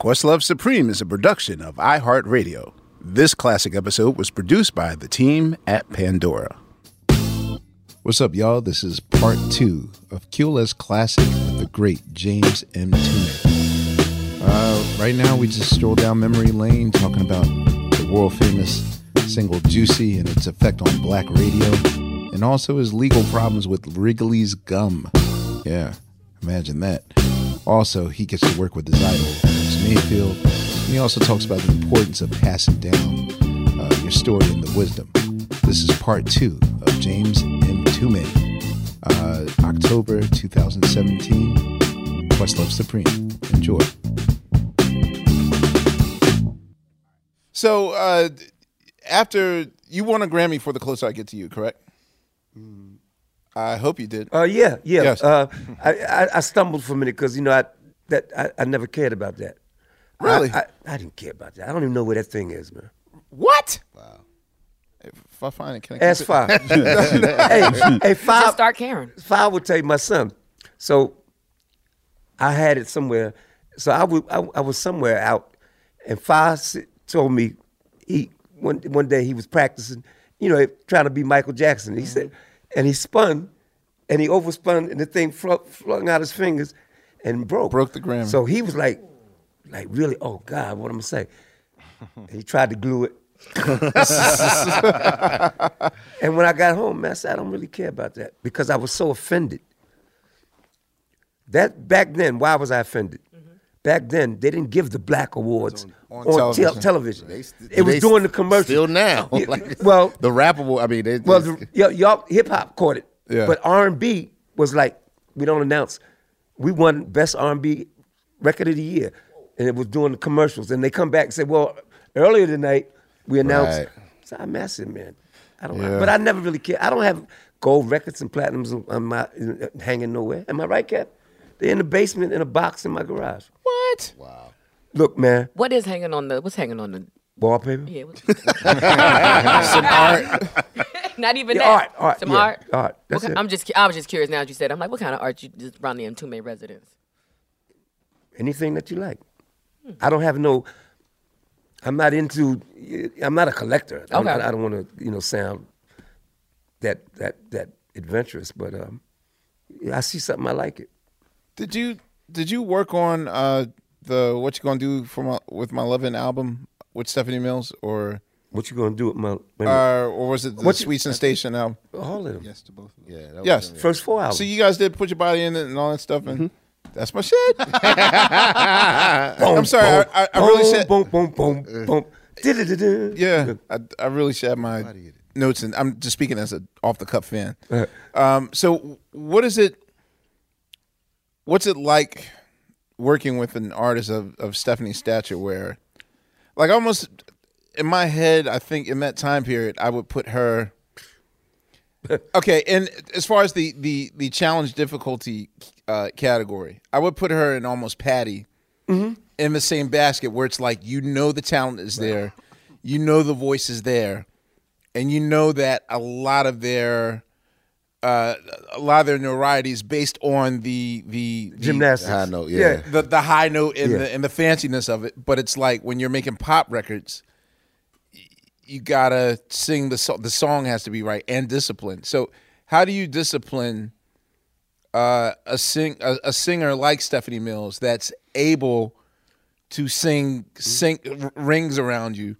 [0.00, 2.72] Questlove Supreme is a production of iHeartRadio.
[3.02, 6.56] This classic episode was produced by the team at Pandora.
[8.00, 8.62] What's up, y'all?
[8.62, 14.40] This is part two of QLS Classic with the great James Mtume.
[14.42, 19.60] Uh, right now, we just stroll down memory lane talking about the world famous single
[19.60, 21.70] Juicy and its effect on black radio,
[22.32, 25.10] and also his legal problems with Wrigley's gum.
[25.66, 25.92] Yeah,
[26.42, 27.04] imagine that.
[27.66, 31.60] Also, he gets to work with his idol, Alex Mayfield, and he also talks about
[31.60, 33.30] the importance of passing down
[33.80, 35.08] uh, your story and the wisdom.
[35.64, 38.26] This is part two of James Mtume,
[39.04, 41.88] uh, October 2017.
[42.30, 43.06] Questlove Supreme.
[43.54, 43.78] Enjoy.
[47.52, 48.30] So uh,
[49.08, 51.80] after you won a Grammy for the closer I get to you, correct?
[53.54, 54.30] I hope you did.
[54.34, 55.02] Uh, yeah, yeah.
[55.02, 55.22] Yes.
[55.22, 55.46] Uh,
[55.84, 57.64] I, I, I stumbled for a minute because you know I
[58.08, 59.58] that I, I never cared about that.
[60.20, 60.50] Really?
[60.50, 61.68] I, I, I didn't care about that.
[61.68, 62.90] I don't even know where that thing is, man.
[63.30, 63.80] What?
[63.94, 64.20] Wow.
[65.02, 66.26] If I find it, can I keep Ask it?
[66.26, 66.50] five.
[66.68, 68.42] hey, hey, five.
[68.44, 69.10] Just start caring.
[69.18, 70.32] Five would tell you my son.
[70.76, 71.14] So
[72.38, 73.34] I had it somewhere.
[73.76, 75.56] So I was I, I was somewhere out,
[76.06, 76.60] and five
[77.06, 77.54] told me
[78.06, 80.04] he one one day he was practicing,
[80.38, 81.94] you know, trying to be Michael Jackson.
[81.94, 82.08] He mm-hmm.
[82.08, 82.30] said,
[82.76, 83.50] and he spun,
[84.10, 86.74] and he overspun, and the thing fl- flung out his fingers,
[87.24, 87.70] and broke.
[87.70, 88.26] Broke the Grammy.
[88.26, 89.02] So he was like,
[89.70, 91.26] like really, oh God, what am I gonna say?
[92.16, 93.12] And he tried to glue it.
[96.22, 98.70] and when I got home, man, I said, I don't really care about that because
[98.70, 99.60] I was so offended.
[101.48, 103.20] That back then, why was I offended?
[103.34, 103.46] Mm-hmm.
[103.82, 106.80] Back then, they didn't give the black awards on, on tel- television.
[106.82, 107.28] television.
[107.28, 108.64] They st- it was they during the st- commercial.
[108.64, 110.82] Still now, Yeah, like, well, the rappable.
[110.82, 113.46] I mean, they, well, the, y'all, y'all hip hop caught it, Yeah.
[113.46, 115.00] but R and B was like
[115.34, 115.98] we don't announce.
[116.58, 117.88] We won best R and B
[118.42, 119.12] record of the year,
[119.60, 120.70] and it was doing the commercials.
[120.70, 121.76] And they come back and say, "Well,
[122.16, 122.90] earlier tonight
[123.26, 123.88] we announced." Right.
[124.24, 125.14] So I mess it, man.
[125.60, 125.98] I don't, Yeah.
[125.98, 126.78] but I never really care.
[126.80, 127.26] I don't have
[127.60, 130.46] gold records and platinums on- on my uh, hanging nowhere.
[130.48, 131.08] Am I right, Cap?
[131.58, 133.44] They're in the basement in a box in my garage.
[133.62, 134.12] what?
[134.16, 134.46] wow.
[134.94, 136.40] Look, man, What is hanging on the?
[136.40, 137.06] What's hanging on the?
[137.36, 137.84] wallpaper.
[137.88, 138.22] Yeah, what's,
[139.72, 140.24] Some art.
[141.18, 141.68] not even Yeah, that.
[141.68, 142.64] art, art, Some yeah, art.
[142.72, 142.96] art.
[143.08, 143.38] That's What it.
[143.38, 143.70] I'm just.
[143.76, 144.30] I was just curious.
[144.30, 146.42] Now that you said, I'm like, what kind of art you just around the Mtume
[146.44, 146.86] residence?
[148.38, 149.18] anything that you like.
[150.00, 150.64] I don't have no.
[151.82, 152.60] I'm not into.
[153.22, 154.06] I'm not a collector.
[154.12, 154.28] Okay.
[154.28, 155.66] I, I don't want to, you know, sound
[156.80, 159.00] that that that adventurous, but um,
[159.80, 160.90] yeah, I see something I like it.
[161.56, 161.96] Did you
[162.30, 163.66] did you work on uh,
[164.02, 168.20] the what you gonna do for my with my Lovin' album with Stephanie Mills or
[168.50, 169.30] What you gonna do with my?
[169.32, 169.72] wait a minute.
[169.72, 171.78] uh, or was it the What you- Sweet Sensation album?
[171.94, 172.42] all of them?
[172.44, 172.92] Yes to both.
[173.06, 173.26] Yeah.
[173.28, 173.68] That was Yes.
[173.70, 173.78] them.
[173.78, 174.38] First four albums.
[174.38, 176.54] So you guys did put your body in it and all that stuff, and Mm-hmm.
[176.94, 177.56] That's my shit.
[177.58, 180.88] I'm sorry, I, I, I really said.
[180.88, 182.04] boom, boom, boom, boom.
[182.42, 183.14] Du-du-du-du.
[183.16, 184.84] Yeah, I, I really shared my
[185.34, 187.56] notes, and I'm just speaking as an off the cuff fan.
[187.70, 189.76] Uh, Um, so, what is it?
[191.44, 192.28] What's it like
[192.98, 195.38] working with an artist of of Stephanie's stature?
[195.38, 195.78] Where,
[196.56, 197.08] like, almost
[197.76, 200.72] in my head, I think in that time period, I would put her.
[202.34, 205.50] Okay, and as far as the the the challenge difficulty
[205.90, 208.46] uh, category, I would put her in almost Patty
[209.38, 212.32] in the same basket, where it's like you know the talent is there,
[212.82, 214.26] you know the voice is there,
[214.94, 217.22] and you know that a lot of their
[218.02, 218.34] uh,
[218.72, 222.10] a lot of their notoriety is based on the the, the Gymnastics.
[222.10, 222.82] High note, yeah.
[222.90, 223.98] the the high note and Yeah.
[223.98, 225.14] the and the fanciness of it.
[225.24, 227.22] But it's like when you're making pop records,
[228.14, 228.20] y-
[228.64, 232.06] you gotta sing the so- the song has to be right and disciplined.
[232.06, 232.30] So
[232.66, 233.92] how do you discipline
[234.94, 238.94] uh, a sing a, a singer like Stephanie Mills that's able
[239.70, 242.36] to sing sing r- rings around you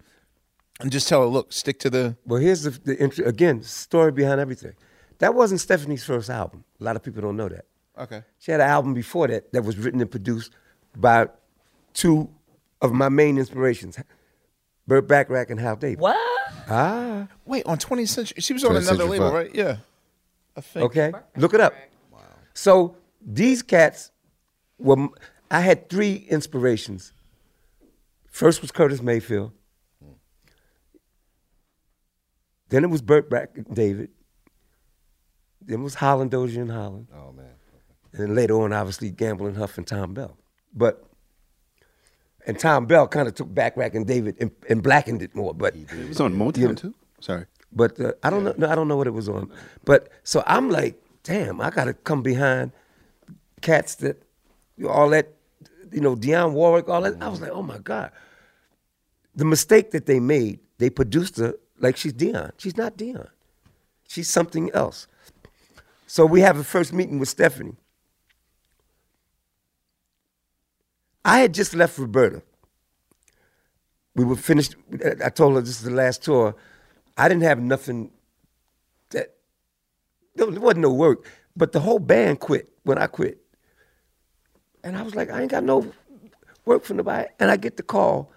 [0.79, 4.11] and just tell her, look, stick to the Well, here's the, the intro, again story
[4.11, 4.73] behind everything.
[5.19, 6.63] That wasn't Stephanie's first album.
[6.79, 7.65] A lot of people don't know that.
[7.97, 8.23] okay.
[8.39, 10.51] She had an album before that that was written and produced
[10.95, 11.27] by
[11.93, 12.29] two
[12.81, 13.99] of my main inspirations,
[14.87, 15.99] Burt Bacharach and Hal David.
[15.99, 16.17] What?
[16.69, 19.33] Ah, Wait, on 20th Century, she was on another label, Fox.
[19.35, 19.55] right?
[19.55, 19.77] Yeah,
[20.57, 20.85] I think.
[20.85, 21.11] okay.
[21.37, 21.73] Look it up.
[22.53, 24.11] So these cats
[24.77, 25.07] were.
[25.49, 27.13] I had three inspirations.
[28.29, 29.51] First was Curtis Mayfield.
[32.69, 34.09] Then it was Burt Back David.
[35.61, 37.07] Then it was Holland Dozier and Holland.
[37.13, 37.45] Oh man.
[38.13, 40.37] And then later on, obviously, Gamble and Huff and Tom Bell.
[40.73, 41.03] But
[42.47, 45.53] and Tom Bell kind of took Bacharach and David and, and blackened it more.
[45.53, 46.95] But It was on Motown too.
[47.19, 47.45] Sorry.
[47.71, 48.53] but uh, I don't know.
[48.57, 49.51] No, I don't know what it was on.
[49.85, 52.71] But so I'm like, damn, I got to come behind
[53.61, 54.21] cats that
[54.77, 55.33] you all that,
[55.91, 57.21] you know, Dionne Warwick, all that.
[57.21, 58.11] I was like, oh my god.
[59.35, 62.51] The mistake that they made, they produced her like she's Dionne.
[62.57, 63.29] She's not Dionne.
[64.07, 65.07] She's something else.
[66.07, 67.77] So we have a first meeting with Stephanie.
[71.23, 72.41] I had just left Roberta.
[74.15, 74.75] We were finished.
[75.23, 76.55] I told her this is the last tour.
[77.15, 78.11] I didn't have nothing
[80.35, 81.25] there wasn't no work,
[81.55, 83.39] but the whole band quit when I quit.
[84.83, 85.91] And I was like, I ain't got no
[86.65, 87.27] work for nobody.
[87.39, 88.31] And I get the call.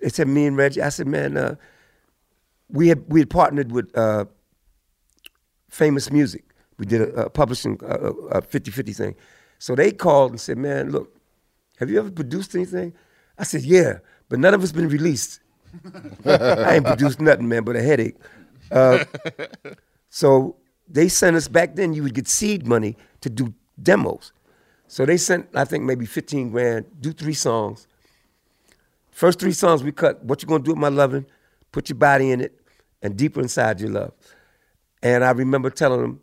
[0.00, 0.82] They said me and Reggie.
[0.82, 1.56] I said, man, uh,
[2.68, 4.24] we had we had partnered with uh,
[5.68, 6.44] Famous Music.
[6.78, 9.14] We did a, a publishing uh, a 50-50 thing.
[9.58, 11.14] So they called and said, man, look,
[11.78, 12.94] have you ever produced anything?
[13.38, 13.98] I said, yeah,
[14.28, 15.40] but none of it's been released.
[16.24, 18.16] I ain't produced nothing, man, but a headache.
[18.70, 19.04] Uh,
[20.10, 20.56] so
[20.88, 21.94] they sent us back then.
[21.94, 24.32] You would get seed money to do demos.
[24.88, 26.86] So they sent, I think, maybe fifteen grand.
[27.00, 27.86] Do three songs.
[29.10, 30.24] First three songs we cut.
[30.24, 31.26] What you gonna do with my loving?
[31.70, 32.58] Put your body in it,
[33.02, 34.12] and deeper inside your love.
[35.02, 36.20] And I remember telling them,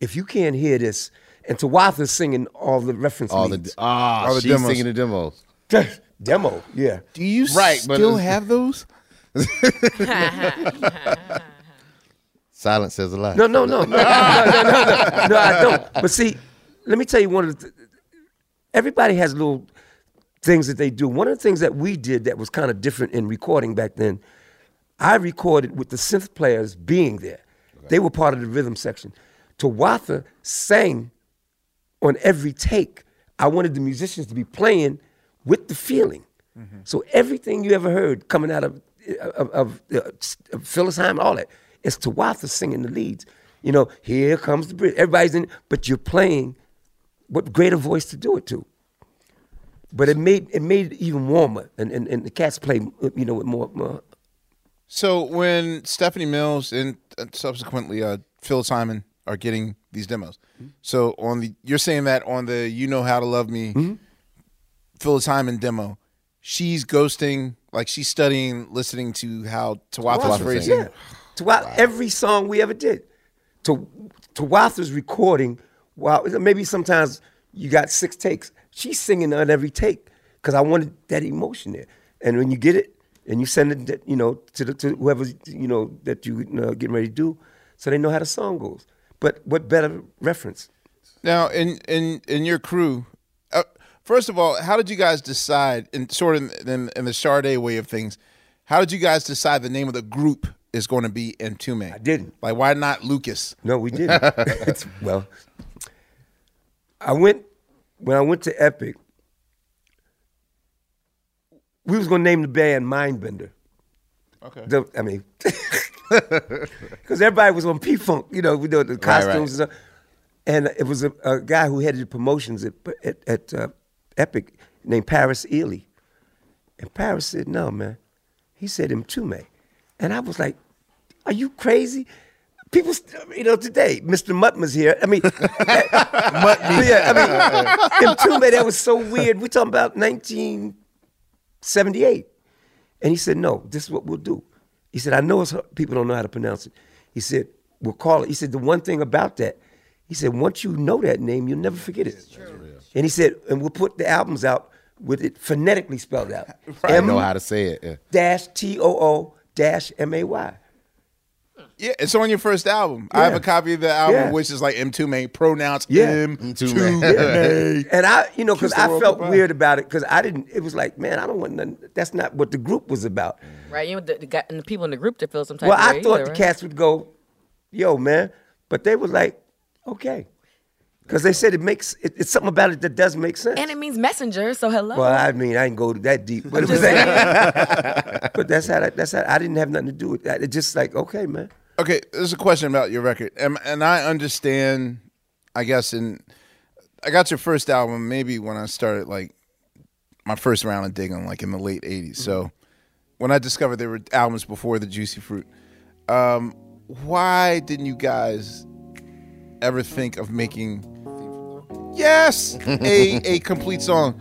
[0.00, 1.10] if you can't hear this,
[1.48, 4.68] and Tawatha's singing all the reference All the ah, All the she's demos.
[4.68, 5.42] singing the demos.
[6.22, 7.00] demo, yeah.
[7.12, 8.86] Do you Right, still have those?
[12.58, 13.36] Silence says a lot.
[13.36, 15.92] No, no, no, no, no, no, no, no, I don't.
[15.92, 16.38] But see,
[16.86, 17.70] let me tell you one of the.
[18.72, 19.66] Everybody has little
[20.40, 21.06] things that they do.
[21.06, 23.96] One of the things that we did that was kind of different in recording back
[23.96, 24.20] then,
[24.98, 27.44] I recorded with the synth players being there.
[27.76, 27.88] Okay.
[27.88, 29.12] They were part of the rhythm section.
[29.58, 31.10] Tawatha sang
[32.00, 33.04] on every take.
[33.38, 34.98] I wanted the musicians to be playing
[35.44, 36.24] with the feeling.
[36.58, 36.78] Mm-hmm.
[36.84, 38.80] So everything you ever heard coming out of
[39.20, 41.50] of, of, of Phyllis Hyman, all that
[41.86, 43.24] it's Tawatha singing the leads.
[43.62, 44.94] You know, here comes the bridge.
[44.96, 46.56] Everybody's in, but you're playing.
[47.28, 48.64] What greater voice to do it to?
[49.92, 52.80] But it made it made it even warmer, and and, and the cats play,
[53.14, 53.70] you know, with more.
[53.74, 54.02] more
[54.88, 56.96] So when Stephanie Mills and
[57.32, 60.38] subsequently uh, Phyllis Hyman are getting these demos,
[60.82, 63.98] so on the you're saying that on the "You Know How to Love Me"
[65.00, 65.98] Phyllis Hyman demo,
[66.40, 70.78] she's ghosting, like she's studying, listening to how Tawatha's Tawatha phrasing.
[70.78, 70.88] Yeah.
[71.36, 73.02] Throughout every song we ever did.
[73.64, 73.86] To
[74.34, 75.58] Tawatha's recording,
[75.94, 77.20] while maybe sometimes
[77.52, 78.52] you got six takes.
[78.70, 80.08] She's singing on every take
[80.40, 81.86] because I wanted that emotion there.
[82.20, 82.94] And when you get it
[83.26, 86.72] and you send it, you know, to the, to whoever you know that you uh,
[86.72, 87.38] getting ready to do,
[87.76, 88.86] so they know how the song goes.
[89.20, 90.68] But what better reference?
[91.22, 93.06] Now, in in in your crew,
[93.52, 93.64] uh,
[94.04, 97.58] first of all, how did you guys decide, in sort of in, in the Sade
[97.58, 98.18] way of things,
[98.64, 101.92] how did you guys decide the name of the group is going to be Mtume?
[101.92, 102.34] I didn't.
[102.42, 103.56] Like, why not Lucas?
[103.64, 104.22] No, we didn't.
[104.22, 105.26] It's- well,
[107.00, 107.44] I went
[107.98, 108.96] when I went to Epic.
[111.84, 113.50] We was gonna name the band Mindbender.
[114.42, 114.64] Okay.
[114.66, 115.24] The- I mean,
[116.10, 119.40] because everybody was on P Funk, you know, we know the costumes right.
[119.40, 119.70] and stuff.
[120.48, 123.68] And it was a, a guy who headed the promotions at at, at uh,
[124.16, 124.54] Epic
[124.84, 125.88] named Paris Eley.
[126.78, 127.98] And Paris said, "No, man."
[128.54, 129.46] He said, "Mtume,"
[130.00, 130.56] and I was like,
[131.24, 132.06] "Are you crazy?"
[132.72, 132.92] People,
[133.36, 134.34] you know, today, Mr.
[134.34, 134.98] Mutman's here.
[135.00, 136.82] I mean, Mutman.
[136.88, 137.28] Yeah, I mean,
[138.16, 138.50] Mtume.
[138.50, 139.40] That was so weird.
[139.40, 142.26] We're talking about 1978.
[143.02, 144.42] And he said, no, this is what we'll do.
[144.92, 146.72] He said, I know it's people don't know how to pronounce it.
[147.12, 147.46] He said,
[147.80, 148.28] we'll call it.
[148.28, 149.58] He said, the one thing about that,
[150.08, 152.16] he said, once you know that name, you'll never forget it.
[152.94, 156.48] And he said, and we'll put the albums out with it phonetically spelled out.
[156.82, 157.80] I know how to say it.
[157.82, 157.96] Yeah.
[158.10, 160.56] dash T O O dash M A Y.
[161.78, 163.08] Yeah, it's on your first album.
[163.12, 164.30] I have a copy of the album, Yeah.
[164.30, 166.26] which is like M2 May, pronounced Yeah.
[166.26, 167.84] M2 M2 May.
[167.90, 169.30] And I, you know, because I felt goodbye.
[169.30, 170.46] weird about it because I didn't.
[170.54, 171.76] It was like, man, I don't want nothing.
[171.94, 173.38] That's not what the group was about.
[173.70, 175.58] Right, you know, the, the, guy, and the people in the group that feel some
[175.58, 176.38] type Well, of I thought either, the right?
[176.38, 177.08] cats would go,
[177.70, 178.32] yo, man,
[178.70, 179.38] but they were like,
[179.86, 180.28] okay,
[181.06, 183.60] because they said it makes it, it's something about it that does make sense.
[183.60, 184.96] And it means messenger, so hello.
[184.96, 188.80] well, I mean, I didn't go that deep, but it was like, but that's how
[188.80, 190.42] that, that's how I didn't have nothing to do with that.
[190.42, 191.50] It's just like, okay, man.
[191.78, 195.00] Okay, there's a question about your record, and, and I understand.
[195.54, 196.20] I guess in
[197.02, 199.34] I got your first album maybe when I started like
[200.26, 202.16] my first round of digging, like in the late '80s.
[202.16, 202.50] So
[203.18, 205.46] when I discovered there were albums before the Juicy Fruit,
[206.08, 206.52] um,
[206.88, 208.66] why didn't you guys
[209.62, 210.84] ever think of making
[211.96, 214.20] yes a a complete song?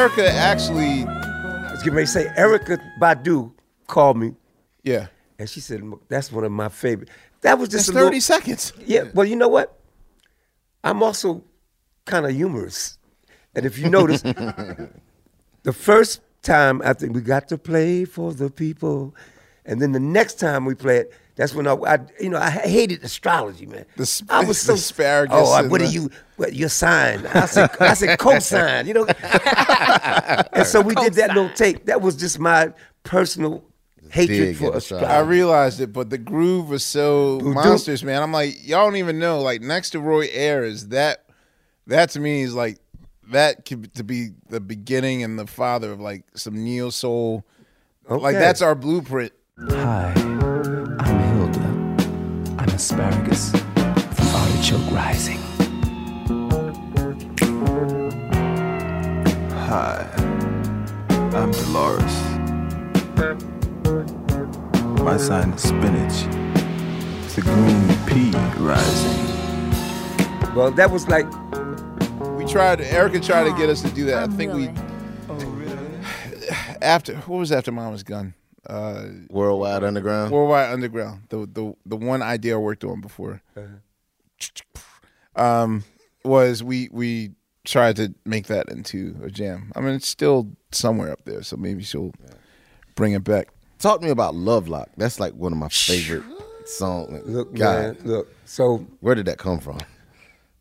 [0.00, 3.52] Erykah actually, I was getting ready to say, Erykah Badu
[3.86, 4.34] called me
[4.82, 7.10] yeah, and she said, that's one of my favorite.
[7.42, 8.72] That was just it's a little- 30 seconds.
[8.86, 9.78] Yeah, well, you know what?
[10.82, 11.44] I'm also
[12.06, 12.96] kind of humorous.
[13.54, 14.22] And if you notice,
[15.64, 19.14] the first time I think we got to play for the people,
[19.66, 22.50] and then the next time we play it, that's when I, I you know, I
[22.50, 23.86] hated astrology, man.
[23.96, 26.10] The sp- I was so the asparagus Oh, uh, and what are the- you?
[26.36, 27.26] What your sign?
[27.28, 28.86] I said, I said cosign.
[28.86, 29.06] You know.
[30.52, 31.86] and so we did that little tape.
[31.86, 33.64] That was just my personal
[34.10, 35.06] hatred dig for at astrology.
[35.06, 38.22] I realized it, but the groove was so monstrous, man.
[38.22, 39.40] I'm like, y'all don't even know.
[39.40, 41.24] Like next to Roy Ayers, that
[41.86, 42.80] that to me is like
[43.30, 47.46] that could to be the beginning and the father of like some neo soul.
[48.10, 49.32] Like that's our blueprint.
[49.58, 50.30] Hi, I'm Hilda.
[50.30, 50.39] I'm
[52.80, 55.36] asparagus from Artichoke Rising.
[59.68, 60.08] Hi,
[61.34, 62.16] I'm Dolores.
[65.02, 66.24] My sign is spinach.
[67.26, 69.26] It's a green pea rising.
[70.54, 71.26] well, that was like
[72.38, 72.78] We tried.
[72.78, 74.20] Erykah tried to get us to do that.
[74.20, 74.70] I oh, think we
[75.28, 75.76] Oh really
[76.80, 78.32] after what was after Mama's Gun.
[78.66, 80.32] Uh, Worldwide Underground.
[80.32, 83.42] Worldwide Underground, the the the one idea I worked on before,
[85.34, 85.84] um,
[86.24, 87.30] was we we
[87.64, 89.72] tried to make that into a jam.
[89.74, 92.12] I mean, it's still somewhere up there, so maybe she'll
[92.96, 93.48] bring it back.
[93.78, 94.90] Talk to me about Love Lock.
[94.96, 96.24] That's like one of my favorite
[96.66, 97.22] songs.
[97.26, 98.28] Look, God, man, look.
[98.44, 99.78] So where did that come from?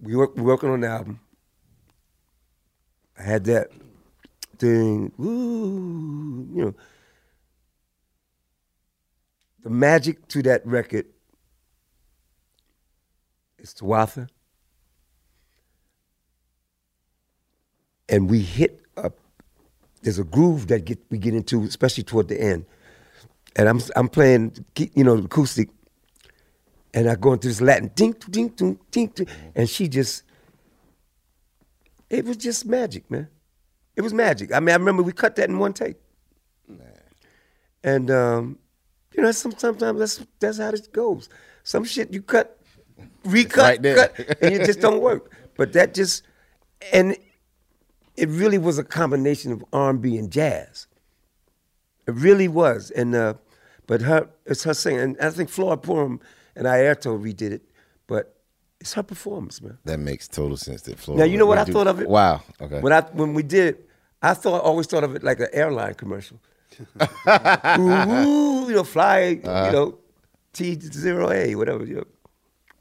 [0.02, 1.20] we work, we working on the album.
[3.18, 3.72] I had that
[4.58, 6.76] thing, ooh, you know.
[9.64, 11.06] The magic to that record
[13.58, 14.30] is Tawatha.
[18.08, 19.12] And we hit a,
[20.02, 22.66] there's a groove that get, we get into, especially toward the end.
[23.56, 25.70] And I'm I'm playing, you know, acoustic,
[26.94, 30.24] and I go into this Latin ding ding ding ding, ding and she just
[32.10, 33.28] it was just magic, man.
[33.96, 34.54] It was magic.
[34.54, 35.98] I mean, I remember we cut that in one take.
[37.84, 38.60] And um,
[39.20, 41.28] you know, some, sometimes that's that's how it goes.
[41.64, 42.58] Some shit you cut,
[43.26, 45.36] recut, right cut, and it just don't work.
[45.58, 46.24] But that just
[46.94, 47.18] and
[48.16, 50.88] it really was a combination of R and jazz.
[52.08, 52.92] It really was.
[52.92, 53.34] And uh,
[53.88, 55.02] but her it's her singing.
[55.02, 56.22] And I think Flora Purim
[56.56, 57.70] and Airto redid it,
[58.08, 58.38] but
[58.80, 59.80] it's her performance, man.
[59.84, 60.84] That makes total sense.
[60.84, 61.26] That Florida.
[61.26, 62.08] Now you know what I do- thought of it.
[62.08, 62.42] Wow.
[62.62, 62.80] Okay.
[62.80, 63.90] When I when we did it,
[64.22, 66.40] I thought always thought of it like an airline commercial.
[67.78, 69.66] Ooh, ooh, you know, fly, Uh-huh.
[69.68, 69.98] you know,
[70.54, 71.86] T zero A, whatever.
[71.86, 72.04] You know.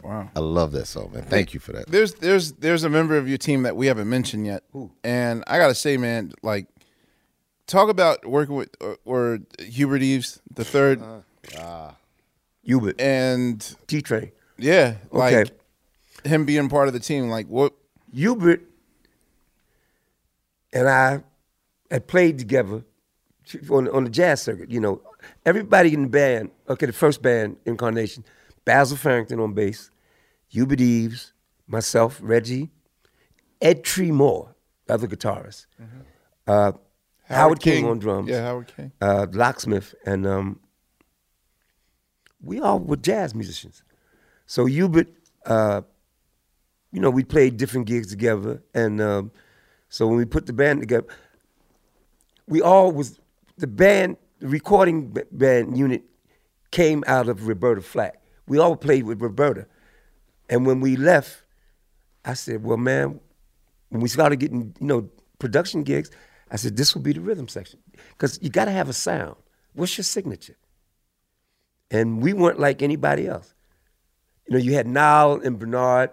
[0.03, 0.31] Wow.
[0.37, 1.25] I love that song, man.
[1.25, 1.89] Thank you for that.
[1.89, 4.63] There's there's there's a member of your team that we haven't mentioned yet,
[5.03, 6.67] and I gotta say, man, like
[7.67, 11.03] talk about working with or, or Hubert Eaves the third.
[11.59, 11.95] Ah.
[12.63, 14.31] Hubert and T Train.
[14.59, 15.51] Yeah, like Okay.
[16.25, 17.29] him being part of the team.
[17.29, 17.73] Like what?
[18.13, 18.63] Hubert
[20.73, 21.23] and I
[21.91, 22.85] had played together
[23.71, 24.71] on on the jazz circuit.
[24.71, 25.01] You know,
[25.47, 26.51] everybody in the band.
[26.69, 28.25] Okay, the first band incarnation,
[28.65, 29.91] Basil Fearrington on bass,
[30.49, 31.33] Hubert Eaves,
[31.67, 32.71] myself, Reggie,
[33.61, 34.55] Ed Tremore,
[34.89, 35.67] other guitarist,
[36.47, 36.75] uh, Howard,
[37.29, 37.35] Mm-hmm.
[37.35, 37.87] Howard King, King.
[37.91, 38.93] on drums, Yeah, Howard King.
[39.03, 40.61] uh, locksmith, and um,
[42.43, 43.83] we all were jazz musicians.
[44.47, 45.09] So Hubert,
[45.45, 45.83] uh,
[46.93, 49.31] you know, we played different gigs together, and um,
[49.91, 51.07] so when we put the band together,
[52.47, 53.21] we all was
[53.59, 56.03] the band, the recording band unit
[56.71, 58.23] came out of Roberta Flack.
[58.47, 59.67] We all played with Roberta,
[60.49, 61.43] and when we left,
[62.25, 63.21] I said, "Well, man,
[63.91, 66.11] when we started getting you know production gigs,
[66.51, 69.37] I said this will be the rhythm section because you got to have a sound.
[69.75, 70.57] What's your signature?"
[71.91, 73.55] And we weren't like anybody else.
[74.47, 76.11] You know, you had Nile and Bernard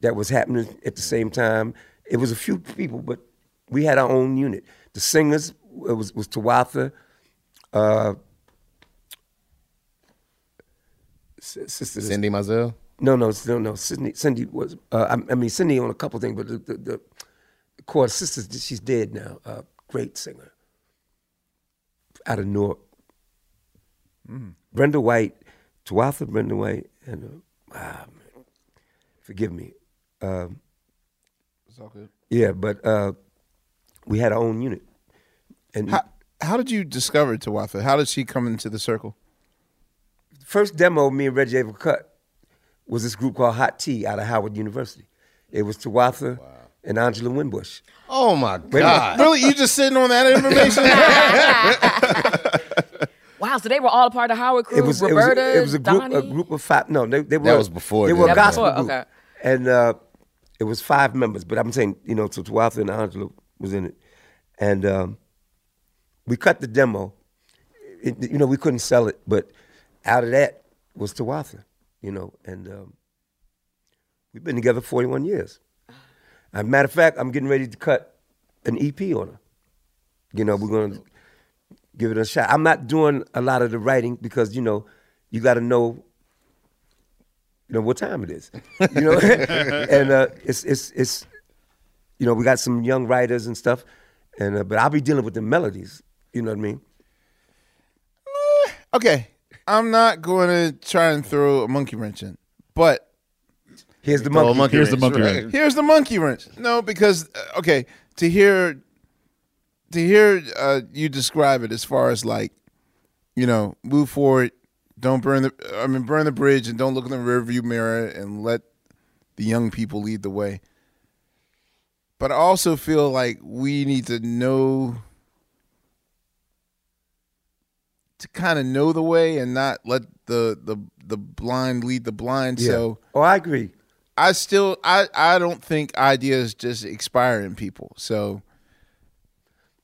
[0.00, 1.74] that was happening at the same time.
[2.04, 3.20] It was a few people, but
[3.70, 4.64] we had our own unit.
[4.92, 5.54] The singers
[5.88, 6.92] it was was Tawatha,
[7.72, 8.14] uh,
[11.40, 12.74] sister Cindy Mizelle?
[13.00, 13.74] No, no, no, no.
[13.74, 14.76] Cindy, Cindy was.
[14.92, 17.00] Uh, I, I mean, Cindy on a couple things, but the the, the,
[17.86, 19.38] core sister, she's dead now.
[19.44, 20.52] Uh, great singer
[22.26, 22.78] out of Newark.
[24.72, 25.34] Brenda White,
[25.84, 28.44] Tawatha Brenda White, and uh, ah, man,
[29.20, 29.72] forgive me.
[30.22, 30.60] Um,
[31.66, 32.08] It's all good.
[32.30, 33.12] yeah, but uh,
[34.06, 34.82] we had our own unit.
[35.74, 36.02] And How,
[36.40, 37.82] how did you discover Tawatha?
[37.82, 39.16] How did she come into the circle?
[40.38, 42.16] the first demo me and Reggie ever cut
[42.86, 45.06] was this group called Hot Tea out of Howard University.
[45.50, 46.38] It was Tawatha
[46.84, 47.80] and Angela Winbush.
[48.08, 48.80] Oh my Wait a minute.
[48.82, 49.20] God.
[49.20, 50.84] Really, you just sitting on that information?
[53.38, 54.78] Wow, so they were all a part of Howard crew.
[54.78, 56.88] It was, it was, Roberta, it was a group, a group of five.
[56.88, 57.44] No, they, they were.
[57.46, 58.22] That was before They then.
[58.22, 59.04] were a gospel before, group, okay.
[59.42, 59.94] and uh,
[60.60, 61.42] it was five members.
[61.42, 63.96] But I'm saying, you know, so Tawatha and Angela was in it,
[64.58, 65.18] and um,
[66.26, 67.12] we cut the demo.
[68.02, 69.50] It, you know, we couldn't sell it, but
[70.04, 71.64] out of that was Tawatha,
[72.00, 72.92] you know, and um,
[74.32, 75.60] we've been together 41 years.
[76.52, 78.18] As a matter of fact, I'm getting ready to cut
[78.64, 79.40] an EP on her.
[80.34, 81.02] You know, we're going to
[81.96, 82.50] give it a shot.
[82.50, 84.86] I'm not doing a lot of the writing because, you know,
[85.30, 86.04] you got to know,
[87.68, 88.50] you know, what time it is.
[88.94, 91.26] You know, and uh, it's it's it's,
[92.18, 93.84] you know, we got some young writers and stuff,
[94.38, 96.02] and uh, but I'll be dealing with the melodies.
[96.32, 96.80] You know what I mean?
[98.94, 99.28] okay,
[99.66, 102.36] I'm not going to try and throw a monkey wrench in,
[102.74, 103.08] but
[104.02, 104.58] Here's the Throw a monkey.
[104.58, 105.34] monkey Here's the wrench, monkey right.
[105.42, 105.52] wrench.
[105.52, 106.48] here's the monkey wrench.
[106.58, 108.82] No, because uh, okay, to hear
[109.92, 112.52] to hear uh, you describe it as far as like,
[113.36, 114.50] you know, move forward,
[114.98, 118.06] don't burn the I mean burn the bridge and don't look in the rearview mirror
[118.08, 118.62] and let
[119.36, 120.60] the young people lead the way.
[122.18, 124.96] But I also feel like we need to know
[128.22, 132.12] to kind of know the way and not let the the the blind lead the
[132.12, 132.60] blind.
[132.60, 132.68] Yeah.
[132.68, 133.72] So oh, I agree.
[134.16, 137.92] I still I I don't think ideas just expire in people.
[137.96, 138.42] So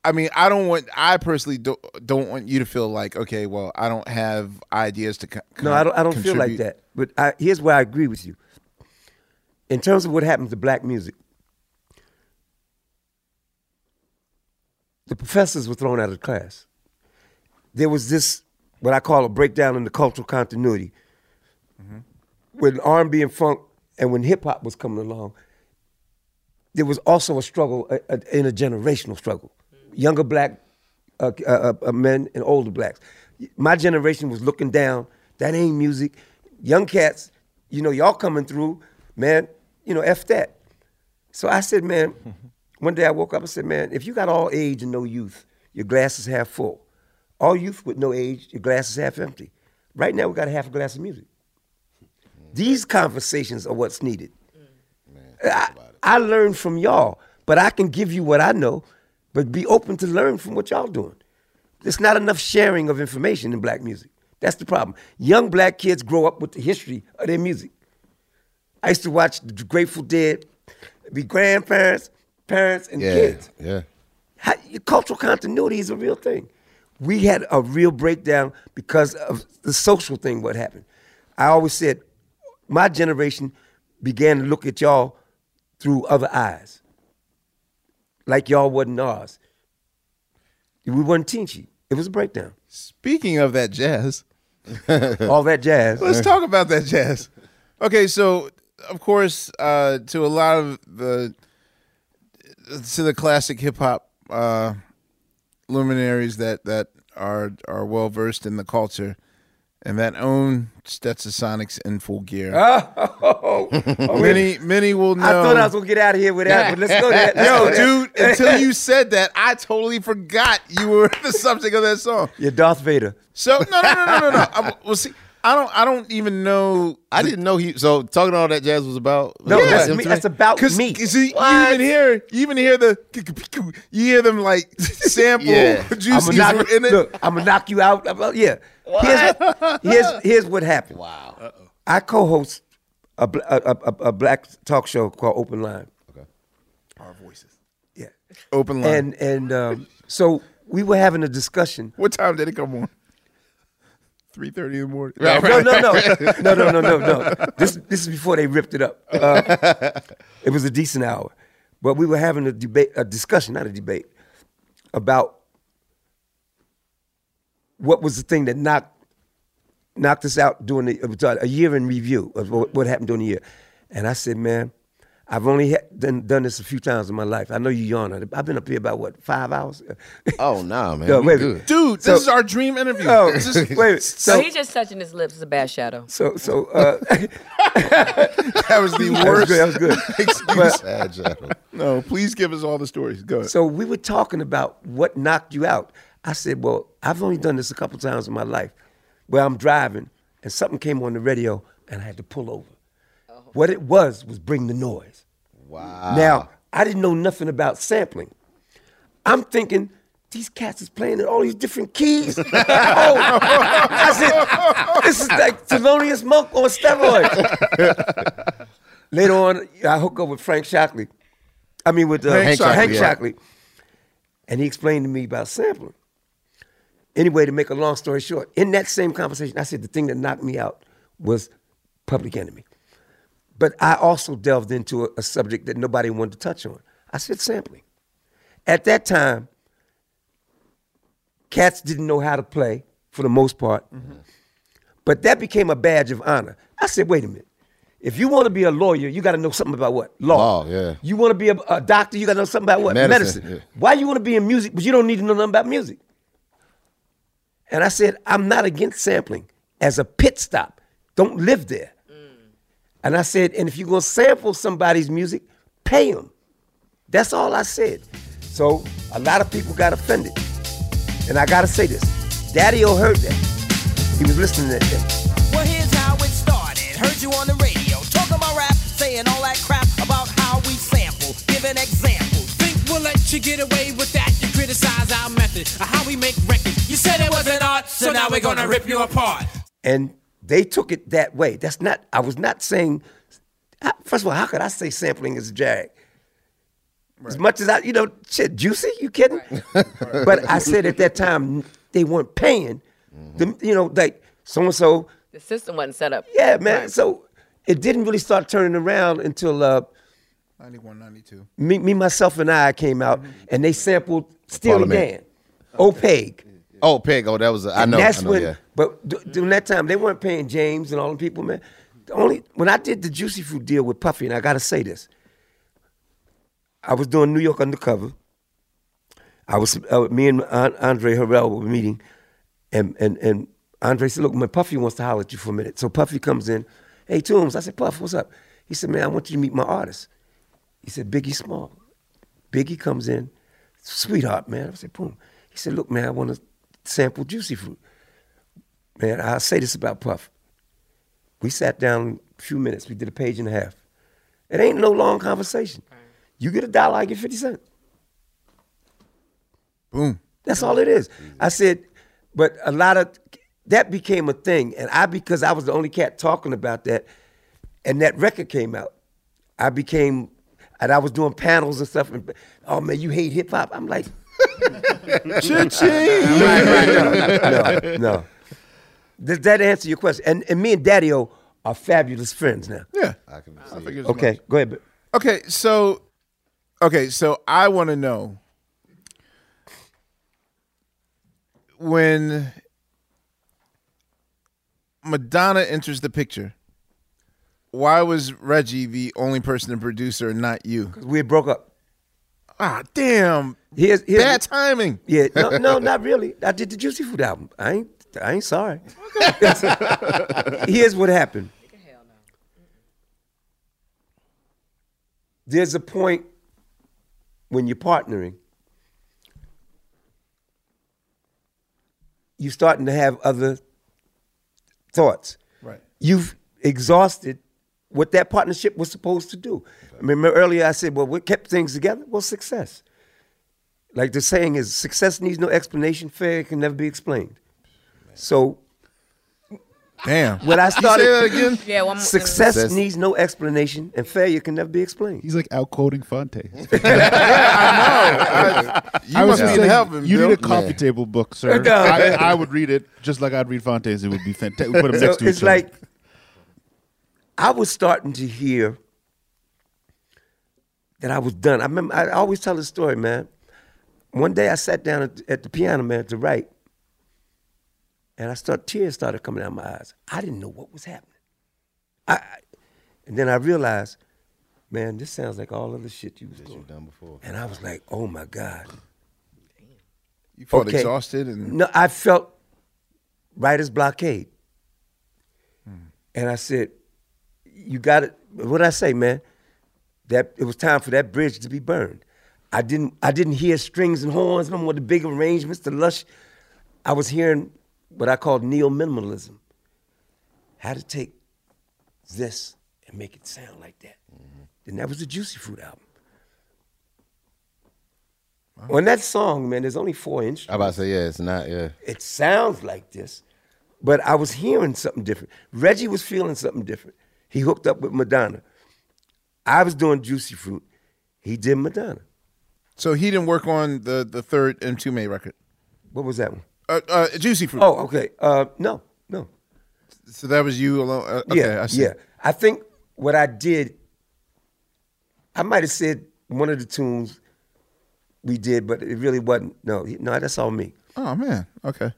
[0.04, 3.46] I mean, I don't want I personally don't don't want you to feel like okay,
[3.46, 5.98] well, I don't have ideas to co- No, I don't.
[5.98, 6.80] I don't feel like that.
[6.94, 8.36] But I, here's where I agree with you.
[9.68, 11.14] In terms of what happens to black music,
[15.08, 16.67] the professors were thrown out of class.
[17.78, 18.42] There was this
[18.80, 20.92] what I call a breakdown in the cultural continuity.
[22.52, 23.60] When R&B and funk
[23.98, 25.32] and when hip hop was coming along,
[26.74, 29.52] there was also a struggle, a, a, intergenerational struggle.
[29.94, 30.60] Younger black
[31.20, 32.98] uh, uh, uh, men and older blacks.
[33.56, 35.06] My generation was looking down.
[35.38, 36.16] That ain't music.
[36.60, 37.30] Young cats,
[37.68, 38.80] you know, y'all coming through,
[39.14, 39.46] man.
[39.84, 40.56] You know, f that.
[41.30, 42.12] So I said, man.
[42.80, 45.04] one day I woke up and said, man, if you got all age and no
[45.04, 46.80] youth, your glass is half full.
[47.40, 49.50] All youth with no age, your glass is half empty.
[49.94, 51.24] Right now, we got a half a glass of music.
[52.54, 54.32] These conversations are what's needed.
[55.44, 55.70] I,
[56.02, 58.82] I learned from y'all, but I can give you what I know,
[59.32, 61.14] but be open to learn from what y'all doing.
[61.82, 64.10] There's not enough sharing of information in black music.
[64.40, 64.96] That's the problem.
[65.18, 67.70] Young black kids grow up with the history of their music.
[68.82, 70.44] I used to watch the Grateful Dead,
[71.12, 72.10] be grandparents,
[72.46, 73.50] parents, and Yeah, kids.
[73.60, 73.82] yeah.
[74.36, 76.48] How, your cultural continuity is a real thing.
[77.00, 80.84] We had a real breakdown because of the social thing, what happened.
[81.36, 82.00] I always said,
[82.68, 83.52] my generation
[84.02, 85.16] began to look at y'all
[85.78, 86.82] through other eyes.
[88.26, 89.38] Like y'all wasn't ours.
[90.84, 91.68] We weren't teaching.
[91.90, 92.54] It was a breakdown.
[92.66, 94.24] Speaking of that jazz,
[95.20, 96.00] all that jazz.
[96.00, 97.30] Let's talk about that jazz.
[97.80, 98.50] Okay, so
[98.90, 101.34] of course, uh, to a lot of the
[102.92, 104.74] to the classic hip hop uh,
[105.68, 109.16] luminaries that that are are well versed in the culture
[109.82, 112.52] and that own Stetsasonic's in full gear.
[112.54, 115.24] Oh, oh many many will know.
[115.24, 117.32] I thought I was gonna get out of here with that, but let's go there.
[117.44, 121.98] Yo, dude, until you said that, I totally forgot you were the subject of that
[121.98, 122.30] song.
[122.38, 123.14] You're Darth Vader.
[123.32, 124.46] So no, no, no, no, no, no.
[124.52, 125.12] I, well, see,
[125.44, 126.98] I don't, I don't even know.
[127.12, 127.74] I didn't know he.
[127.78, 129.36] So talking all that jazz was about.
[129.46, 130.02] No, was that's him me.
[130.04, 130.14] today?
[130.14, 130.92] That's about Cause, me.
[130.92, 131.34] 'cause see, you
[131.66, 132.96] even hear, you even hear the,
[133.90, 135.84] you hear them like sample Yeah.
[135.90, 136.92] I'm gonna knock, in it.
[136.92, 138.06] look, I'm gonna knock you out.
[138.08, 138.56] I'm- yeah.
[139.02, 140.98] Here's, here's here's what happened.
[140.98, 141.36] Wow.
[141.40, 141.68] Uh-oh.
[141.86, 142.62] I co-host
[143.18, 145.88] a, a, a, a- a black talk show called Open Line.
[146.10, 146.26] Okay.
[146.98, 147.56] Our voices.
[147.94, 148.06] Yeah.
[148.52, 148.94] Open line.
[148.94, 151.92] And and um, so we were having a discussion.
[151.96, 152.88] what time did it come on?
[154.38, 155.16] three thirty in the morning.
[155.18, 157.46] Right, no, right, no, no, no, no, no, no, no.
[157.58, 159.02] This this is before they ripped it up.
[159.12, 160.00] Uh,
[160.44, 161.32] it was a decent hour,
[161.82, 164.06] but we were having a debate, a discussion, not a debate,
[164.94, 165.40] about
[167.78, 168.94] what was the thing that knocked
[169.96, 173.26] knocked us out during the uh, a year in review of what happened during the
[173.26, 173.42] year,
[173.90, 174.70] and I said, man,
[175.30, 177.50] I've only ha- done, done this a few times in my life.
[177.50, 178.14] I know you yawn.
[178.32, 179.82] I've been up here about what five hours.
[180.38, 181.06] Oh nah, man.
[181.08, 181.48] No, wait good.
[181.52, 181.66] minute.
[181.66, 183.08] Dude, So- this is our dream interview.
[183.08, 184.02] Oh, This is- wait.
[184.02, 185.34] So, So, he's just touching his lips.
[185.34, 186.04] It's a bad shadow.
[186.06, 186.98] so, so uh,
[187.74, 189.48] that was the that was worst.
[189.48, 189.58] good.
[189.58, 190.56] That was good.
[190.56, 191.48] But- Sad shadow.
[191.72, 193.22] No, please give us all the stories.
[193.22, 193.50] Go ahead.
[193.50, 195.92] So we were talking about what knocked you out.
[196.24, 198.70] I said, Well, I've only done this a couple times in my life
[199.26, 200.10] where I'm driving
[200.42, 202.68] and something came on the radio and I had to pull over.
[203.54, 205.24] What it was was bring the noise.
[205.66, 206.16] Wow.
[206.16, 208.34] Now, I didn't know nothing about sampling.
[209.26, 209.90] I'm thinking,
[210.30, 212.38] these cats is playing in all these different keys.
[212.38, 218.66] oh, I said, this is like Thelonious Monk on steroids.
[219.10, 221.08] Later on, I hook up with Frank Shocklee.
[221.86, 223.32] I mean, with uh, Hank Hank, Shocklee, Hank yeah.
[224.48, 225.94] And he explained to me about sampling.
[227.16, 230.06] Anyway, to make a long story short, in that same conversation, I said the thing
[230.06, 230.84] that knocked me out
[231.18, 231.50] was
[232.06, 232.64] Public Enemy.
[233.58, 236.80] But I also delved into a, a subject that nobody wanted to touch on.
[237.12, 237.82] I said sampling.
[238.66, 239.48] At that time,
[241.50, 244.18] cats didn't know how to play for the most part, mm-hmm.
[245.04, 246.56] but that became a badge of honor.
[246.80, 247.46] I said, wait a minute.
[248.00, 250.14] If you want to be a lawyer, you got to know something about what?
[250.20, 250.36] Law.
[250.36, 250.94] Law, yeah.
[251.02, 252.94] You want to be a, a doctor, you got to know something about what?
[252.94, 253.50] Medicine, Medicine.
[253.50, 253.78] yeah.
[253.80, 255.66] Why you want to be in music, but you don't need to know nothing about
[255.66, 255.98] music?
[257.70, 260.80] And I said, I'm not against sampling as a pit stop.
[261.16, 261.92] Don't live there.
[263.04, 265.42] And I said, and if you're gonna sample somebody's music,
[265.84, 266.30] pay them.
[267.08, 268.02] That's all I said.
[268.40, 270.32] So a lot of people got offended.
[271.28, 272.02] And I gotta say this.
[272.52, 273.34] Daddy O heard that.
[274.18, 275.50] He was listening to that.
[275.52, 276.96] Well, here's how it started.
[276.96, 280.74] Heard you on the radio talking about rap, saying all that crap about how we
[280.74, 282.50] sample, giving examples.
[282.58, 284.34] Think we'll let you get away with that?
[284.42, 286.90] You criticize our method how we make records.
[286.90, 289.44] You said it wasn't art, so now we're gonna rip you apart.
[289.84, 290.14] And
[290.48, 291.56] they took it that way.
[291.56, 293.02] That's not, I was not saying,
[294.04, 295.90] first of all, how could I say sampling is a jag?
[297.26, 299.40] As much as I, you know, shit, juicy, you kidding?
[299.74, 302.80] but I said at that time, they weren't paying,
[303.36, 306.26] the, you know, like so and so, The system wasn't set up.
[306.32, 306.82] yeah, man.
[306.82, 306.90] Right.
[306.90, 307.24] So
[307.66, 309.82] it didn't really start turning around until uh,
[310.60, 311.46] 91, 92.
[311.58, 315.00] me, me, myself, and I came out and they sampled Steely Parliament.
[315.00, 315.24] Dan,
[315.80, 316.44] Opaque.
[316.80, 317.26] Oh, Peg.
[317.26, 317.66] Oh, that was.
[317.66, 317.96] A, I And know.
[317.98, 318.54] that's I know, when, yeah.
[318.78, 321.60] But during that time, they weren't paying James and all the people, man.
[322.06, 324.84] The only when I did the Juicy Fruit deal with Puffy, and I gotta say
[324.84, 325.08] this,
[326.84, 328.12] I was doing New York Undercover.
[329.48, 332.00] I was uh, me and An- Andre Harrell were meeting,
[332.70, 333.48] and and and
[333.82, 336.20] Andre said, "Look, man, Puffy wants to holler at you for a minute." So Puffy
[336.20, 336.64] comes in,
[337.08, 338.30] "Hey, Toombs." I said, "Puff, what's up?"
[338.64, 340.06] He said, "Man, I want you to meet my artist."
[340.84, 341.72] He said, "Biggie Small."
[342.52, 343.30] Biggie comes in,
[343.82, 344.70] sweetheart, man.
[344.70, 345.16] I said, "Boom."
[345.50, 346.40] He said, "Look, man, I want to
[346.84, 347.80] sample Juicy Fruit."
[349.00, 350.30] Man, I'll say this about Puff.
[351.40, 352.88] We sat down a few minutes.
[352.88, 353.74] We did a page and a half.
[354.50, 355.82] It ain't no long conversation.
[356.38, 357.70] You get a dollar, I get 50 cents.
[359.90, 360.20] Boom.
[360.44, 361.08] That's all it is.
[361.40, 361.84] I said,
[362.34, 363.18] but a lot of
[363.66, 364.74] that became a thing.
[364.76, 367.06] And I, because I was the only cat talking about that,
[367.84, 368.94] and that record came out,
[369.58, 370.30] I became,
[370.80, 372.10] and I was doing panels and stuff.
[372.10, 372.32] And,
[372.66, 373.70] oh man, you hate hip hop?
[373.72, 374.06] I'm like,
[375.40, 375.88] Cha-ching.
[376.40, 378.24] right, right, no, no, no.
[379.22, 380.24] Does that answer your question?
[380.26, 381.30] And, and me and Daddy O
[381.64, 382.82] are fabulous friends now.
[382.94, 383.14] Yeah.
[383.26, 383.84] I can I see.
[383.84, 384.40] figured as Okay, much.
[384.48, 384.78] go ahead.
[385.14, 386.02] Okay, so
[386.82, 388.38] okay, so I want to know
[391.78, 392.52] when
[395.04, 396.54] Madonna enters the picture,
[397.70, 400.92] why was Reggie the only person to produce her and not you?
[401.02, 401.72] We broke up.
[402.60, 403.56] Ah, damn.
[403.76, 404.98] Here's, here's Bad timing.
[405.06, 406.34] Yeah, no, no, not really.
[406.42, 407.50] I did the Juicy Fruit album.
[407.58, 407.88] I ain't,
[408.22, 408.80] I ain't sorry.
[410.66, 411.50] Here's what happened.
[415.46, 416.26] There's a point
[417.48, 418.34] when you're partnering,
[422.36, 423.58] you're starting to have other
[424.92, 425.38] thoughts.
[425.62, 425.80] Right.
[425.98, 427.38] You've exhausted
[427.88, 429.64] what that partnership was supposed to do.
[429.98, 432.04] Remember earlier I said, well, what kept things together?
[432.06, 432.82] Well, success.
[433.94, 437.36] Like the saying is, success needs no explanation, failure can never be explained.
[438.20, 438.58] So,
[440.04, 440.40] damn.
[440.40, 441.58] When I You say started, that again?
[441.66, 442.72] Yeah, one more- success Success.
[442.72, 445.22] needs no explanation, and failure can never be explained.
[445.22, 446.50] He's like out quoting Phonte.
[449.08, 450.04] You I was must just be saying, helping.
[450.04, 450.28] You Bill.
[450.30, 451.62] need a coffee table book, sir.
[451.62, 451.72] No.
[451.74, 454.02] I, I would read it just like I'd read Phonte's.
[454.04, 454.72] It would be fantastic.
[454.72, 455.52] Put them So next to it's each other.
[455.52, 455.72] like
[457.38, 458.78] I was starting to hear
[461.00, 461.60] that I was done.
[461.60, 463.28] I remember I always tell the story, man.
[464.10, 466.48] One day I sat down at, at the piano, man, to write,
[468.18, 469.94] and I start tears started coming out of my eyes.
[470.10, 471.14] I didn't know what was happening.
[472.06, 472.20] I,
[473.06, 473.96] and then I realized,
[474.70, 476.62] man, this sounds like all of the shit you was doing.
[476.62, 477.20] done before.
[477.22, 478.66] And I was like, oh my god.
[480.36, 480.78] You felt Okay.
[480.78, 482.32] exhausted and No, I felt
[483.36, 484.28] writer's blockade.
[485.64, 485.74] Hmm.
[486.14, 486.70] And I said,
[487.44, 488.18] you got it.
[488.32, 489.20] What did I say, man?
[490.08, 492.04] That it was time for that bridge to be burned.
[492.52, 496.04] I didn't I didn't hear strings and horns, no more the big arrangements, the lush.
[496.86, 497.50] I was hearing
[497.88, 499.38] what I called neo minimalism.
[500.58, 501.14] How to take
[502.14, 503.96] this and make it sound like that.
[504.12, 504.42] Mm-hmm.
[504.66, 505.80] And that was the Juicy Fruit album.
[508.70, 511.48] On that song, man, there's only four instruments I about to say yeah, it's not
[511.48, 511.68] yeah.
[511.86, 513.22] it sounds like this,
[513.80, 515.30] but I was hearing something different.
[515.52, 516.96] Reggie was feeling something different.
[517.28, 518.42] He hooked up with Madonna.
[519.46, 520.64] I was doing Juicy Fruit.
[521.20, 522.00] He did Madonna.
[522.76, 525.34] so he didn't work on the the third Mtume record.
[525.92, 526.42] What was that one?
[526.68, 527.62] Uh, uh, Juicy Fruit.
[527.62, 528.10] Oh, okay.
[528.18, 529.28] Uh, no, no.
[530.06, 531.04] so that was you alone.
[531.08, 531.82] Uh, okay, yeah, I see.
[531.82, 531.94] yeah.
[532.22, 532.62] I think
[532.96, 533.74] what I did,
[535.34, 537.20] I might have said one of the tunes
[538.22, 539.56] we did, but it really wasn't.
[539.64, 540.74] No, no, that's all me.
[540.96, 541.46] Oh man.
[541.64, 541.92] Okay.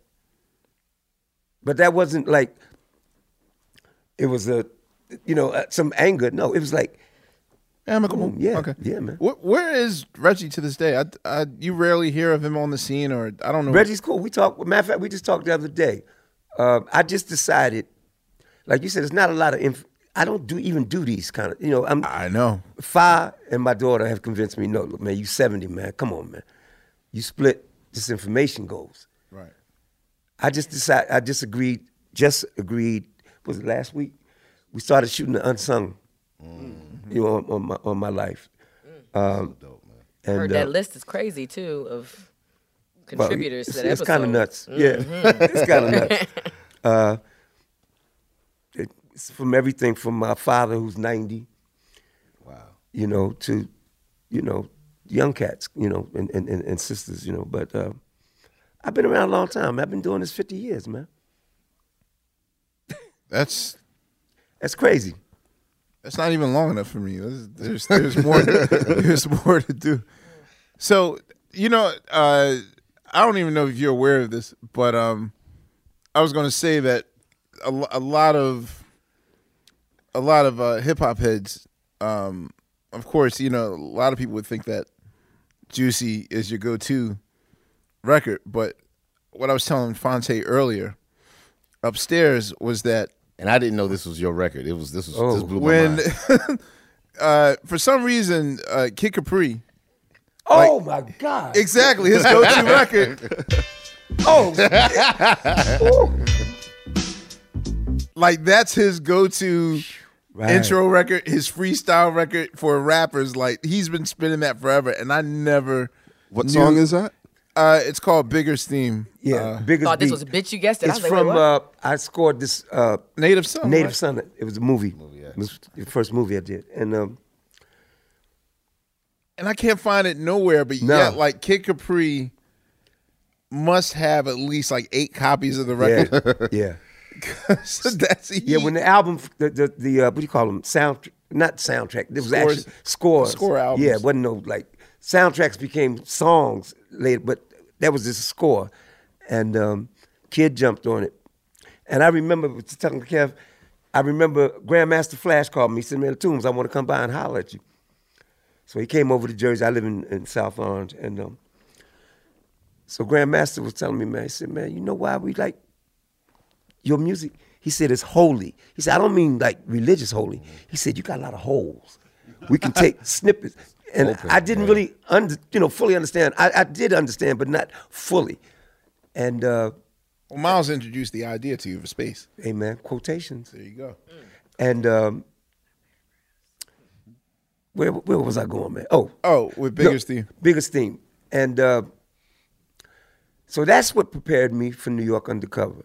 [1.64, 2.54] But that wasn't like
[4.18, 4.66] it was a,
[5.24, 6.30] you know, uh, some anger.
[6.30, 6.99] No, it was like
[7.86, 8.28] Amicable.
[8.30, 8.74] Boom, yeah, Okay.
[8.82, 9.16] yeah, man.
[9.16, 10.96] Wh- where is Reggie to this day?
[10.96, 13.72] I, I, you rarely hear of him on the scene, or I don't know.
[13.72, 14.18] Reggie's cool.
[14.20, 14.64] We talked.
[14.66, 16.02] Matter of fact, we just talked the other day.
[16.58, 17.86] Um, I just decided,
[18.66, 19.60] like you said, it's not a lot of.
[19.60, 21.60] Inf- I don't do even do these kind of.
[21.60, 22.04] You know, I'm.
[22.04, 22.62] I know.
[22.80, 24.66] Fi and my daughter have convinced me.
[24.66, 25.92] No, look, man, you 70, man.
[25.92, 26.42] Come on, man.
[27.12, 27.68] You split.
[27.92, 29.08] This information goes.
[29.30, 29.52] Right.
[30.38, 31.10] I just decided.
[31.10, 31.80] I just agreed.
[32.14, 33.06] Just agreed.
[33.46, 34.12] Was it last week?
[34.72, 35.96] We started shooting the unsung.
[37.10, 38.48] You know, on, on my on my life.
[39.14, 39.56] Um,
[40.24, 42.30] and, Heard uh, that list is crazy too of
[43.12, 44.68] well, contributors it's, to that It's kind of nuts.
[44.70, 45.40] Yeah, Mhm.
[45.40, 46.26] it's kind of nuts.
[46.82, 47.18] Uh,
[48.74, 51.46] it's from everything from my father, who's ninety.
[52.42, 52.68] Wow.
[52.92, 53.68] You know, to
[54.30, 54.66] you know,
[55.06, 55.68] young cats.
[55.74, 57.26] You know, and and, and, and sisters.
[57.26, 57.92] You know, but uh,
[58.82, 59.78] I've been around a long time.
[59.78, 61.06] I've been doing this fifty years, man.
[63.28, 63.76] That's
[64.58, 65.14] that's crazy.
[66.02, 67.18] That's not even long enough for me.
[67.18, 70.02] There's there's, more there's more to do.
[70.78, 71.18] So
[71.52, 72.56] you know, uh,
[73.12, 75.32] I don't even know if you're aware of this, but um,
[76.14, 77.06] I was going to say that
[77.64, 78.84] a, a lot of
[80.14, 81.68] a lot of uh, hip hop heads,
[82.00, 82.50] um,
[82.92, 84.86] of course, you know, a lot of people would think that
[85.68, 87.18] Juicy is your go to
[88.02, 88.76] record, but
[89.32, 90.96] what I was telling Phonte earlier
[91.82, 93.10] upstairs was that
[93.40, 94.66] And I didn't know this was your record.
[94.66, 96.60] It was this was Oh, this blew my when mind.
[97.20, 99.62] uh, for some reason uh, Kid Capri.
[100.46, 101.56] Oh my God!
[101.56, 103.64] Exactly his go-to record.
[104.26, 104.52] Oh,
[108.14, 109.80] like that's his go-to
[110.32, 110.50] Right.
[110.52, 113.34] intro record, his freestyle record for rappers.
[113.34, 115.90] Like he's been spinning that forever, and I never.
[116.30, 117.12] What knew- song is that?
[117.56, 119.06] Uh, it's called Bigger's Theme.
[119.22, 120.12] Yeah, Uh, biggest Thought this beat.
[120.12, 120.52] was a bitch.
[120.52, 120.88] You guessed it.
[120.88, 121.26] I It's was from.
[121.26, 121.36] wait, what?
[121.36, 123.68] uh, I scored this uh, Native Son.
[123.68, 123.94] Native right?
[123.94, 124.18] Son.
[124.38, 124.92] It was a movie.
[124.96, 127.18] movie It was the first movie I did, and um,
[129.38, 130.64] and I can't find it nowhere.
[130.64, 130.96] But No.
[130.96, 132.30] yet, like Kid Capri
[133.50, 136.48] must have at least like eight copies of the record.
[136.52, 136.74] yeah,
[137.64, 138.58] so that's yeah.
[138.58, 140.62] When the album, the the, the uh, what do you call them?
[140.62, 142.06] Sound, not soundtrack.
[142.10, 142.58] It was Scores.
[142.58, 143.30] actually scores.
[143.32, 143.84] Score albums.
[143.86, 144.66] Yeah, it wasn't no like
[145.02, 147.40] soundtracks became songs later, but
[147.80, 148.70] that was a score,
[149.28, 149.88] and um,
[150.30, 151.14] Kid jumped on it,
[151.86, 153.32] And I remember telling Kev,
[153.92, 155.78] I remember Grandmaster Flash called me.
[155.78, 157.60] He said, "Man, the Toombs, I want to come by and holler at you."
[158.66, 159.64] So he came over to Jersey.
[159.64, 161.38] I live in, in South Orange, and um,
[162.86, 165.56] so Grandmaster was telling me, man, he said, "Man, you know why we like
[166.82, 170.76] your music?" He said, "It's holy." He said, "I don't mean like religious holy." He
[170.76, 171.98] said, "You got a lot of holes.
[172.48, 173.56] We can take snippets."
[173.94, 174.70] And Open, I didn't right.
[174.70, 176.34] really, under, you know, fully understand.
[176.38, 178.38] I, I did understand, but not fully.
[179.14, 179.72] And uh,
[180.30, 182.28] Well, Miles introduced the idea to you of a space.
[182.46, 182.78] Amen.
[182.82, 183.50] Quotations.
[183.50, 183.96] There you go.
[184.58, 185.24] And um,
[187.72, 188.86] where where was I going, man?
[188.90, 190.28] Oh, Oh, with biggest no, theme.
[190.42, 190.98] Biggest theme.
[191.32, 191.82] And uh,
[193.46, 195.84] so that's what prepared me for New York Undercover.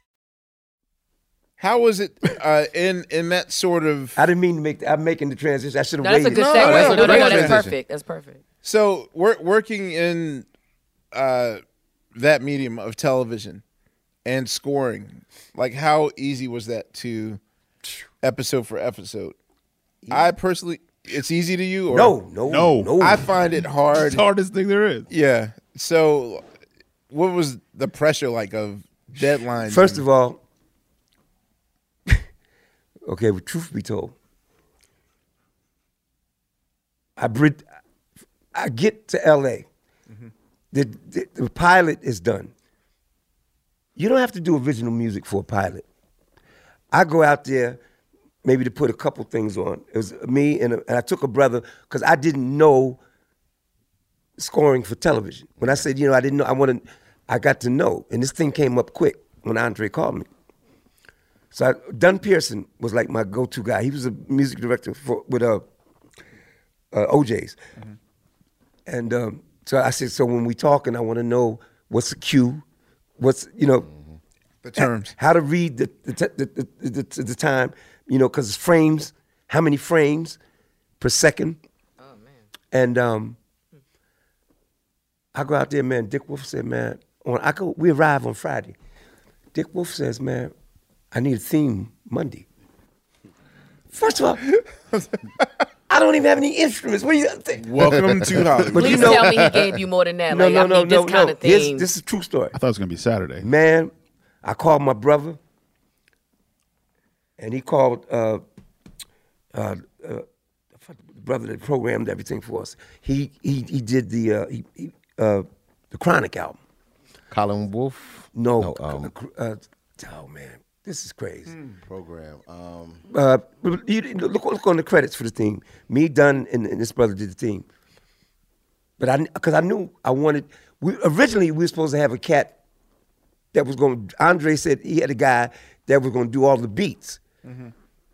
[1.61, 4.17] How was it uh, in in that sort of?
[4.17, 4.83] I didn't mean to make.
[4.87, 5.79] I'm making the transition.
[5.79, 6.35] I should have No, that's a waited.
[6.35, 6.55] good No, segue.
[6.55, 7.89] no, No, that's no, a no, that's perfect.
[7.89, 8.45] That's perfect.
[8.63, 10.45] So we're working in
[11.13, 11.57] uh,
[12.15, 13.61] that medium of television
[14.25, 15.23] and scoring.
[15.55, 17.39] Like, how easy was that to
[18.23, 19.33] episode for episode?
[20.09, 21.89] I personally, it's easy to you.
[21.91, 21.97] Or?
[21.97, 22.81] No, no, No.
[22.81, 23.01] no.
[23.03, 24.07] I find it hard.
[24.07, 25.03] It's the hardest thing there is.
[25.11, 25.49] Yeah.
[25.77, 26.43] So,
[27.09, 28.83] what was the pressure like of
[29.13, 29.73] deadlines?
[29.73, 30.40] First of all,
[33.07, 34.13] okay, but truth be told,
[37.17, 37.63] I brid-
[38.53, 39.65] I get to LA.
[40.09, 40.27] Mm-hmm.
[40.73, 42.53] The, the the pilot is done.
[43.95, 45.85] You don't have to do original music for a pilot.
[46.91, 47.79] I go out there
[48.43, 49.81] maybe to put a couple things on.
[49.93, 52.99] It was me and, a, and I took a brother because I didn't know
[54.37, 55.47] scoring for television.
[55.57, 56.81] When I said, you know, I didn't know, I wanted,
[57.29, 60.25] I got to know, and this thing came up quick when Andre called me.
[61.51, 63.83] So I, Dunn Pearson was like my go-to guy.
[63.83, 65.59] He was a music director for with uh,
[66.93, 67.55] uh, O'Jays,
[68.87, 72.15] and um, so I said, so when we talking, I want to know what's the
[72.15, 72.63] cue,
[73.17, 73.85] what's you know,
[74.63, 75.13] The terms.
[75.17, 77.73] how to read the the the, the, the, the, the time,
[78.07, 79.13] you know, because it's frames,
[79.47, 80.39] how many frames
[81.01, 81.57] per second.
[81.99, 82.33] Oh man!
[82.71, 83.37] And um,
[85.35, 86.07] I go out there, man.
[86.07, 87.73] Dick Wolf said, man, on I go.
[87.77, 88.75] We arrive on Friday.
[89.53, 90.53] Dick Wolf says, man,
[91.13, 92.47] I need a theme Monday.
[93.89, 94.37] First of all,
[95.89, 97.03] I don't even have any instruments.
[97.03, 97.65] What do you think?
[97.67, 98.73] Welcome to Hollywood.
[98.73, 100.37] But Please you know, tell me he gave you more than that.
[100.37, 101.33] No, like, no, I no, need no, this kind no.
[101.33, 101.77] of Here's- thing.
[101.77, 102.49] this is a true story.
[102.53, 103.41] I thought it was gonna be Saturday.
[103.41, 103.91] Man,
[104.43, 105.37] I called my brother,
[107.37, 108.39] and he called uh,
[109.53, 109.75] uh, uh,
[110.07, 110.25] the
[111.25, 112.77] brother that programmed everything for us.
[113.01, 115.43] He he he did the uh, he, he, uh,
[115.89, 116.57] the Chronic album.
[117.31, 118.29] Colin Wolfe.
[118.33, 119.55] No, No, um, uh,
[120.13, 121.51] oh man, this is crazy.
[121.87, 122.41] program.
[122.47, 123.37] Um, Uh,
[123.87, 125.61] you, look, look on the credits for the team.
[125.89, 127.63] Me, Dunn, and, and this brother did the team.
[128.99, 130.45] But I, because I knew I wanted.
[130.79, 132.59] We originally we were supposed to have a cat
[133.53, 134.07] that was going.
[134.07, 135.49] to Andre said he had a guy
[135.87, 137.19] that was going to do all the beats.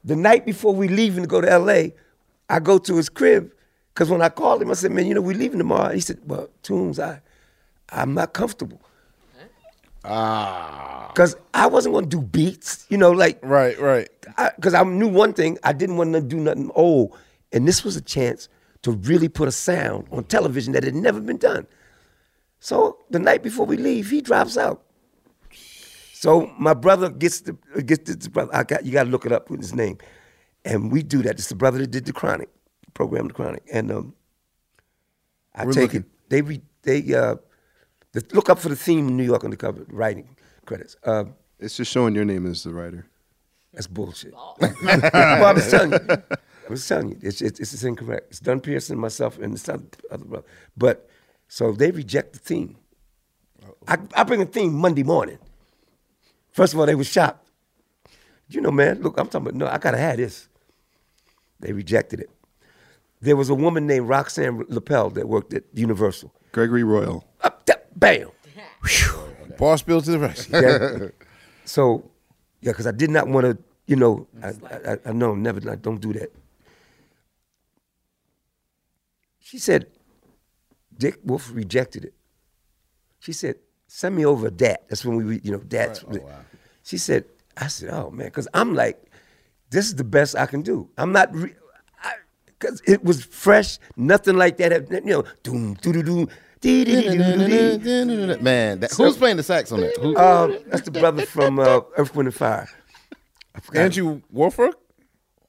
[0.03, 1.93] The night before we leaving to go to L.A.,
[2.49, 3.51] I go to his crib
[3.93, 6.19] because when I called him, I said, "Man, you know we leaving tomorrow." He said,
[6.25, 7.21] "Well, Tunes, I,
[7.89, 8.81] I'm not comfortable."
[10.07, 11.11] Ah.
[11.13, 14.07] Because I wasn't going to do beats, you know, like right, right.
[14.55, 17.17] Because I, knew one thing, I didn't want to do nothing old,
[17.51, 18.49] and this was a chance
[18.83, 21.65] to really put a sound on television that had never been done.
[22.59, 24.83] So the night before we leave, he drops out.
[26.13, 27.53] So my brother gets the
[27.83, 28.55] gets the brother.
[28.55, 29.97] I got you got to look it up with his name,
[30.65, 31.33] and we do that.
[31.33, 32.49] It's the brother that did the Chronic
[32.93, 34.15] program, the Chronic, and um,
[35.53, 36.01] I We're take looking.
[36.01, 36.29] it.
[36.29, 37.35] They re, they uh,
[38.33, 40.27] look up for the theme in New York Undercover, writing
[40.65, 40.95] credits.
[41.03, 41.25] Uh,
[41.59, 43.05] It's just showing your name as the writer.
[43.73, 44.33] that's bullshit.
[44.59, 45.99] well, I'm just telling you.
[46.69, 47.17] I'm just telling you.
[47.21, 48.27] It's, it's, it's incorrect.
[48.29, 50.45] It's Dunn Pearson, myself, and this other, other brother.
[50.75, 51.09] But,
[51.47, 52.77] so they reject the theme.
[53.87, 55.37] I, I bring a theme Monday morning.
[56.51, 57.47] First of all, they were shocked.
[58.49, 60.47] You know, man, look, I'm talking about, no, I got to have this.
[61.59, 62.29] They rejected it.
[63.21, 66.33] There was a woman named Roxanne Lapel that worked at Universal.
[66.51, 67.25] Gregory Royal.
[67.97, 68.29] Bam.
[69.57, 70.49] Boss bill to the rest.
[70.51, 71.07] Yeah.
[71.65, 72.09] so,
[72.61, 75.75] yeah, because I did not want to, you know, I, I, I know never, I
[75.75, 76.31] don't do that.
[79.39, 79.87] She said,
[80.95, 82.13] Dick Wolf rejected it.
[83.19, 83.55] She said,
[83.87, 84.87] send me over that.
[84.89, 86.03] That's when we, re- you know, that's.
[86.03, 86.19] Oh,
[86.83, 87.25] she said,
[87.55, 89.01] I said, oh man, because I'm like,
[89.69, 90.89] this is the best I can do.
[90.97, 91.33] I'm not,
[92.45, 94.89] because it was fresh, nothing like that.
[94.91, 96.27] You know, doom, doo doo doo.
[98.41, 99.97] Man, that, who's playing the sax on that?
[99.97, 102.67] Who, Um, that's the brother from uh, Earth, Wind, and Fire.
[103.55, 103.81] I forgot.
[103.81, 104.79] Andrew Woolfolk?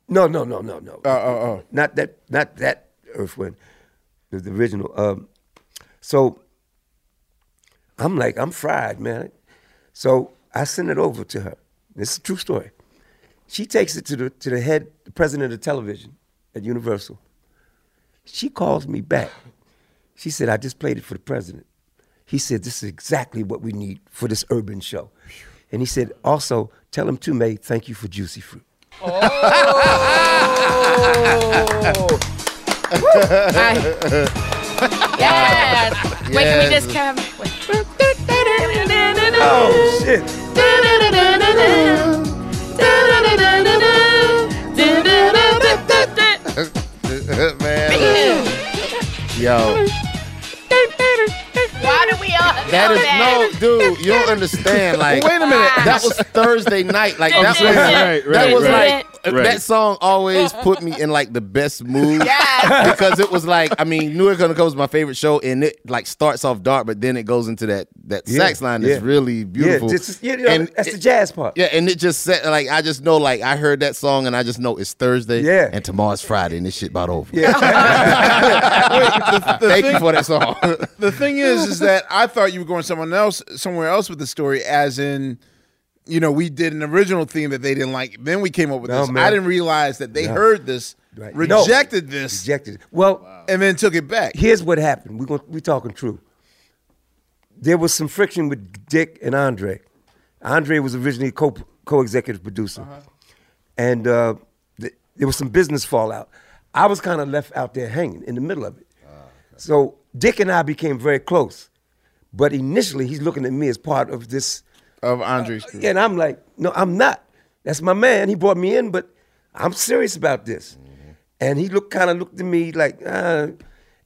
[0.09, 1.01] No, no, no, no, no.
[1.05, 1.63] Oh, oh, oh.
[1.71, 3.57] Not that, not that Earth, Wind.
[4.31, 4.93] The, the original.
[4.97, 5.29] Um,
[6.01, 6.41] so
[7.99, 9.31] I'm like, I'm fried, man.
[9.93, 11.57] So I send it over to her.
[11.95, 12.71] This is a true story.
[13.49, 16.17] She takes it to the to the head, the president of television
[16.55, 17.19] at Universal.
[18.25, 19.31] She calls me back.
[20.19, 21.65] She said, I just played it for the president.
[22.27, 25.11] He said, This is exactly what we need for this urban show.
[25.71, 28.65] And he said, Also, tell him to May, thank you for Juicy Fruit.
[29.01, 29.21] Oh!
[35.21, 35.95] yes.
[36.31, 36.85] Wait, can we Yes.
[36.85, 37.17] just come?
[39.41, 40.25] Oh, shit.
[47.61, 47.93] man.
[47.93, 48.18] Uh,
[49.39, 49.57] Yo.
[51.81, 52.35] Why do we
[52.71, 53.99] That is no, dude.
[54.01, 54.99] You don't understand.
[55.09, 55.71] Like, Wait a minute.
[55.85, 57.19] That was Thursday night.
[57.19, 59.45] Like that was Right, right, that was like Right.
[59.45, 63.85] that song always put me in like the best mood because it was like I
[63.85, 67.01] mean, New York Undercover was my favorite show, and it like starts off dark, but
[67.01, 69.07] then it goes into that that Yeah, sax line that's yeah.
[69.07, 69.89] really beautiful.
[69.89, 71.59] Yeah, is- yeah, you know, that's the jazz part.
[71.59, 74.35] Yeah, and it just set like I just know like I heard that song and
[74.37, 75.43] I just know it's Thursday.
[75.43, 75.69] Yeah.
[75.73, 77.31] and tomorrow's Friday and this shit about over.
[77.37, 77.49] Wait, the-
[79.61, 80.57] the Thank you for that song.
[80.99, 84.19] the thing is, is that I thought you were going someone else, somewhere else with
[84.19, 85.39] the story, as in,
[86.07, 88.17] you know, we did an original theme that they didn't like.
[88.23, 89.11] Then we came up with No, this.
[89.11, 89.25] man.
[89.25, 90.35] I didn't realize that they No.
[90.35, 91.35] heard this, Right.
[91.35, 92.81] rejected this, Rejected it.
[92.91, 94.33] Well, and then took it back.
[94.35, 95.19] here's what happened.
[95.21, 96.21] We're going we talking true.
[97.61, 99.81] There was some friction with Dick and Andre.
[100.43, 102.87] Andre was originally co co-executive producer,
[103.77, 104.35] and uh,
[104.81, 106.29] th- there was some business fallout.
[106.75, 108.87] I was kind of left out there hanging in the middle of it.
[109.57, 111.69] So Dick and I became very close,
[112.33, 114.63] But initially, he's looking at me as part of this
[115.03, 115.81] of Andre's crew.
[115.85, 117.25] and I'm like, no, I'm not.
[117.65, 118.29] That's my man.
[118.29, 119.09] He brought me in, but
[119.55, 120.77] I'm serious about this.
[120.81, 121.11] Mm-hmm.
[121.41, 123.49] And he looked kind of looked at me like, uh,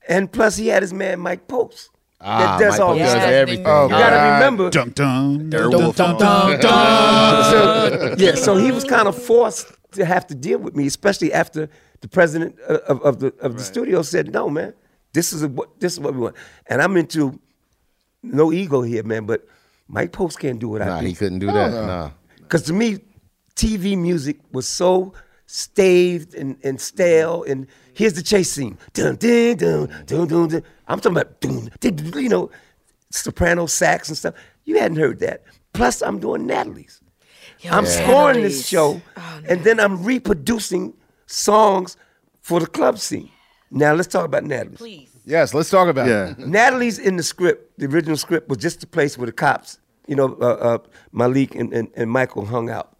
[0.08, 1.90] and plus he had his man Mike Post.
[2.20, 3.24] Ah, that does Mike all Post does stuff.
[3.24, 3.64] everything.
[3.66, 4.70] You Oh, gotta remember.
[4.70, 5.50] Dun dun.
[5.50, 10.34] Dun, dun, dun, dun, So, yeah, so he was kind of forced to have to
[10.34, 11.68] deal with me, especially after
[12.00, 14.74] the president of, of, of the of the studio said, "No, man,
[15.12, 16.36] this is a, what this is what we want."
[16.68, 17.40] And I'm into
[18.22, 19.46] no ego here, man, but
[19.88, 21.06] Mike Post can't do what I Nah, do.
[21.06, 21.70] he couldn't do that.
[21.72, 22.10] Nah.
[22.38, 22.98] Because to me,
[23.56, 25.12] TV music was so
[25.46, 27.44] staved and, and stale.
[27.44, 28.78] And here's the chase scene.
[28.94, 30.62] Dun, dun, dun, dun, dun, dun.
[30.88, 32.50] I'm talking about, dun, dun, dun, you know,
[33.10, 34.34] soprano sax and stuff.
[34.64, 35.42] You hadn't heard that.
[35.72, 37.00] Plus, I'm doing Natalie's.
[37.70, 37.90] I'm Yeah.
[37.90, 39.00] scoring this show,
[39.48, 40.94] and then I'm reproducing
[41.26, 41.96] songs
[42.40, 43.30] for the club scene.
[43.70, 44.78] Now, let's talk about Natalie's.
[44.78, 45.11] Please.
[45.24, 46.30] Yes, let's talk about Yeah.
[46.30, 46.38] it.
[46.38, 47.78] Natalie's in the script.
[47.78, 50.78] The original script was just the place where the cops, you know, uh, uh,
[51.12, 52.96] Malik and, and, and Michael hung out.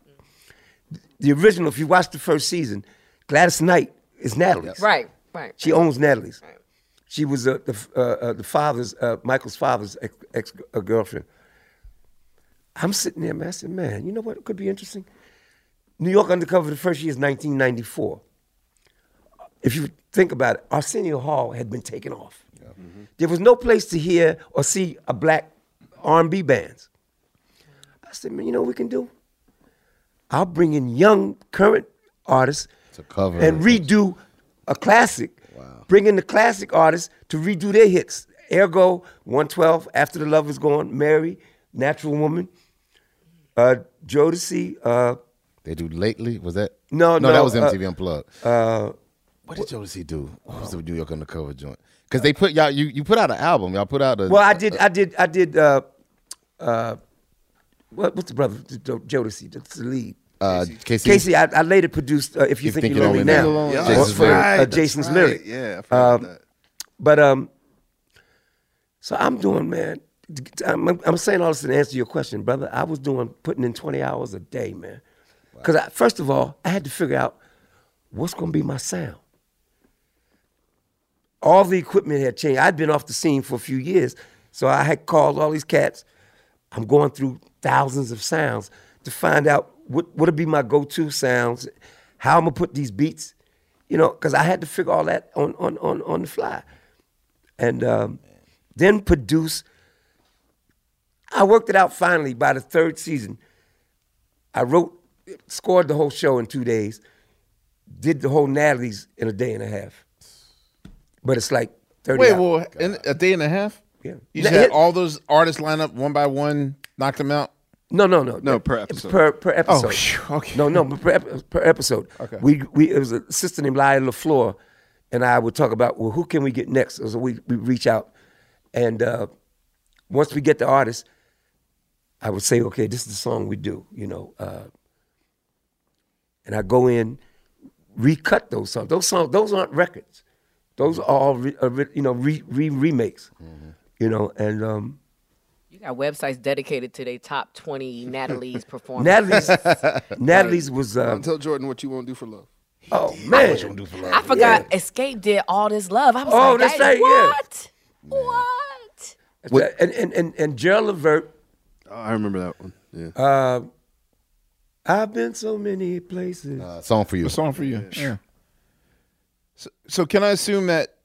[1.19, 2.85] The original, if you watch the first season,
[3.27, 4.81] Gladys Knight is Natalie's.
[4.81, 5.53] Right, right.
[5.57, 6.41] She owns Natalie's.
[7.09, 11.27] She was uh, the uh, uh, the father's uh, Michael's father's ex, ex uh, girlfriend.
[12.75, 13.49] I'm sitting there, man.
[13.49, 14.39] I said, man, you know what?
[14.39, 15.05] It could be interesting.
[15.99, 18.21] New York Undercover, the first year is 1994.
[19.63, 22.45] If you think about it, Arsenio Hall had been taken off.
[23.19, 25.53] There was no place to hear or see a black
[26.03, 26.89] R&B bands.
[28.05, 29.09] I said, man, you know what we can do?
[30.31, 31.87] I'll bring in young, current
[32.27, 33.39] artists To cover.
[33.39, 34.17] and redo
[34.67, 35.31] a classic.
[35.89, 38.27] Bring in the classic artists to redo their hits.
[38.53, 41.39] Ergo, 112, After the Love Is Gone, Mary,
[41.75, 42.49] Natural Woman,
[43.57, 45.17] uh, Jodeci, uh,
[45.65, 46.39] They do lately.
[46.39, 46.73] Was that?
[46.91, 48.29] No, no, no, that was uh, MTV Unplugged.
[48.45, 48.93] uh,
[49.59, 50.31] what did Jodeci do?
[50.45, 51.79] What was the New York Undercover joint?
[52.05, 52.71] Because they put y'all.
[52.71, 53.75] You you put out an album.
[53.75, 54.29] Y'all put out a.
[54.29, 55.81] well, I did, I did, I did, uh,
[56.61, 56.97] uh,
[57.91, 60.17] what, what's the brother, Jo- Jodeci, that's the lead.
[60.41, 61.09] Uh, K-Ci.
[61.09, 64.13] K-Ci, I, I later produced uh, "If You Think, You're Lonely Now" Yeah, for- that's
[64.13, 65.15] for, right, uh, Jason's right.
[65.15, 65.43] lyric.
[65.45, 66.39] Yeah, I forgot Um,
[66.99, 67.49] But um,
[69.01, 70.01] so I'm doing, man.
[70.67, 72.69] I'm, I'm saying all this to answer your question, brother.
[72.73, 75.01] I was doing putting in 20 hours a day, man.
[75.55, 77.37] Because first of all, I had to figure out
[78.11, 79.17] what's going to be my sound.
[81.43, 82.59] All the equipment had changed.
[82.59, 84.15] I'd been off the scene for a few years,
[84.53, 86.05] so I had called all these cats.
[86.71, 88.71] I'm going through thousands of sounds
[89.05, 91.69] to find out what what'll be my go-to sounds,
[92.19, 93.35] how I'm gonna put these beats,
[93.89, 96.63] you know, because I had to figure all that on on on on the fly,
[97.59, 98.19] and um,
[98.77, 99.65] then produce.
[101.35, 103.39] I worked it out finally by the third season.
[104.55, 104.93] I wrote,
[105.47, 107.01] scored the whole show in two days,
[108.01, 110.05] did the whole Natalie's in a day and a half.
[111.25, 111.71] But it's like
[112.05, 112.21] thirty.
[112.21, 112.41] Wait, hours.
[112.41, 113.81] well, in a day and a half?
[114.03, 114.15] Yeah.
[114.35, 117.31] You just Now, had it- all those artists line up one by one, knock them
[117.31, 117.53] out?
[117.91, 118.41] No, no, no.
[118.43, 119.11] No, per episode.
[119.11, 119.95] Per, per episode.
[120.31, 120.57] Oh, okay.
[120.57, 121.21] No, no, but per,
[121.51, 122.09] per episode.
[122.19, 122.39] Okay.
[122.41, 124.55] We, we, it was a sister named Lila LaFleur,
[125.13, 126.97] and I would talk about, well, who can we get next?
[126.97, 128.13] So we, we reach out.
[128.73, 129.27] And uh,
[130.09, 131.07] once we get the artist,
[132.23, 134.33] I would say, okay, this is the song we do, you know.
[134.39, 134.65] Uh,
[136.47, 137.19] and I go in,
[137.95, 138.89] recut those songs.
[138.89, 140.25] Those songs, those aren't records.
[140.77, 143.31] Those are all, re, uh, re- you know, re, re remakes,
[144.01, 144.99] you know, and um,
[145.71, 149.49] You got websites dedicated to their top 20 Natalie's performances.
[149.49, 152.47] Natalie's, Natalie's was, uh, Tell Jordan what you won't do for love.
[152.91, 153.51] oh man.
[154.13, 156.17] I forgot Xscape did all this love.
[156.17, 157.27] I was Oh, like, that's that- right, yeah.
[157.29, 157.73] What?
[158.09, 159.17] What?
[159.51, 159.75] What?
[159.81, 161.39] And, and, and, and Gerald Levert,
[161.91, 162.73] Oh, I remember that one.
[162.93, 163.09] Yeah.
[163.23, 163.61] uh,
[164.87, 166.61] I've been so many places.
[166.61, 167.27] Uh, song for you.
[167.27, 167.87] A song for you.
[167.93, 168.17] Yeah.
[169.63, 170.97] So, so can I assume that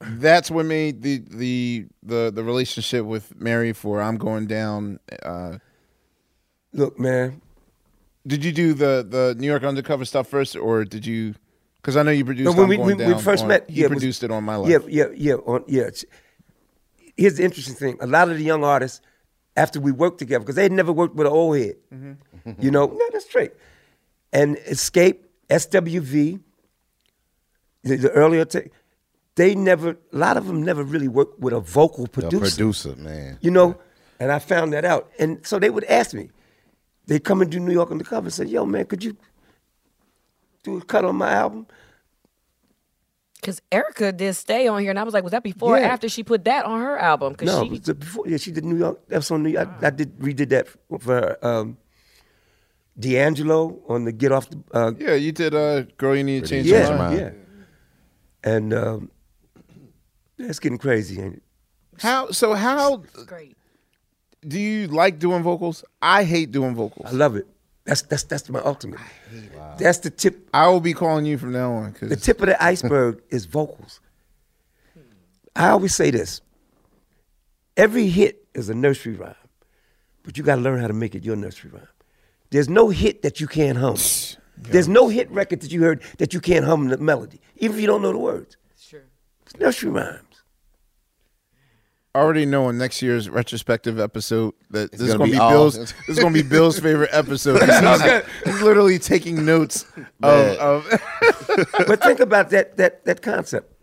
[0.00, 5.00] that's what made the the the the relationship with Mary for I'm going down?
[5.22, 5.58] Uh,
[6.72, 7.40] Look, man,
[8.26, 11.34] did you do the the New York undercover stuff first, or did you?
[11.76, 12.46] Because I know you produced.
[12.46, 14.22] No, when I'm we, going we down first on- met, you yeah, it was- produced
[14.22, 14.70] it on my life.
[14.70, 15.82] Yeah, yeah, yeah, on, yeah.
[15.82, 16.04] It's-
[17.16, 19.00] Here's the interesting thing: a lot of the young artists,
[19.56, 22.50] after we worked together, because they had never worked with an old head, Mm-hmm.
[22.60, 23.52] you know, no, that's straight.
[24.32, 25.18] And Xscape,
[25.48, 26.40] SWV,
[27.84, 28.60] the, the earlier, ta-
[29.36, 32.40] they never, a lot of them never really worked with a vocal The producer.
[32.40, 33.38] producer, man.
[33.40, 33.76] you know,
[34.20, 35.10] and I found that out.
[35.18, 36.30] And so they would ask me,
[37.06, 39.16] they come and do New York on Undercover and say, yo, man, could you
[40.62, 41.66] do a cut on my album?
[43.40, 46.08] Because Erykah did stay on here, and I was like, was that before or after
[46.08, 47.32] she put that on her album?
[47.34, 49.06] Because No, she it was the- before, yeah, she did New York.
[49.08, 49.68] That was on New York.
[49.82, 51.38] I, I did redid that for her.
[51.46, 51.76] Um,
[52.98, 54.62] D'Angelo on the Get Off the.
[54.72, 55.54] Uh, Yeah, you did.
[55.54, 57.18] Uh, girl, you need to change yeah, your mind.
[57.18, 57.30] yeah.
[58.44, 59.10] And um,
[60.38, 61.42] it's getting crazy, ain't it?
[61.98, 62.54] How so?
[62.54, 63.56] How great.
[64.46, 65.84] do you like doing vocals?
[66.02, 67.06] I hate doing vocals.
[67.06, 67.46] I love it.
[67.84, 69.00] That's that's that's my ultimate.
[69.78, 70.48] That's the tip.
[70.52, 71.92] I will be calling you from now on.
[71.94, 74.00] Cause The tip of the iceberg is vocals.
[75.56, 76.40] I always say this.
[77.76, 79.34] Every hit is a nursery rhyme,
[80.22, 81.88] but you got to learn how to make it your nursery rhyme.
[82.50, 83.96] There's no hit that you can't hum.
[84.56, 87.80] There's no hit record that you heard that you can't hum the melody, even if
[87.80, 88.56] you don't know the words.
[88.78, 89.02] Sure.
[89.42, 90.20] It's nursery rhymes.
[92.14, 95.74] already knowing next year's retrospective episode that this is gonna going to be be Bill's.
[95.76, 97.60] this is going to be Bill's favorite episode.
[97.62, 99.84] He's, he's literally taking notes
[100.22, 100.56] of.
[100.58, 101.02] Of
[101.86, 103.73] but think about that that that concept.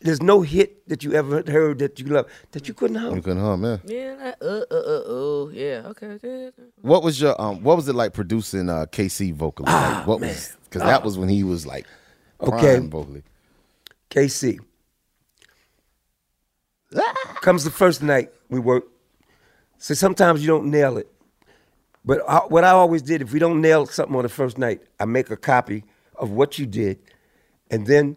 [0.00, 3.16] There's no hit that you ever heard that you love that you couldn't hum.
[3.16, 3.78] You couldn't hum, yeah.
[3.84, 6.18] Yeah, that, uh, uh, uh, oh, yeah, okay.
[6.22, 6.50] yeah.
[6.82, 7.62] What was your um?
[7.64, 9.72] What was it like producing uh K-Ci vocally?
[9.72, 11.86] like, what was because that was when he was like
[12.40, 12.78] Okay.
[12.78, 13.22] vocally.
[14.10, 14.60] K-Ci.
[17.40, 18.84] Comes the first night we work.
[19.78, 21.08] So sometimes you don't nail it.
[22.04, 24.80] But I, what I always did, if we don't nail something on the first night,
[24.98, 25.84] I make a copy
[26.16, 26.98] of what you did
[27.70, 28.16] and then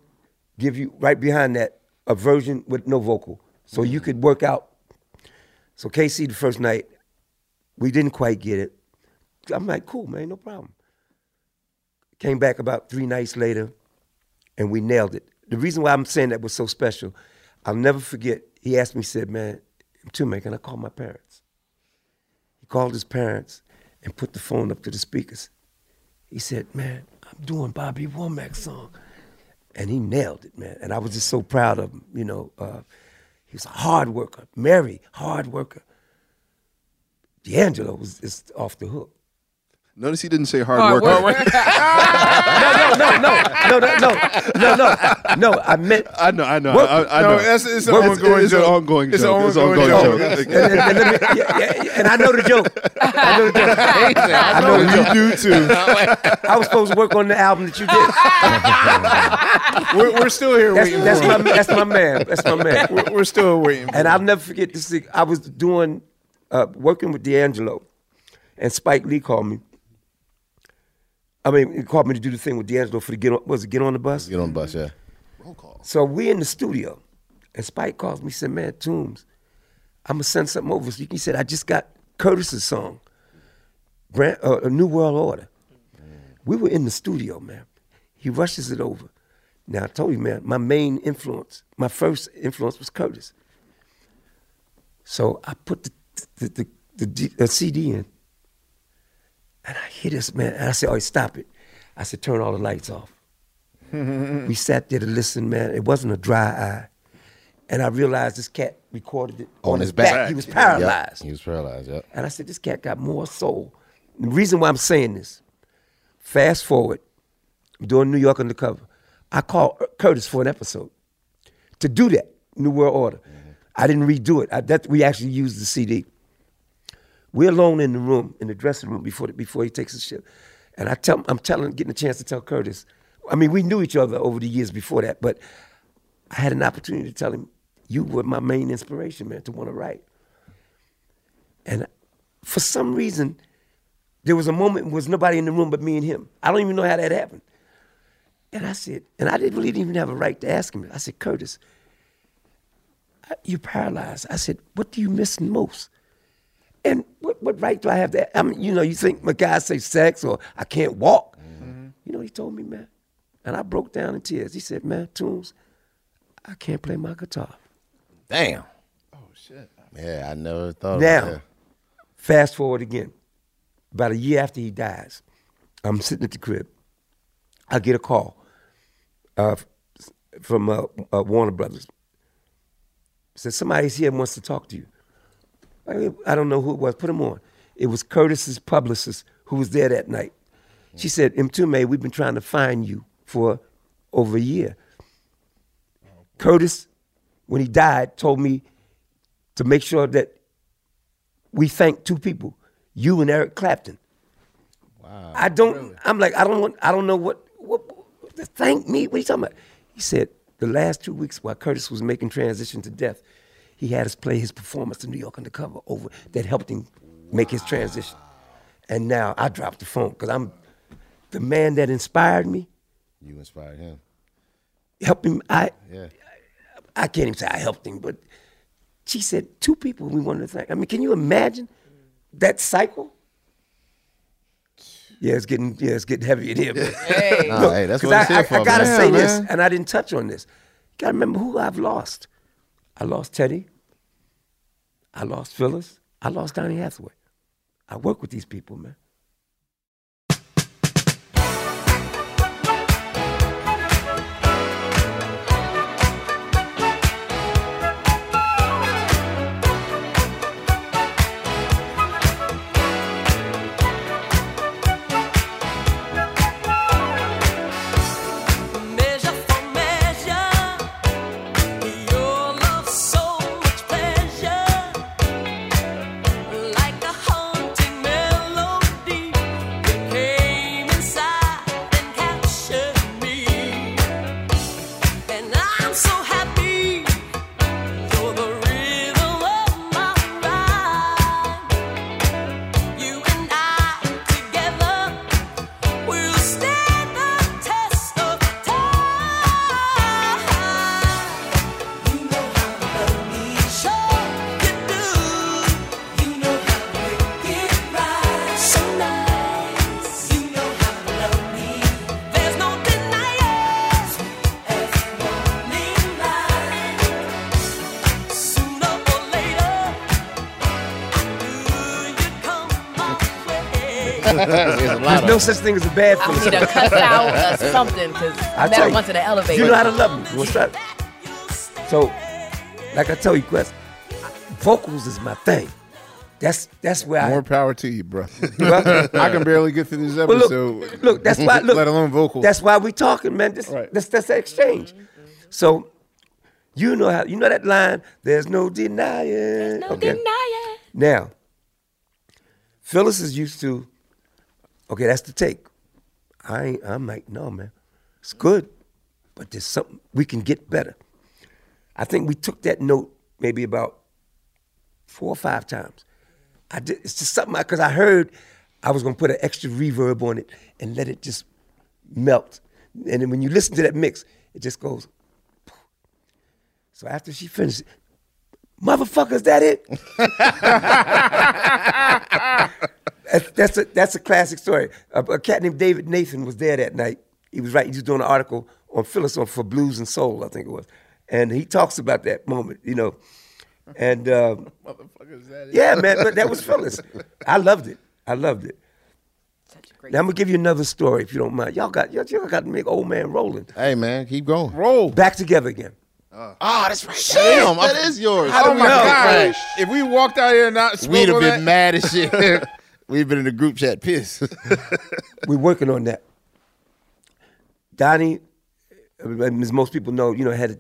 [0.58, 3.42] give you right behind that a version with no vocal.
[3.66, 4.68] So you could work out.
[5.76, 6.88] So K-Ci the first night,
[7.78, 8.74] we didn't quite get it.
[9.54, 10.74] I'm like, cool, man, no problem.
[12.20, 13.74] Came back about three nights later
[14.58, 15.28] and we nailed it.
[15.48, 17.16] The reason why I'm saying that was so special,
[17.66, 18.42] I'll never forget.
[18.62, 19.62] He asked me, said, "Man,
[20.14, 21.42] Tume, can I call my parents?"
[22.60, 23.64] He called his parents
[24.04, 25.50] and put the phone up to the speakers.
[26.28, 28.92] He said, "Man, I'm doing Bobby Womack song,"
[29.76, 30.78] and he nailed it, man.
[30.82, 32.06] And I was just so proud of him.
[32.14, 32.82] You know, uh,
[33.46, 35.84] he was a hard worker, Mary, hard worker.
[37.44, 39.16] D'Angelo was is off the hook.
[39.98, 41.22] Notice he didn't say hard, Hard worker.
[41.24, 41.38] work.
[41.38, 41.44] no,
[42.98, 43.34] no, no, no,
[43.80, 44.10] no, no,
[44.56, 44.76] no,
[45.36, 45.60] no, no.
[45.62, 47.44] I meant I know, I know, Work- I, I no, know.
[47.44, 49.48] that's it's an It's- ongoing it's an ongoing It's joke.
[49.48, 50.38] It's an ongoing ongoing joke.
[50.38, 50.48] joke.
[50.48, 52.68] and, and, and me, yeah, yeah, and I know the joke.
[53.02, 53.78] I know the joke.
[53.78, 55.08] I know the joke.
[55.14, 55.68] You do too.
[56.50, 58.10] I was supposed to work on the album that you did.
[59.98, 61.04] We're, we're still here That's, waiting.
[61.04, 61.44] that's for my him.
[61.44, 62.24] that's my man.
[62.28, 62.88] That's my man.
[62.92, 63.88] We're, we're still waiting.
[63.88, 64.14] For And him.
[64.14, 65.06] I'll never forget this thing.
[65.14, 66.02] I was doing
[66.50, 67.82] uh, working with D'Angelo,
[68.58, 69.60] and Spike Lee called me.
[71.44, 73.42] I mean, he called me to do the thing with D'Angelo for the get on,
[73.46, 74.28] was it get on the bus?
[74.28, 74.90] Get on the bus, yeah.
[75.40, 75.80] Roll call.
[75.84, 77.00] So we in the studio,
[77.56, 78.28] and Spike calls me.
[78.28, 79.26] He said, "Man, Toombs,
[80.06, 81.88] I'm gonna send something over." So he said, "I just got
[82.18, 83.00] Curtis's song,
[84.12, 85.48] Brand, uh, A New World Order."
[86.46, 87.66] We were in the studio, man.
[88.16, 89.10] He rushes it over.
[89.68, 93.34] Now I told you, man, my main influence, my first influence was Curtis.
[95.04, 95.92] So I put the
[96.36, 98.06] the, the, the, the CD in,
[99.66, 101.48] and I hear this man, and I said, "Oh, stop it!"
[101.96, 103.12] I said, "Turn all the lights off."
[103.94, 105.72] we sat there to listen, man.
[105.72, 106.88] It wasn't a dry eye.
[107.70, 110.28] And I realized this cat recorded it On, his back.
[110.30, 111.24] He was Yep, paralyzed.
[111.24, 112.02] He was paralyzed, yeah.
[112.14, 113.74] And I said, this cat got more soul.
[114.20, 115.42] The reason why I'm saying this,
[116.20, 117.00] fast forward,
[117.80, 118.82] I'm doing New York Undercover.
[119.32, 120.90] I called Curtis for an episode
[121.80, 123.18] to do that, New World Order.
[123.18, 123.52] Mm-hmm.
[123.78, 124.50] I didn't redo it.
[124.52, 126.06] I, that, we actually used the CD.
[127.34, 130.04] We're alone in the room, in the dressing room before, the, before he takes his
[130.04, 130.24] shit.
[130.78, 132.86] And I tell, I'm telling, getting a chance to tell Curtis.
[133.30, 135.40] I mean, we knew each other over the years before that, but
[136.30, 137.50] I had an opportunity to tell him,
[137.88, 140.02] you were my main inspiration, man, to want to write.
[141.66, 141.88] And
[142.44, 143.40] for some reason,
[144.24, 146.30] there was a moment was nobody in the room but me and him.
[146.42, 147.42] I don't even know how that happened.
[148.54, 150.90] And I said, and I didn't really even have a right to ask him.
[150.94, 151.60] I said, Curtis,
[153.44, 154.26] you're paralyzed.
[154.30, 155.90] I said, what do you miss most?
[156.84, 158.38] And what, what right do I have to?
[158.38, 161.38] I mean, you know, you think my guy say sex or I can't walk.
[162.06, 162.88] You know, he told me, man.
[163.46, 164.54] And I broke down in tears.
[164.54, 165.54] He said, man, Toombs,
[166.46, 167.56] I can't play my guitar.
[168.28, 168.64] Damn.
[169.14, 169.70] Oh shit.
[169.96, 171.42] Yeah, I never thought Now, about that.
[172.16, 173.14] fast forward again.
[173.94, 175.22] About a year after he dies,
[175.84, 176.68] I'm sitting at the crib.
[177.70, 178.38] I get a call
[179.38, 179.56] uh,
[180.42, 181.88] from uh, uh, Warner Brothers.
[183.36, 184.86] Said somebody's here and wants to talk to you.
[186.26, 186.96] I, don't know who it was.
[186.96, 187.40] Put him on.
[187.76, 190.34] It was Curtis's publicist who was there that night.
[190.96, 193.60] She said, "Mtume, we've been trying to find you for
[194.12, 194.76] over a year."
[196.38, 196.88] Curtis,
[197.46, 198.64] when he died, told me
[199.56, 200.36] to make sure that
[201.54, 202.58] we thank two people,
[202.94, 203.98] you and Eric Clapton.
[205.04, 205.34] Wow.
[205.36, 205.96] I don't.
[206.04, 206.76] I'm like, I don't want.
[206.82, 207.46] I don't know what.
[207.58, 207.82] What?
[207.96, 209.08] what thank me?
[209.08, 209.58] What are you talking about?
[209.94, 213.22] He said the last two weeks while Curtis was making transition to death,
[213.82, 216.86] he had us play his performance in New York Undercover over that helped him
[217.32, 218.16] make his transition.
[218.88, 220.52] And now I dropped the phone because I'm
[221.32, 222.70] the man that inspired me.
[223.26, 224.00] You inspired him.
[225.02, 225.42] Helped him.
[225.50, 226.10] I Yeah.
[226.96, 228.18] I can't even say I helped him, but
[229.08, 230.70] She said, two people we wanted to thank.
[230.70, 231.68] I mean, can you imagine
[232.34, 233.16] that cycle?
[235.20, 236.74] Yeah, it's getting yeah, it's getting heavy in here.
[236.76, 237.48] But Hey.
[237.48, 238.96] Nah, hey, that's 'cause what I, here I, for, I gotta man.
[238.96, 239.48] say Yeah, this, man.
[239.50, 240.46] and I didn't touch on this.
[240.46, 242.28] You Gotta remember who I've lost.
[242.98, 243.68] I lost Teddy.
[245.14, 246.00] I lost Phyllis.
[246.22, 247.14] I lost Donny Hathaway.
[247.90, 248.96] I work with these people, man.
[325.42, 326.46] Such thing as a bad I Phyllis.
[326.46, 329.24] need a cuss out or something because I I tell never you, went to the
[329.24, 329.62] elevator.
[329.64, 330.38] You know how to love me.
[330.40, 330.76] What's up?
[331.90, 332.12] So,
[332.96, 333.74] like I tell you, Quest,
[334.60, 335.70] vocals is my thing.
[336.40, 337.44] That's that's where I More I.
[337.44, 338.24] power to you, bro.
[338.60, 341.60] I can barely get through this Well, look, look, that's why.
[341.64, 342.44] Look, let alone vocals.
[342.44, 343.54] That's why we talking, man.
[343.54, 344.96] This, that's that's the exchange.
[345.52, 345.90] So,
[346.74, 348.02] you know how you know that line.
[348.24, 349.28] There's no denying.
[349.30, 350.78] There's no denying.
[350.96, 351.30] Now,
[352.80, 353.88] Phyllis is used to.
[354.92, 355.66] Okay, that's the take.
[356.44, 357.72] I I'm like, no, man,
[358.20, 358.70] it's good,
[359.36, 360.96] but there's something we can get better.
[361.96, 364.00] I think we took that note maybe about
[365.06, 366.04] four or five times.
[366.70, 368.32] I did, it's just something because I heard
[368.84, 371.46] I was gonna put an extra reverb on it and let it just
[372.14, 372.60] melt.
[372.94, 375.08] And then when you listen to that mix, it just goes.
[376.92, 377.84] So after she finished,
[378.82, 379.88] motherfucker, is that it?
[383.32, 384.90] that's, that's a that's a classic story.
[385.14, 387.20] A, a cat named David Nathan was there that night.
[387.52, 390.44] He was writing, he was doing an article on Phyllis on for Blues and Soul,
[390.44, 390.86] I think it was,
[391.30, 393.16] and he talks about that moment, you know.
[393.96, 394.72] And um,
[395.72, 397.00] yeah, man, but that was Phyllis.
[397.48, 397.98] I loved it.
[398.28, 398.78] I loved it.
[400.04, 401.76] Now I'm gonna give you another story if you don't mind.
[401.76, 403.68] Y'all got y'all, y'all got to make old man rolling.
[403.76, 404.74] Hey man, keep going.
[404.74, 405.10] Roll.
[405.10, 405.92] Back together again.
[406.34, 407.32] Ah, that's right.
[407.34, 408.52] Damn, that is yours.
[408.54, 409.04] Oh my know?
[409.04, 409.56] god!
[409.78, 412.32] If we walked out here and not We'd have been that- mad as shit.
[413.12, 414.42] We'd been in the group chat pissed.
[415.48, 416.24] We're working on that.
[417.94, 418.40] Donny,
[419.20, 420.80] as most people know, you know, had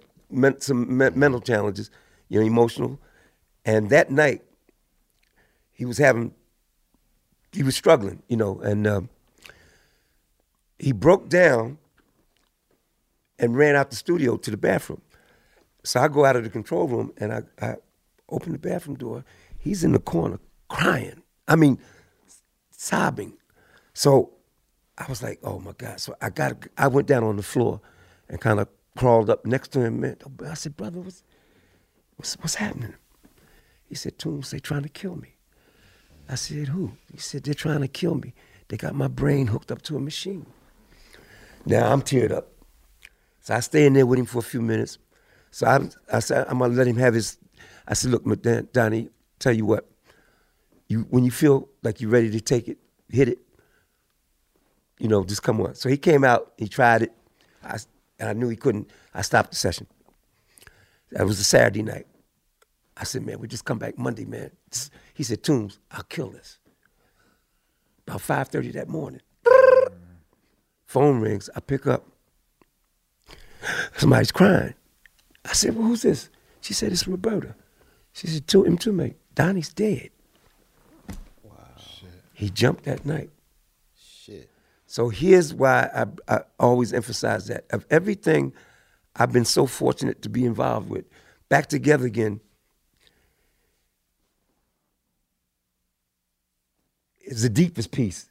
[0.59, 1.91] some mental challenges,
[2.29, 3.01] you know, emotional,
[3.65, 4.43] and that night
[5.73, 6.33] he was having,
[7.51, 9.09] he was struggling, you know, and um,
[10.79, 11.79] he broke down
[13.39, 15.01] and ran out the studio to the bathroom.
[15.83, 17.75] So I go out of the control room and I, I
[18.29, 19.25] open the bathroom door.
[19.59, 21.23] He's in the corner crying.
[21.49, 21.77] I mean,
[22.81, 23.33] sobbing.
[23.93, 24.31] So
[24.97, 25.99] I was like, oh my God.
[25.99, 27.79] So I got I went down on the floor
[28.27, 28.67] and kind of
[28.97, 30.01] crawled up next to him.
[30.01, 30.17] Man.
[30.45, 31.23] I said, brother, what's,
[32.15, 32.95] what's, what's happening?
[33.87, 35.35] He said, Toombs, they trying to kill me.
[36.27, 36.93] I said, who?
[37.11, 38.33] He said, they're trying to kill me.
[38.69, 40.45] They got my brain hooked up to a machine.
[41.65, 42.47] Now I'm teared up.
[43.41, 44.97] So I stay in there with him for a few minutes.
[45.51, 47.37] So I, I said, I'm gonna let him have his.
[47.87, 49.09] I said, look, Don- Donny,
[49.39, 49.90] tell you what.
[50.91, 52.77] You when you feel like you're ready to take it,
[53.07, 53.39] hit it.
[54.99, 55.75] You know, just come on.
[55.75, 56.51] So he came out.
[56.57, 57.13] He tried it.
[57.63, 57.77] I,
[58.19, 58.91] and I knew he couldn't.
[59.13, 59.87] I stopped the session.
[61.11, 62.07] That was a Saturday night.
[62.97, 64.51] I said, man, we just come back Monday, man.
[65.13, 66.59] He said, Toombs, I'll kill this.
[68.05, 69.21] About 5.30 that morning.
[70.85, 71.49] Phone rings.
[71.55, 72.05] I pick up.
[73.95, 74.73] Somebody's crying.
[75.45, 76.29] I said, well, who's this?
[76.59, 77.55] She said, it's Roberta.
[78.11, 79.15] She said, to him mate.
[79.33, 80.09] Donny's dead.
[82.41, 83.29] He jumped that night.
[83.95, 84.49] Shit.
[84.87, 87.65] So here's why I, I always emphasize that.
[87.69, 88.51] Of everything
[89.15, 91.05] I've been so fortunate to be involved with,
[91.49, 92.39] back together again
[97.21, 98.27] is the deepest piece.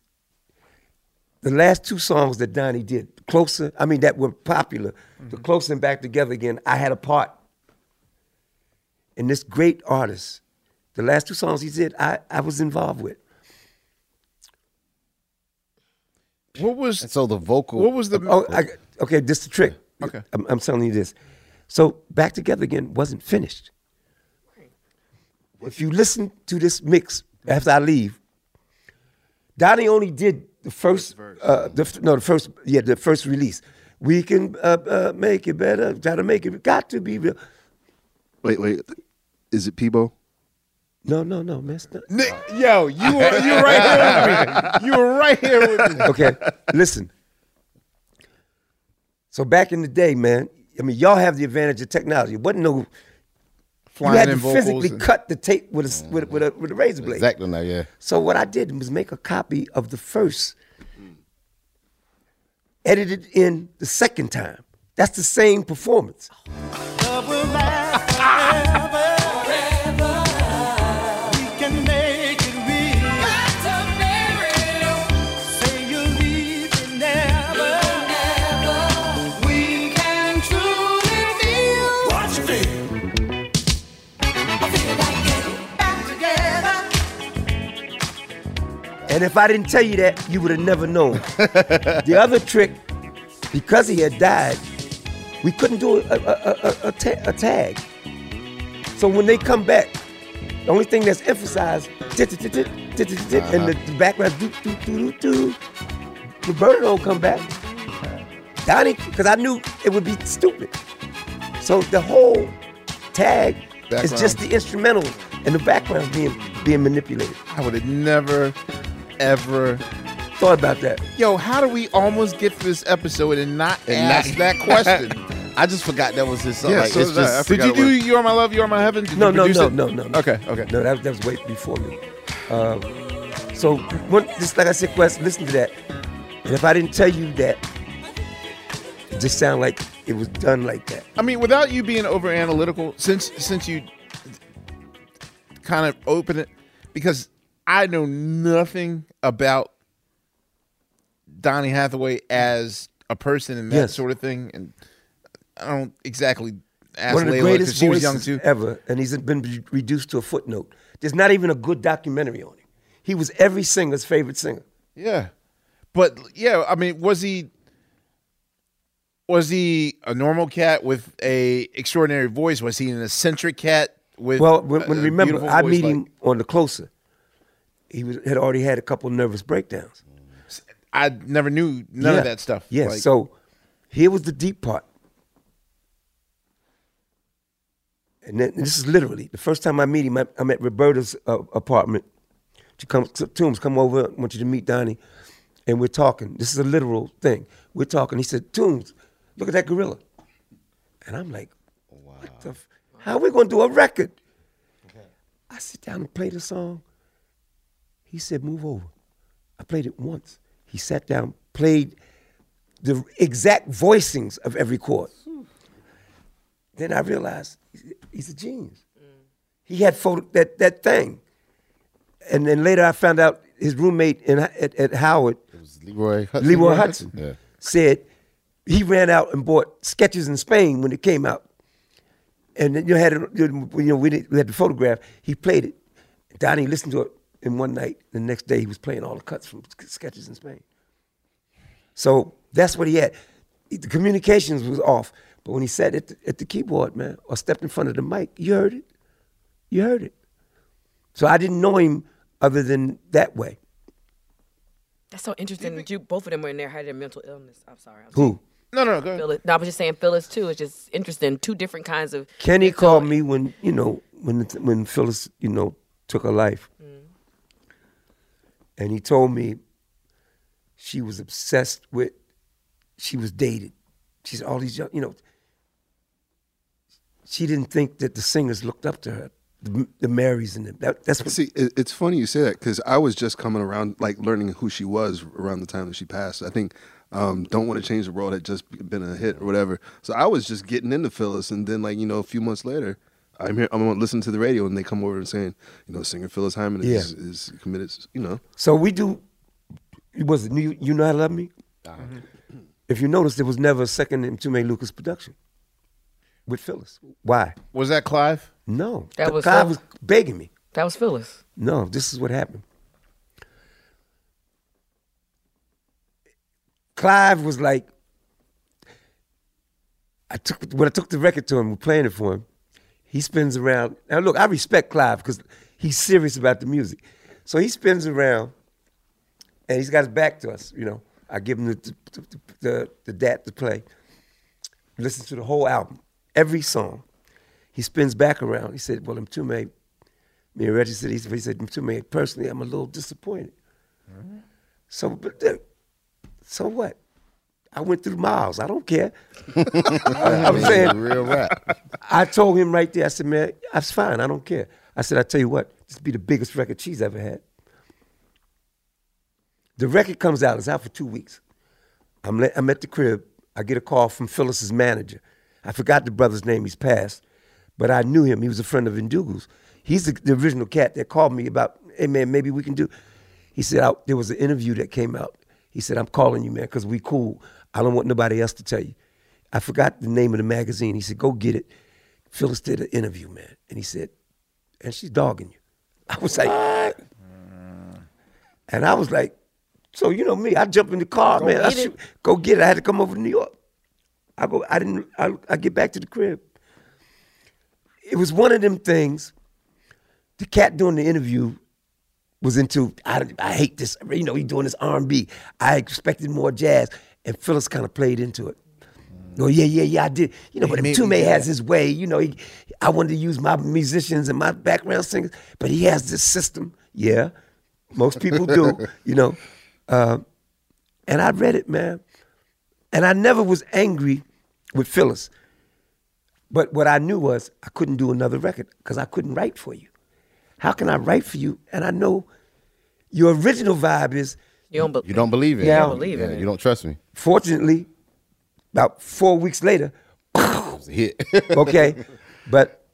[1.43, 5.45] The last two songs that Donny did, Closer, I mean, that were popular, the mm-hmm.
[5.45, 7.31] Closer and Back Together Again, I had a part
[9.17, 10.41] and this great artist.
[10.95, 13.19] The last two songs he did, I, I was involved with.
[16.61, 17.81] What was and so the vocal?
[17.81, 18.21] What was the?
[18.29, 18.65] Oh, I,
[19.01, 19.75] okay, this the trick.
[20.03, 20.23] Okay.
[20.33, 21.15] I'm, I'm telling you this.
[21.69, 23.71] So back together again wasn't finished.
[25.63, 28.19] If you listen to this mix after I leave,
[29.59, 33.61] Donny only did the first, uh, the, no, the first, yeah, the first release.
[34.01, 35.93] We can uh, uh, make it better.
[35.93, 36.63] Try to make it.
[36.63, 37.35] Got to be real.
[38.43, 38.81] Wait, wait.
[39.53, 40.13] Is it Peabo?
[41.05, 41.77] No, no, no, man.
[41.77, 44.87] it's not- Nick, yo, you were you were right here with me.
[44.87, 46.05] You were right here with me.
[46.05, 46.37] okay,
[46.75, 47.11] listen.
[49.31, 50.49] So back in the day, man,
[50.79, 52.35] I mean, y'all have the advantage of technology.
[52.35, 52.87] It wasn't no.
[53.91, 56.43] Flying you had to vocals physically and- cut the tape with a with, a- with
[56.43, 57.17] a with a razor blade.
[57.17, 57.47] Exactly.
[57.49, 57.85] Now, yeah.
[57.99, 60.55] So what I did was make a copy of the first,
[62.85, 64.65] edited in the second time.
[64.97, 66.29] That's the same performance.
[89.11, 91.15] And if I didn't tell you that, you would have never known.
[91.37, 92.71] the other trick,
[93.53, 94.57] because he had died,
[95.43, 97.79] we couldn't do a, a, a, ta- a tag.
[98.97, 99.89] So when they come back,
[100.65, 103.73] the only thing that's emphasized, tit, tit, tit, and the, uh-huh.
[103.87, 105.55] the background, do, do, do, do, do.
[106.47, 107.41] Roberta don't come back.
[108.67, 110.71] Donny, because I knew it would be stupid.
[111.61, 112.49] So the whole
[113.13, 113.57] tag
[113.91, 115.05] is just the instrumental
[115.45, 116.35] and the background's being
[116.65, 117.35] being manipulated.
[117.57, 118.53] I would have never,
[119.21, 119.77] ever
[120.39, 121.01] thought about that.
[121.18, 124.57] Yo, how do we almost get to this episode and not And ask not- that
[124.64, 125.27] question?
[125.57, 126.71] I just forgot that was his song.
[126.71, 127.23] Yeah, like, so it's did I.
[127.23, 129.05] I just, Did you do "You Are My Love, You Are My Heaven"?
[129.05, 129.73] Did No, you no, produce no, it?
[129.75, 130.18] no, no, no.
[130.21, 130.64] Okay, okay.
[130.73, 131.99] No, that, that was way before me.
[132.49, 132.81] Uh,
[133.53, 133.77] so,
[134.09, 135.71] when, just like I said, Quest, listen to that.
[136.45, 137.59] And if I didn't tell you that,
[139.11, 141.05] it just sound like it was done like that.
[141.18, 143.83] I mean, without you being over analytical, since since you
[145.62, 146.49] kind of open it,
[146.95, 147.29] because
[147.66, 149.73] I know nothing about
[151.41, 153.95] Donny Hathaway as a person and that Yes.
[153.95, 154.73] sort of thing, and
[155.57, 156.53] I don't exactly
[156.99, 158.41] ask One of the Layla greatest because she was young too.
[158.43, 160.75] ever, and he's been reduced to a footnote.
[161.01, 162.66] There's not even a good documentary on him.
[163.03, 164.62] He was every singer's favorite singer.
[164.95, 165.29] Yeah,
[165.93, 167.51] but yeah, I mean, was he
[169.29, 172.61] was he a normal cat with a extraordinary voice?
[172.61, 174.41] Was he an eccentric cat with?
[174.41, 176.91] well, when, when a remember, I meet like- him on the closer.
[177.91, 180.03] He was had already had a couple nervous breakdowns.
[180.93, 182.18] I never knew none Yeah.
[182.18, 182.66] of that stuff.
[182.68, 182.88] Yeah.
[182.88, 183.30] Like, so
[183.88, 184.84] here was the deep part.
[188.22, 190.16] And then this is literally the first time I meet him.
[190.18, 192.05] I, I'm at Roberta's uh, apartment.
[192.78, 194.07] She comes, Toombs, come over.
[194.07, 194.99] I want you to meet Donny,
[195.66, 196.34] and we're talking.
[196.34, 197.47] This is a literal thing.
[197.74, 198.18] We're talking.
[198.18, 198.95] He said, "Toombs,
[199.36, 199.99] look at that gorilla,"
[201.07, 201.51] and I'm like,
[201.88, 202.51] "What the?
[202.51, 202.68] F-
[202.99, 204.11] how are we gonna do a record?"
[205.51, 206.82] I sit down and play the song.
[208.11, 208.87] He said, "Move over."
[209.59, 210.39] I played it once.
[210.65, 211.97] He sat down, played
[212.83, 215.11] the exact voicings of every chord.
[216.77, 217.59] Then I realized
[218.11, 218.85] he's, a genius.
[219.63, 221.21] He had photo, that that thing,
[222.31, 225.37] and then later I found out his roommate in, at, at Howard,
[225.85, 226.47] Leroy Hutson.
[226.47, 227.33] Leroy Hutson, Yeah.
[227.59, 228.05] said
[228.67, 231.45] he ran out and bought sketches in Spain when it came out,
[232.57, 234.99] and then you had it, you know we, did, we had the photograph.
[235.23, 235.75] He played it.
[236.39, 237.99] Donny listened to it in one night.
[238.12, 240.62] The next day he was playing all the cuts from sketches in Spain.
[241.95, 243.12] So that's what he had.
[243.70, 245.12] The communications was off,
[245.45, 247.97] but when he sat at the, at the keyboard, man, or stepped in front of
[247.97, 248.84] the mic, you heard it.
[249.68, 250.14] You heard it.
[251.14, 252.05] So I didn't know him
[252.41, 253.59] other than that way.
[255.11, 257.64] That's so interesting that you both of them were in there had a mental illness.
[257.66, 258.05] I'm sorry.
[258.07, 258.41] I'm Who?
[258.72, 259.20] No, no, go ahead.
[259.20, 259.41] Phyllis.
[259.45, 260.49] No, I was just saying Phyllis too.
[260.49, 261.38] It's just interesting.
[261.38, 262.28] Two different kinds of.
[262.38, 265.74] Kenny called me when you know when when Phyllis you know
[266.07, 266.70] took her life,
[268.81, 269.57] and he told me
[270.74, 272.12] she was obsessed with.
[272.97, 273.72] She was dated.
[274.24, 275.14] She's all these young, you know.
[277.26, 279.31] She didn't think that the singers looked up to her,
[279.62, 280.76] the, the Marys and them.
[280.81, 281.31] That, that's what.
[281.31, 284.49] See, it, it's funny you say that because I was just coming around, like learning
[284.55, 286.43] who she was around the time that she passed.
[286.43, 286.74] I think
[287.12, 290.14] um, "Don't Want to Change the World" had just been a hit or whatever, so
[290.14, 292.99] I was just getting into Phyllis, and then like you know a few months later,
[293.41, 295.55] I'm here, I'm listening to the radio, and they come over and saying,
[295.86, 298.38] you know, singer Phyllis Hyman is, is committed, you know.
[298.57, 299.20] So we do.
[300.18, 300.76] Was it you?
[300.80, 301.51] You know I love me.
[301.84, 302.18] Mm-hmm.
[302.88, 305.34] If you notice, there was never a second in Tume Lucas production
[306.47, 306.99] with Phyllis.
[307.22, 307.55] Why?
[307.72, 308.51] Was that Clive?
[308.66, 310.51] No, That was Clive Phil- was begging me.
[310.74, 311.45] That was Phyllis.
[311.57, 312.62] No, this is what happened.
[316.97, 317.88] Clive was like,
[320.30, 322.45] I took when I took the record to him, we're playing it for him.
[323.11, 323.97] He spins around.
[324.09, 325.41] Now look, I respect Clive because
[325.77, 327.03] he's serious about the music.
[327.45, 328.53] So he spins around,
[329.69, 330.73] and he's got his back to us.
[330.77, 333.83] You know, I give him the the, the, the, dat to play.
[334.97, 335.99] Listen to the whole album,
[336.37, 337.03] every song.
[337.73, 338.75] He spins back around.
[338.75, 339.71] He said, "Well, Mtume,
[340.55, 343.51] me and Reggie said, he said, said Mtume, personally, I'm a little disappointed."
[344.89, 345.55] So, but uh,
[346.45, 346.97] so what?
[347.73, 348.59] I went through miles.
[348.59, 349.12] I don't care.
[349.57, 351.79] I, am saying, real rap.
[352.11, 353.05] I told him right there.
[353.05, 354.21] I said, man, that's fine.
[354.21, 354.68] I don't care.
[354.97, 357.41] I said, I tell you what, this be the biggest record she's ever had.
[359.77, 360.59] The record comes out.
[360.59, 361.41] It's out for two weeks.
[362.25, 363.25] I'm, I'm at the crib.
[363.57, 365.21] I get a call from Phyllis's manager.
[365.64, 366.64] I forgot the brother's name.
[366.64, 367.25] He's passed,
[367.79, 368.43] but I knew him.
[368.43, 369.49] He was a friend of Ndugu's.
[369.83, 372.89] He's the, the original cat that called me about, hey man, maybe we can do.
[373.53, 375.37] He said there was an interview that came out.
[375.71, 377.43] He said, I'm calling you, man, because we cool.
[377.75, 378.95] I don't want nobody else to tell you.
[379.53, 380.95] I forgot the name of the magazine.
[380.95, 381.66] He said, go get it.
[382.31, 383.57] Phyllis did an interview, man.
[383.68, 384.11] And he said,
[384.81, 385.59] and she's dogging you.
[386.09, 386.99] I was like, what?
[386.99, 388.01] Mm.
[388.68, 389.37] and I was like,
[389.93, 391.61] so you know me, I jump in the car, Go man.
[391.62, 392.62] I shoot, go get it.
[392.62, 393.53] I had to come over to New York.
[394.39, 396.41] I go, I didn't, I, I get back to the crib.
[398.11, 399.33] It was one of them things.
[400.39, 401.55] The cat doing the interview
[402.41, 405.29] was into, I, I hate this, you know, he doing this R&B.
[405.61, 406.89] I expected more jazz.
[407.25, 408.57] And Phyllis kind of played into it.
[409.39, 410.33] Oh yeah, yeah, yeah, I did.
[410.53, 411.89] You know, but Mtume has his way.
[411.89, 412.37] You know, he,
[412.81, 416.75] I wanted to use my musicians and my background singers, but he has this system.
[416.95, 417.31] Yeah,
[417.93, 418.87] most people do.
[419.05, 419.37] you know,
[419.89, 420.18] uh,
[421.07, 422.01] and I read it, man,
[422.93, 424.23] and I never was angry
[424.75, 425.31] with Phyllis.
[426.51, 429.73] But what I knew was I couldn't do another record because I couldn't write for
[429.73, 429.89] you.
[430.59, 431.59] How can I write for you?
[431.73, 432.27] And I know
[433.11, 434.37] your original vibe is
[434.71, 435.66] You don't, be- You don't believe it.
[435.66, 435.83] Yeah.
[435.83, 436.39] You don't believe Yeah, it.
[436.39, 436.97] You don't trust me.
[437.14, 437.87] fortunately,
[438.73, 439.93] about four weeks later,
[440.35, 441.23] It's a hit.
[441.51, 441.95] okay,
[442.49, 442.87] but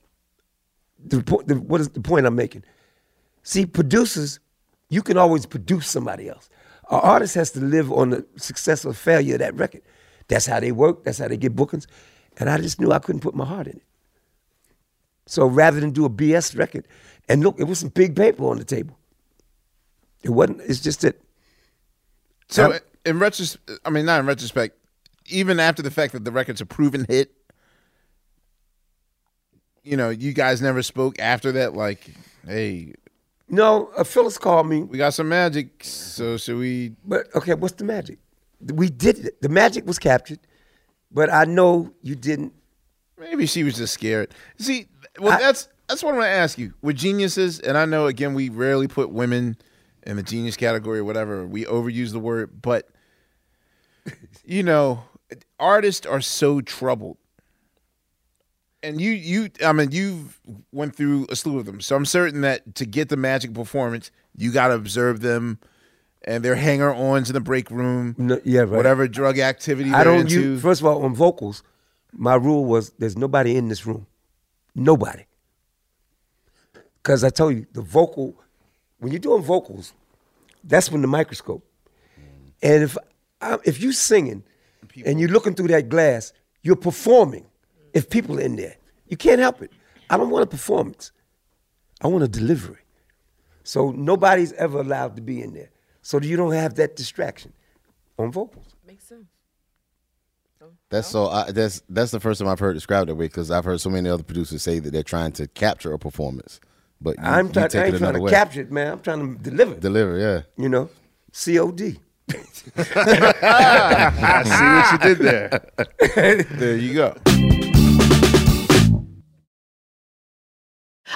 [1.05, 2.65] the, the what is the point I'm making?
[3.43, 4.41] See, producers,
[4.89, 6.49] you can always produce somebody else.
[6.91, 9.83] An artist has to live on the success or failure of that record.
[10.29, 11.05] That's how they work.
[11.05, 11.87] That's how they get bookings.
[12.39, 13.83] And I just knew I couldn't put my heart in it.
[15.27, 16.87] So rather than do a BS record,
[17.29, 18.97] and look, it was some big paper on the table.
[20.23, 20.61] It wasn't.
[20.63, 21.21] It's just that.
[22.49, 24.77] So in retrospect, I mean, not in retrospect,
[25.27, 27.33] even after the fact that the record's a proven hit,
[29.83, 31.75] you know, you guys never spoke after that.
[31.75, 32.11] Like,
[32.47, 32.95] hey,
[33.49, 34.83] no, uh, Phyllis called me.
[34.83, 35.83] we got some magic.
[35.85, 36.95] So should we?
[37.05, 38.19] But okay, what's the magic?
[38.61, 39.43] We did it.
[39.43, 40.41] The magic was captured,
[41.11, 42.53] but I know you didn't.
[43.19, 44.35] Maybe she was just scared.
[44.59, 44.87] See,
[45.19, 46.75] well, I- that's that's what I'm going to ask you.
[46.83, 49.57] With geniuses, and I know again we rarely put women
[50.07, 51.47] in the genius category or whatever.
[51.47, 52.89] We overuse the word, but
[54.45, 55.03] you know,
[55.59, 57.19] artists are so troubled.
[58.83, 60.39] And you, you, I mean, you've
[60.71, 64.13] went through a slew of them, so I'm certain that to get the magic performance,
[64.37, 65.59] you got to observe them,
[66.23, 68.71] and their hanger-ons in the break room, No, yeah, right.
[68.71, 70.21] whatever drug activity I don't.
[70.21, 70.41] into.
[70.41, 71.65] You, first of all, on vocals,
[72.13, 74.07] my rule was there's nobody in this room,
[74.77, 75.25] nobody.
[77.03, 78.41] Because I tell you, the vocal,
[78.99, 79.93] when you're doing vocals,
[80.65, 81.65] that's when the microscope.
[82.19, 82.25] Mm.
[82.63, 82.97] And if
[83.41, 84.43] I, if you singing
[85.05, 86.33] and you're looking through that glass,
[86.63, 87.47] you're performing.
[87.95, 88.77] If people are in there,
[89.09, 89.73] you can't help it.
[90.11, 91.13] I don't want a performance.
[92.03, 92.79] I want a delivery.
[93.63, 95.71] So nobody's ever allowed to be in there.
[96.03, 97.53] So you don't have that distraction
[98.19, 98.77] on vocals.
[98.87, 99.27] Makes sense.
[100.63, 101.27] Oh, that's so.
[101.27, 103.81] I, that's that's the first time I've heard it described that way because I've heard
[103.81, 106.61] so many other producers say that they're trying to capture a performance,
[107.01, 107.69] but you, I'm you trying.
[107.69, 108.31] take I it ain't trying to way.
[108.31, 108.93] capture it, man.
[108.93, 109.73] I'm trying to deliver.
[109.75, 109.81] it.
[109.81, 110.43] Deliver, yeah.
[110.57, 110.91] You know,
[111.33, 111.99] COD.
[112.77, 116.45] I see what you did there.
[116.59, 117.17] there you go.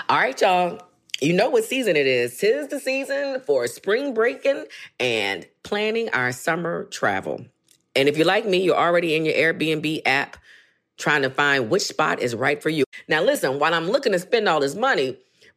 [0.08, 0.80] All right, y'all.
[1.20, 2.36] You know what season it is.
[2.38, 4.64] Tis the season for spring breaking
[4.98, 7.44] and planning our summer travel.
[7.94, 10.36] And if you're like me, you're already in your Airbnb app
[10.96, 12.84] trying to find which spot is right for you.
[13.08, 15.18] Now, listen, while I'm looking to spend all this money,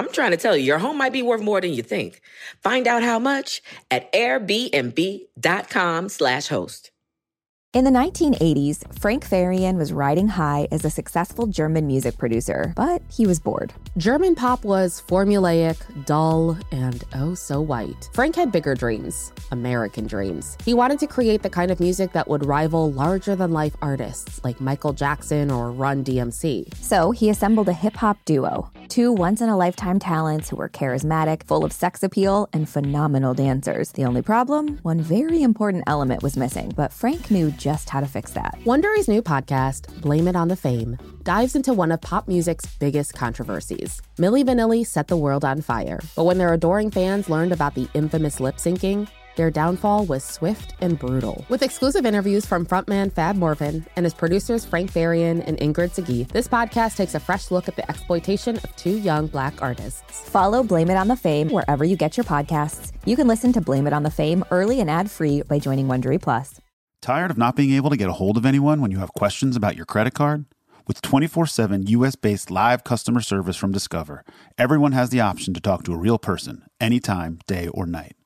[0.00, 2.22] I'm trying to tell you, your home might be worth more than you think.
[2.62, 6.90] Find out how much at airbnb.com/slash host.
[7.72, 13.00] In the 1980s, Frank Farian was riding high as a successful German music producer, but
[13.12, 13.72] he was bored.
[13.96, 18.10] German pop was formulaic, dull, and oh so white.
[18.12, 20.58] Frank had bigger dreams, American dreams.
[20.64, 24.42] He wanted to create the kind of music that would rival larger than life artists
[24.42, 26.74] like Michael Jackson or Run DMC.
[26.74, 30.68] So he assembled a hip hop duo, two once in a lifetime talents who were
[30.68, 33.92] charismatic, full of sex appeal, and phenomenal dancers.
[33.92, 34.78] The only problem?
[34.82, 38.58] One very important element was missing, but Frank knew just how to fix that.
[38.64, 43.14] Wondery's new podcast, Blame It on the Fame, dives into one of pop music's biggest
[43.14, 44.00] controversies.
[44.18, 47.88] Milli Vanilli set the world on fire, but when their adoring fans learned about the
[47.94, 51.44] infamous lip syncing, their downfall was swift and brutal.
[51.48, 56.28] With exclusive interviews from frontman Fab Morvan and his producers Frank Farian and Ingrid Segieth,
[56.28, 60.28] this podcast takes a fresh look at the exploitation of two young black artists.
[60.28, 62.92] Follow Blame It on the Fame wherever you get your podcasts.
[63.04, 65.86] You can listen to Blame It on the Fame early and ad free by joining
[65.86, 66.60] Wondery Plus.
[67.02, 69.56] Tired of not being able to get a hold of anyone when you have questions
[69.56, 70.44] about your credit card?
[70.86, 74.24] With 24 7 US based live customer service from Discover,
[74.58, 78.16] everyone has the option to talk to a real person anytime, day or night.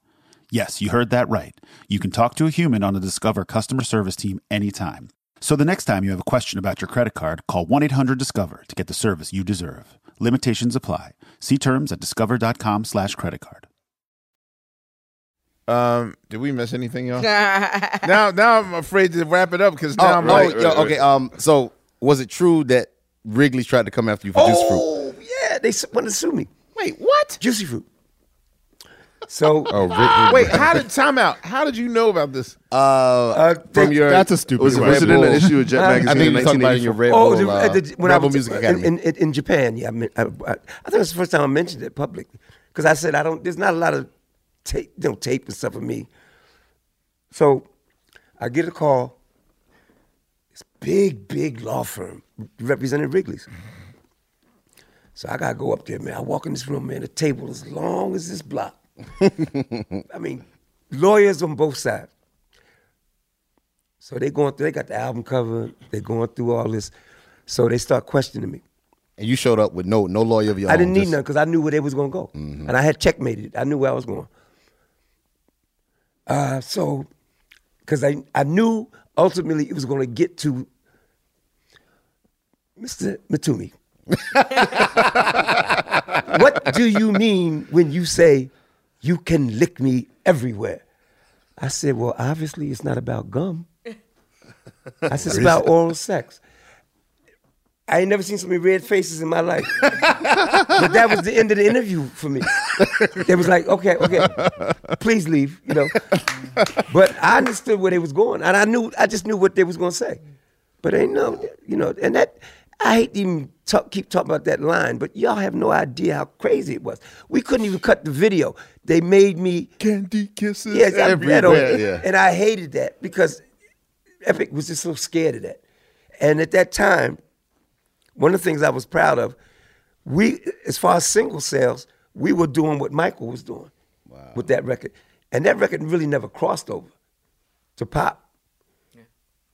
[0.51, 1.55] Yes, you heard that right.
[1.89, 5.09] You can talk to a human on the Discover customer service team anytime.
[5.41, 8.19] So the next time you have a question about your credit card, call 1 800
[8.19, 9.99] Discover to get the service you deserve.
[10.21, 11.13] Limitations apply.
[11.41, 13.67] See terms at discover.com slash credit card.
[15.67, 17.23] Um, did we miss anything, y'all?
[17.23, 20.71] now, now I'm afraid to wrap it up because now Oh, I'm oh, like, yo,
[20.83, 20.99] okay.
[20.99, 22.89] Um, so was it true that
[23.25, 24.79] Wrigley's tried to come after you for juice fruit?
[24.81, 25.15] Oh
[25.51, 26.49] yeah, they s- want to sue me.
[26.77, 27.39] Wait, what?
[27.41, 27.87] Juicy fruit.
[29.35, 31.45] So oh, Wait, how did time out?
[31.45, 32.57] How did you know about this?
[32.71, 35.81] Uh, from your- That's a stupid Was it- was it in an issue of Jet
[35.81, 36.85] Magazine I think in you talked about 1984?
[36.85, 38.87] your Red Oh, Bull, the- uh, the- when Red I Bull was Music Academy.
[38.87, 40.25] in, in, in Japan, yeah, I, mean, I, I,
[40.87, 43.43] I think it's the first time I mentioned it publicly because I said I don't.
[43.43, 44.09] There's not a lot of
[44.63, 46.07] tape, you know, tape and stuff of me.
[47.33, 47.67] So
[48.39, 49.19] I get a call.
[50.53, 52.23] This big, big law firm
[52.61, 53.49] representing Wrigley's.
[55.15, 56.15] So I gotta go up there, man.
[56.15, 57.01] I walk in this room, man.
[57.01, 58.79] The table as long as this block.
[59.21, 60.45] I mean,
[60.91, 62.09] lawyers on both sides.
[63.99, 64.67] So they going through.
[64.67, 65.71] They got the album cover.
[65.91, 66.91] They going through all this.
[67.47, 68.61] So they start questioning me.
[69.17, 70.79] And you showed up with no no lawyer of your I own.
[70.81, 72.99] didn't need just- none because I knew where they was gonna go, and I had
[73.01, 73.47] checkmated.
[73.47, 73.53] it.
[73.57, 74.27] I knew where I was going.
[76.27, 77.07] Uh, so,
[77.81, 80.67] because I I knew ultimately it was gonna get to
[82.81, 83.19] Mr.
[83.31, 83.73] Matumi.
[86.41, 88.51] what do you mean when you say
[89.05, 90.83] you can lick me everywhere?
[91.59, 93.67] I said, well, obviously it's not about gum.
[95.03, 96.41] I said, it's about oral sex.
[97.87, 99.67] I ain't never seen so many red faces in my life.
[99.83, 102.41] but that was the end of the interview for me.
[103.29, 104.27] It was like, okay, okay,
[105.01, 105.89] please leave, you know.
[106.95, 109.65] But I understood where they was going, and I knew, I just knew what they
[109.65, 110.19] was gonna say.
[110.81, 112.39] But ain't no, you know, and that
[112.81, 116.15] I hate to even talk, keep talking about that line, but y'all have no idea
[116.15, 117.01] how crazy it was.
[117.29, 118.55] We couldn't even cut the video.
[118.85, 120.77] They made me candy kisses.
[120.77, 121.79] Yes, I read on everywhere.
[121.79, 122.01] Yeah.
[122.05, 123.43] and I hated that because
[124.27, 125.61] Epic was just so scared of that.
[126.21, 127.19] And at that time,
[128.15, 129.35] one of the things I was proud of,
[130.05, 133.71] we, as far as single sales, we were doing what Michael was doing
[134.37, 134.93] with that record,
[135.33, 136.89] and that record really never crossed over
[137.77, 138.21] to pop.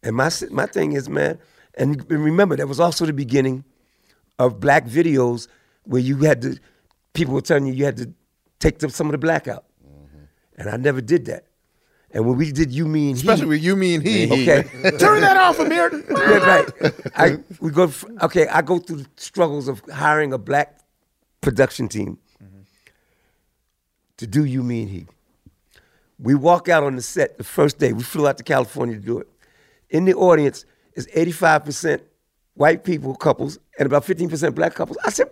[0.02, 1.38] And my my thing is, man,
[1.74, 3.64] and remember that was also the beginning
[4.38, 5.48] of black videos
[5.84, 6.58] where you had to,
[7.12, 8.12] people were telling you you had to
[8.58, 10.24] take the, some of the black out, mm-hmm.
[10.56, 11.46] and I never did that.
[12.12, 14.24] And when we did You Me and He, Especially with You, Me and He.
[14.24, 14.62] okay,
[14.98, 16.04] Turn that off, Amir.
[16.10, 16.92] yeah, right.
[17.14, 17.92] I we go.
[18.22, 20.80] Okay, I go through the struggles of hiring a black
[21.40, 22.18] production team
[24.16, 25.06] to do You, Me and He.
[26.18, 27.92] We walk out on the set the first day.
[27.92, 29.28] We flew out to California to do it.
[29.88, 30.64] In the audience
[30.94, 32.00] is 85%
[32.54, 34.98] white people, couples, and about 15% black couples.
[35.04, 35.30] I said,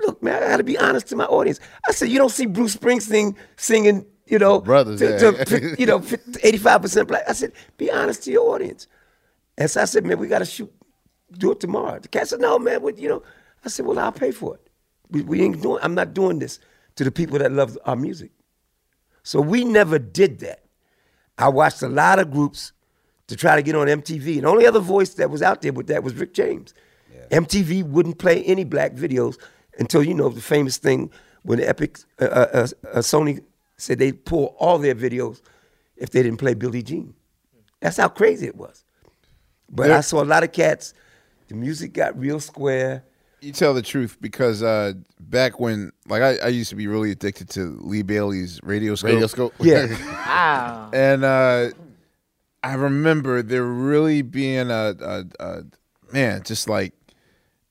[0.00, 1.60] look, man, I gotta be honest to my audience.
[1.86, 5.44] I said, you don't see Bruce Springsteen singing, you know, Brothers, to, yeah.
[5.44, 7.22] to, you know, 85% black.
[7.28, 8.86] I said, be honest to your audience.
[9.56, 10.72] And so I said, man, we gotta shoot,
[11.32, 11.98] do it tomorrow.
[11.98, 13.22] The cat said, no, man, what, you know.
[13.64, 14.70] I said, well, I'll pay for it.
[15.10, 16.60] We, we ain't doing, I'm not doing this
[16.96, 18.30] to the people that love our music.
[19.22, 20.64] So we never did that.
[21.36, 22.72] I watched a lot of groups
[23.28, 24.34] to try to get on MTV.
[24.36, 26.74] And the only other voice that was out there with that was Rick James.
[27.30, 29.38] MTV wouldn't play any black videos
[29.78, 31.10] until, you know, the famous thing
[31.42, 33.42] when Epic, uh, uh, uh, Sony
[33.76, 35.40] said they'd pull all their videos
[35.96, 37.14] if they didn't play Billie Jean.
[37.80, 38.84] That's how crazy it was.
[39.70, 40.94] But I saw a lot of cats,
[41.48, 43.04] the music got real square.
[43.40, 47.12] You tell the truth because uh, back when, like, I, I used to be really
[47.12, 49.10] addicted to Lee Bailey's Radio Scope.
[49.10, 49.54] Radio Scope.
[49.60, 49.86] Yeah.
[50.26, 50.90] Wow.
[50.94, 51.70] and uh,
[52.62, 55.62] I remember there really being a, a, a
[56.12, 56.92] man, just like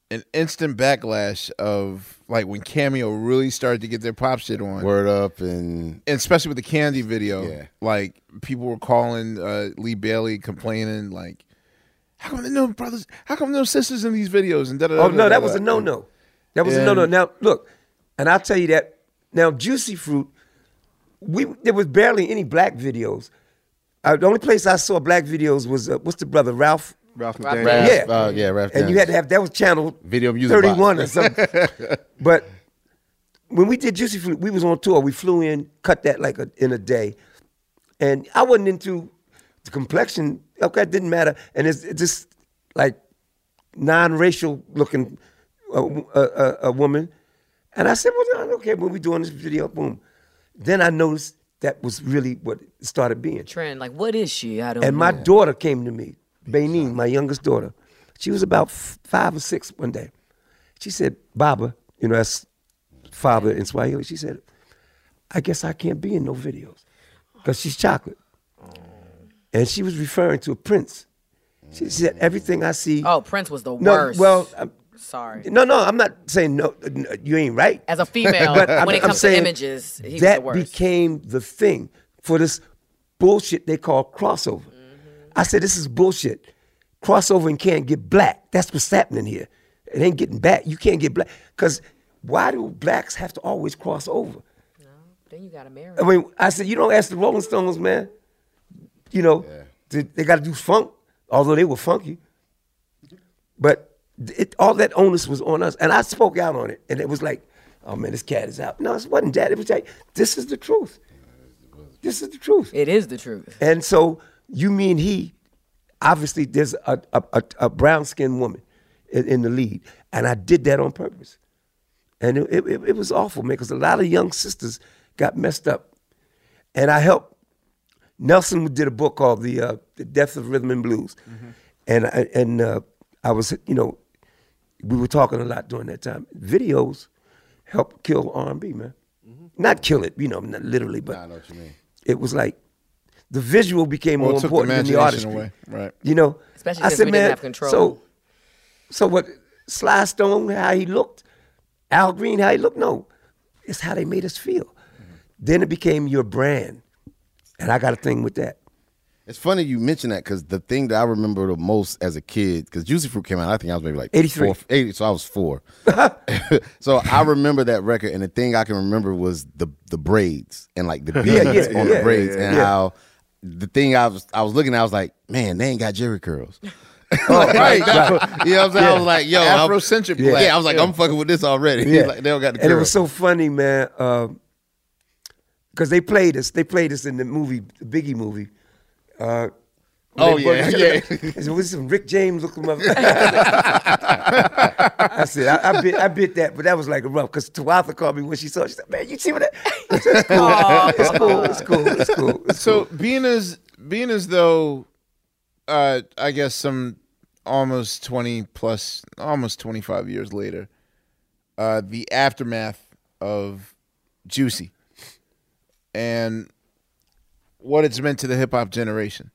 [0.10, 4.84] an instant backlash of like when Cameo really started to get their pop shit on.
[4.84, 7.66] Word up and And especially with the Candy video, Yeah.
[7.82, 11.44] like people were calling uh, Lee Bailey complaining, like,
[12.18, 13.06] "How come there no brothers?
[13.26, 15.80] How come no sisters in these videos?" And da Oh no, that was a no
[15.80, 16.06] no.
[16.54, 17.06] That was a no no.
[17.06, 17.70] Now look,
[18.18, 18.94] and I'll tell you that.
[19.34, 20.28] Now Juicy Fruit,
[21.20, 23.30] we there was barely any black videos.
[24.04, 26.96] Uh, the only place I saw black videos was uh, what's the brother Ralph.
[27.16, 30.32] Ralph Ralph Yeah, uh, yeah, Ralph and you had to have that was channel Video
[30.32, 31.48] music thirty one or something.
[32.22, 32.48] but
[33.50, 35.00] when we did Juicy Fruit, we was on tour.
[35.00, 37.16] We flew in, cut that like a, in a day,
[38.00, 39.10] and I wasn't into
[39.64, 40.42] the complexion.
[40.62, 42.36] Okay, it didn't matter, and it's, it's just
[42.76, 43.00] like
[43.76, 45.18] non-racial looking
[45.74, 47.10] uh, a, a, a woman,
[47.76, 50.02] and I said, "Well, okay, when we doing this video, boom."
[50.56, 53.44] Then I noticed that was really what started being.
[53.46, 53.80] Trend.
[53.80, 54.62] Like, what is she?
[54.62, 56.16] I don't And my daughter came to me,
[56.48, 57.74] Bainine, my youngest daughter.
[58.20, 60.12] She was about f- five or six one day.
[60.80, 62.46] She said, Baba, you know, that's
[63.12, 64.04] father in Swahili.
[64.04, 64.40] She said,
[65.32, 66.84] I guess I can't be in no videos
[67.34, 68.18] because she's chocolate.
[69.54, 71.06] And she was referring to a prince.
[71.72, 73.04] She said, everything I see.
[73.04, 74.20] Oh, Prince was the No, worst.
[74.20, 75.44] well, I'm- sorry.
[75.46, 77.82] no, no, I'm not saying no, n- you ain't right.
[77.88, 80.42] As a female, But when I'm- it I'm comes to saying images, he that the
[80.42, 80.72] worst.
[80.72, 81.90] became the thing
[82.22, 82.62] for this
[83.20, 84.62] bullshit they call crossover.
[84.62, 85.32] Mm-hmm.
[85.36, 86.46] I said, this is bullshit.
[87.04, 88.52] Crossover and can't get black.
[88.52, 89.48] That's what's happening here.
[89.94, 90.66] It ain't getting back.
[90.68, 91.30] You can't get black.
[91.56, 91.82] Because
[92.22, 94.40] why do blacks have to always cross over?
[94.80, 94.86] No,
[95.30, 95.98] then you gotta marry.
[95.98, 98.10] I mean, I said, you don't ask the Rolling Stones, man.
[99.12, 99.46] You know,
[99.90, 100.92] they, they got to do funk,
[101.30, 102.18] although they were funky.
[103.60, 105.76] But it, all that onus was on us.
[105.76, 106.82] And I spoke out on it.
[106.90, 107.48] And it was like,
[107.86, 108.80] oh man, this cat is out.
[108.80, 109.52] No, it wasn't that.
[109.52, 111.00] It was like, this is the truth.
[112.02, 112.72] This is the truth.
[112.74, 113.58] It is the truth.
[113.62, 115.34] And so you mean he,
[116.02, 118.62] obviously there's a, a, a, a brown skinned woman
[119.12, 119.82] in, in the lead.
[120.14, 121.38] And I did that on purpose.
[122.22, 124.80] And it, it, it was awful, man, because a lot of young sisters
[125.18, 125.96] got messed up.
[126.74, 127.36] And I helped.
[128.20, 131.16] Nelson did a book called The, uh, the Death of Rhythm and Blues.
[131.86, 132.82] And, I, and uh,
[133.24, 133.98] I was, you know,
[134.84, 136.28] we were talking a lot during that time.
[136.38, 137.08] Videos
[137.66, 138.94] help kill R&B, man.
[139.28, 139.48] Mm-hmm.
[139.58, 141.74] Not kill it, you know, not literally, but I know what you mean.
[142.06, 142.58] it was like
[143.30, 145.52] the visual became Well, more took the important than the imagination artistry.
[145.74, 145.92] away, right.
[146.04, 147.72] You know, Especially I said, we didn't man, have control.
[147.72, 148.02] So,
[148.90, 149.26] so what?
[149.68, 151.24] Sly Stone, how he looked,
[151.92, 152.78] Al Green, how he looked.
[152.78, 153.08] No,
[153.66, 154.64] it's how they made us feel.
[154.64, 155.14] Mm-hmm.
[155.40, 156.84] Then it became your brand,
[157.60, 158.60] and I got a thing with that.
[159.28, 162.22] It's funny you mention that because the thing that I remember the most as a
[162.22, 164.48] kid, because Juicy Fruit came out, I think I was maybe like 83.
[164.48, 165.64] four, 80, so I was four.
[166.80, 170.70] so I remember that record, and the thing I can remember was the the braids
[170.78, 172.64] and like the beads Yeah, yeah, on yeah, the braids, yeah, and yeah.
[172.64, 172.94] how
[173.44, 175.94] the thing I was I was looking, at, I was like, man, they ain't got
[175.94, 176.60] Jerry curls.
[177.30, 178.46] Oh, right, right.
[178.46, 178.86] You know what I'm saying?
[178.86, 180.32] I was like, yo, I'm- Afrocentric yeah.
[180.32, 180.50] black.
[180.52, 180.84] I was like, Yeah.
[180.84, 181.90] I'm fucking with this already.
[181.90, 182.02] Yeah.
[182.02, 184.28] like, they don't got the and it was so funny, man, uh,
[185.72, 186.52] because they played us.
[186.52, 188.50] They played us in the movie, the Biggie movie.
[189.20, 189.50] Uh,
[190.20, 190.94] Oh, yeah, yeah.
[190.96, 191.00] I
[191.42, 192.96] said, "What's some Rick James looking motherfucker?"
[194.00, 197.30] I said, I, I bit, I bit that, but that was like a rough.
[197.30, 198.64] Because Tawatha called me when she saw.
[198.64, 198.70] it.
[198.70, 199.54] She said, "Man, you see what that?
[199.92, 200.90] It's cool.
[200.90, 201.44] It's cool.
[201.44, 201.88] It's cool.
[201.88, 202.42] It's cool.
[202.50, 202.98] It's So cool.
[202.98, 204.88] being as being as though,
[205.68, 206.98] uh, I guess some
[207.46, 210.68] almost twenty plus, almost twenty five years later,
[211.60, 212.88] uh, the aftermath
[213.22, 213.76] of
[214.26, 214.72] Juicy,
[215.94, 216.50] and
[217.68, 219.32] what it's meant to the hip hop generation.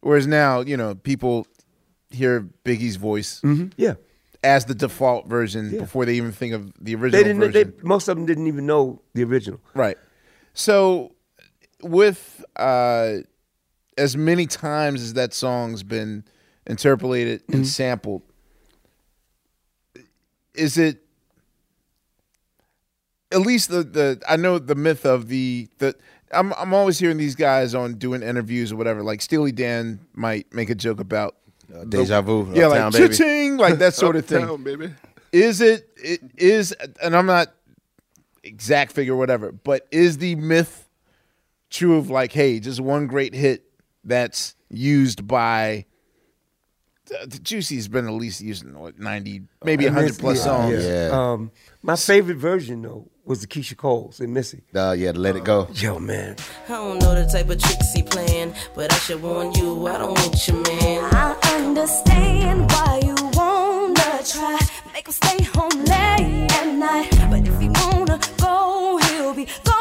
[0.00, 1.46] Whereas now, you know, people
[2.10, 3.40] hear Biggie's voice
[3.76, 3.94] yeah.
[4.42, 5.80] as the default version Yeah.
[5.80, 7.40] before they even think of the original They didn't.
[7.52, 7.74] version.
[7.76, 9.60] They, most of them didn't even know the original.
[9.74, 9.96] Right.
[10.54, 11.12] So,
[11.82, 13.18] with uh,
[13.96, 16.24] as many times as that song's been
[16.66, 18.22] interpolated and sampled,
[20.54, 21.02] is it
[23.30, 25.94] at least the the I know the myth of the the
[26.32, 29.02] I'm I'm always hearing these guys on doing interviews or whatever.
[29.02, 31.36] Like Steely Dan might make a joke about
[31.74, 33.08] Uh, Deja Vu, yeah, Uptown like Baby.
[33.14, 34.42] cha-ching, like that sort of thing.
[34.44, 34.90] Uptown, baby.
[35.32, 36.72] Is it, it is,
[37.02, 37.48] and I'm not
[38.42, 40.88] exact figure, whatever, but is the myth
[41.68, 43.64] true of like, hey, just one great hit
[44.04, 45.84] that's used by
[47.06, 50.38] the, the Juicy's been at least using in what, 90, maybe And 100 Miss- plus
[50.38, 50.84] yeah, songs.
[50.86, 51.08] Yeah.
[51.12, 51.50] Um,
[51.82, 54.62] my favorite version though was the Keyshia Cole's and Missy.
[54.74, 55.68] Uh, yeah, to let it go.
[55.74, 56.34] Yo, man.
[56.66, 59.98] I don't know the type of tricks he playing, but I should warn you, I
[59.98, 61.04] don't want your man.
[61.12, 64.58] I understand why you wanna try.
[64.94, 67.10] Make will stay home late at night.
[67.30, 69.77] But if he wanna go, he'll be gone,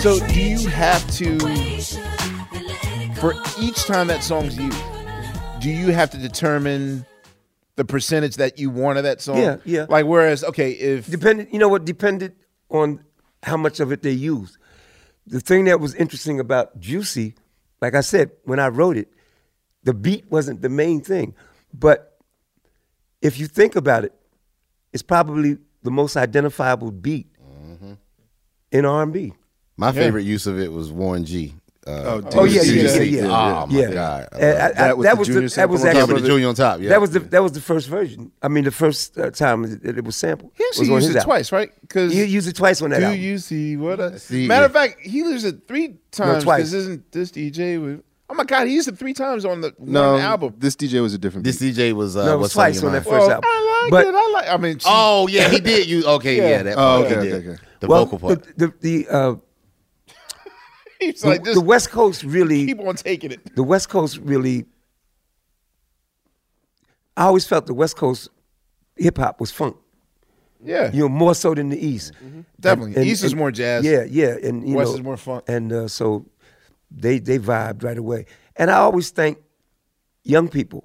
[0.00, 1.38] So do you have to
[3.20, 4.82] for each time that song's used,
[5.60, 7.04] do you have to determine
[7.76, 9.36] the percentage that you want of that song?
[9.36, 9.84] Yeah, yeah.
[9.90, 12.34] Like whereas, okay, if depended, you know what, depended
[12.70, 13.04] on
[13.42, 14.56] how much of it they used.
[15.26, 17.34] The thing that was interesting about Juicy,
[17.82, 19.12] like I said, when I wrote it,
[19.84, 21.34] the beat wasn't the main thing.
[21.74, 22.18] But
[23.20, 24.14] if you think about it,
[24.94, 27.92] it's probably the most identifiable beat mm-hmm.
[28.72, 29.34] in R&B.
[29.80, 31.54] My favorite use of it was Warren G.
[31.86, 33.06] Uh, Oh yeah, yeah, yeah, Juicy.
[33.08, 33.22] yeah.
[33.24, 33.90] Oh my yeah.
[33.90, 34.28] god!
[34.32, 34.56] I I- it.
[34.60, 36.78] I- that was the, that was actually with the junior on top.
[36.80, 38.30] Yeah, That was the that was the first version.
[38.42, 40.52] I mean, the first uh, time that it was sampled.
[40.58, 41.30] he actually was used it album.
[41.30, 41.70] twice, right?
[41.80, 43.20] Because He used it twice on that Do album.
[43.20, 43.98] you see what?
[43.98, 44.66] I, See, matter yeah.
[44.66, 46.44] of fact, he used it three times.
[46.44, 46.70] twice.
[46.74, 48.02] Isn't this DJ with?
[48.28, 50.54] Oh my God, he used it three times on the No, one album.
[50.58, 51.44] this DJ was a different.
[51.44, 53.50] This DJ was uh, No, it was twice on, your that first Well, album.
[53.50, 54.14] I like But- it.
[54.14, 54.48] I like.
[54.50, 55.88] I mean, she- Oh yeah, he did.
[55.88, 56.36] You okay?
[56.36, 56.62] Yeah, Yeah.
[56.64, 57.06] that Oh, part.
[57.16, 58.42] okay, okay, The vocal part.
[58.58, 59.34] The the, the, uh,
[61.06, 63.54] he's the, like, the West Coast really keep on taking it.
[63.56, 64.66] the West Coast really.
[67.16, 68.28] I always felt the West Coast
[68.96, 69.76] hip hop was funk.
[70.62, 72.12] Yeah, You know, more so than the East.
[72.60, 73.08] definitely.
[73.08, 73.82] East is more jazz.
[73.82, 75.44] Yeah, yeah, and you West know, is more funk.
[75.48, 76.26] And uh, so
[76.90, 78.26] they they vibed right away.
[78.56, 79.38] And I always thank
[80.22, 80.84] young people.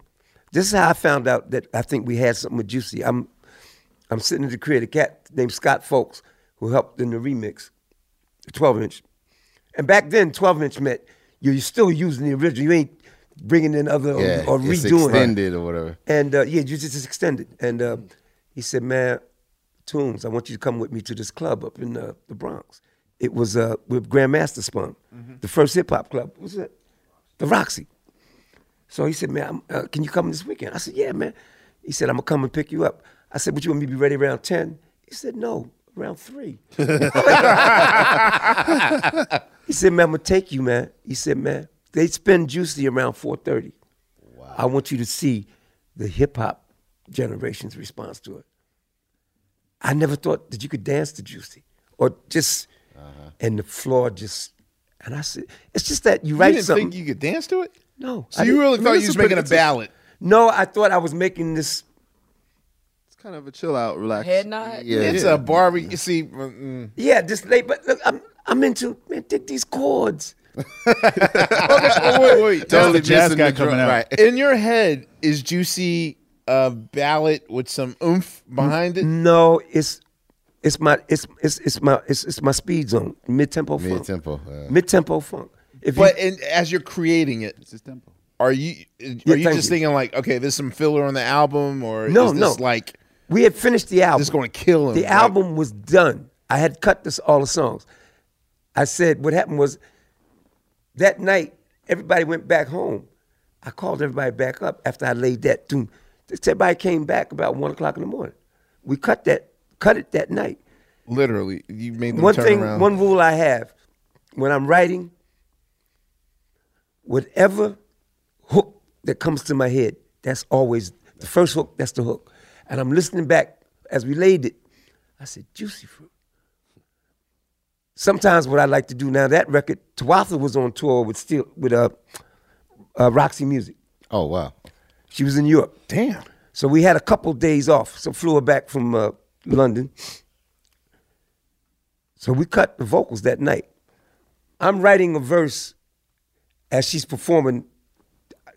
[0.53, 3.03] This is how I found out that I think we had something with Juicy.
[3.03, 3.27] I'm
[4.09, 6.21] I'm sitting at the crib, a cat named Scott Folks,
[6.57, 7.71] who helped in the remix,
[8.45, 9.03] the 12 inch.
[9.77, 11.01] And back then, 12 inch meant
[11.41, 12.63] you're still using the original.
[12.63, 12.99] You ain't
[13.41, 15.05] bringing in other or- yeah, or, it's redoing it.
[15.09, 15.97] extended or whatever.
[16.07, 17.47] And uh, yeah, you just extended.
[17.59, 17.97] And uh,
[18.53, 19.19] he said, "Man,
[19.85, 22.35] Tunes, I want you to come with me to this club up in uh, the
[22.35, 22.81] Bronx.
[23.19, 24.95] It was uh, with Grandmaster spun,
[25.41, 26.31] the first hip hop club.
[26.35, 26.71] What was it?
[27.37, 27.87] The Roxy.
[28.87, 31.33] So he said, "Man, uh, can you come this weekend?" I said, "Yeah, man."
[31.81, 33.87] He said, "I'm gonna come and pick you up." I said, "Would you want me
[33.87, 34.79] to be ready around 10?
[35.07, 36.57] He said, "No, around 3.
[39.67, 43.13] he said, "Man, I'm gonna take you, man." He said, "Man, they spend Juicy around
[43.13, 43.71] 4:30.
[44.35, 44.53] Wow.
[44.57, 45.47] I want you to see
[45.95, 46.65] the hip hop
[47.09, 48.45] generation's response to it.
[49.81, 51.63] I never thought that you could dance to Juicy
[51.97, 52.67] or just,
[52.97, 53.29] uh-huh.
[53.39, 54.53] and the floor just,
[55.01, 55.43] and I said,
[55.73, 56.91] it's just that you You write didn't something.
[56.91, 57.71] think you could dance to it?
[57.97, 58.27] no.
[58.29, 59.89] So I you really thought you was making a ballad?
[60.19, 61.83] No, I thought I was making this.
[63.25, 64.27] It's kind of a chill out, relax.
[64.27, 64.83] Head nod.
[64.83, 65.33] Yeah, It's yeah.
[65.33, 65.81] a Barbie.
[65.81, 70.35] You see, mm, Yeah, just late, but look, I'm I'm into man, take these chords.
[70.87, 72.69] okay, wait, wait.
[72.69, 73.87] Tell the jazz guy the coming out.
[73.89, 74.05] right.
[74.19, 79.05] in your head, is Juicy a ballad with some oomph behind it?
[79.05, 80.01] No, it's
[80.61, 83.91] it's my it's it's it's my it's, it's my speed zone, mid tempo funk.
[83.91, 84.35] Mid tempo.
[84.35, 85.49] Uh, Mid tempo funk.
[85.81, 88.11] If But you, in, as you're creating it, It's his tempo.
[88.39, 89.69] are you are Yeah, you just you.
[89.71, 92.63] thinking like, okay, there's some filler on the album, or No, is this no.
[92.63, 92.99] like
[93.29, 94.21] we had finished the album.
[94.21, 94.95] this going to kill him?
[94.95, 96.29] The Like, album was done.
[96.49, 97.85] I had cut this all the songs.
[98.75, 99.79] I said what happened was
[100.95, 101.53] that night
[101.87, 103.07] everybody went back home.
[103.63, 105.89] I called everybody back up after I laid that tune.
[106.31, 108.35] Everybody came back about one o'clock in the morning.
[108.83, 109.49] We cut that
[109.79, 110.59] cut it that night.
[111.07, 112.79] literally, you made one turn thing, around.
[112.79, 113.73] one rule I have
[114.35, 115.11] when I'm writing,
[117.03, 117.77] whatever
[118.45, 121.75] hook that comes to my head, that's always the first hook.
[121.77, 122.31] That's the hook.
[122.67, 123.61] And I'm listening back
[123.91, 124.55] as we laid it.
[125.19, 126.11] I said, "Juicy fruit."
[127.95, 131.47] Sometimes what I like to do now, that record, Tawatha was on tour with still
[131.55, 131.89] with uh,
[132.99, 133.75] uh, Roxy Music.
[134.11, 134.53] oh wow.
[135.09, 135.79] She was in Europe.
[135.87, 136.23] Damn.
[136.51, 137.97] So we had a couple days off.
[137.97, 139.11] So flew her back from uh,
[139.45, 139.89] London.
[142.17, 143.65] So we cut the vocals that night.
[144.59, 145.73] I'm writing a verse
[146.71, 147.65] as she's performing,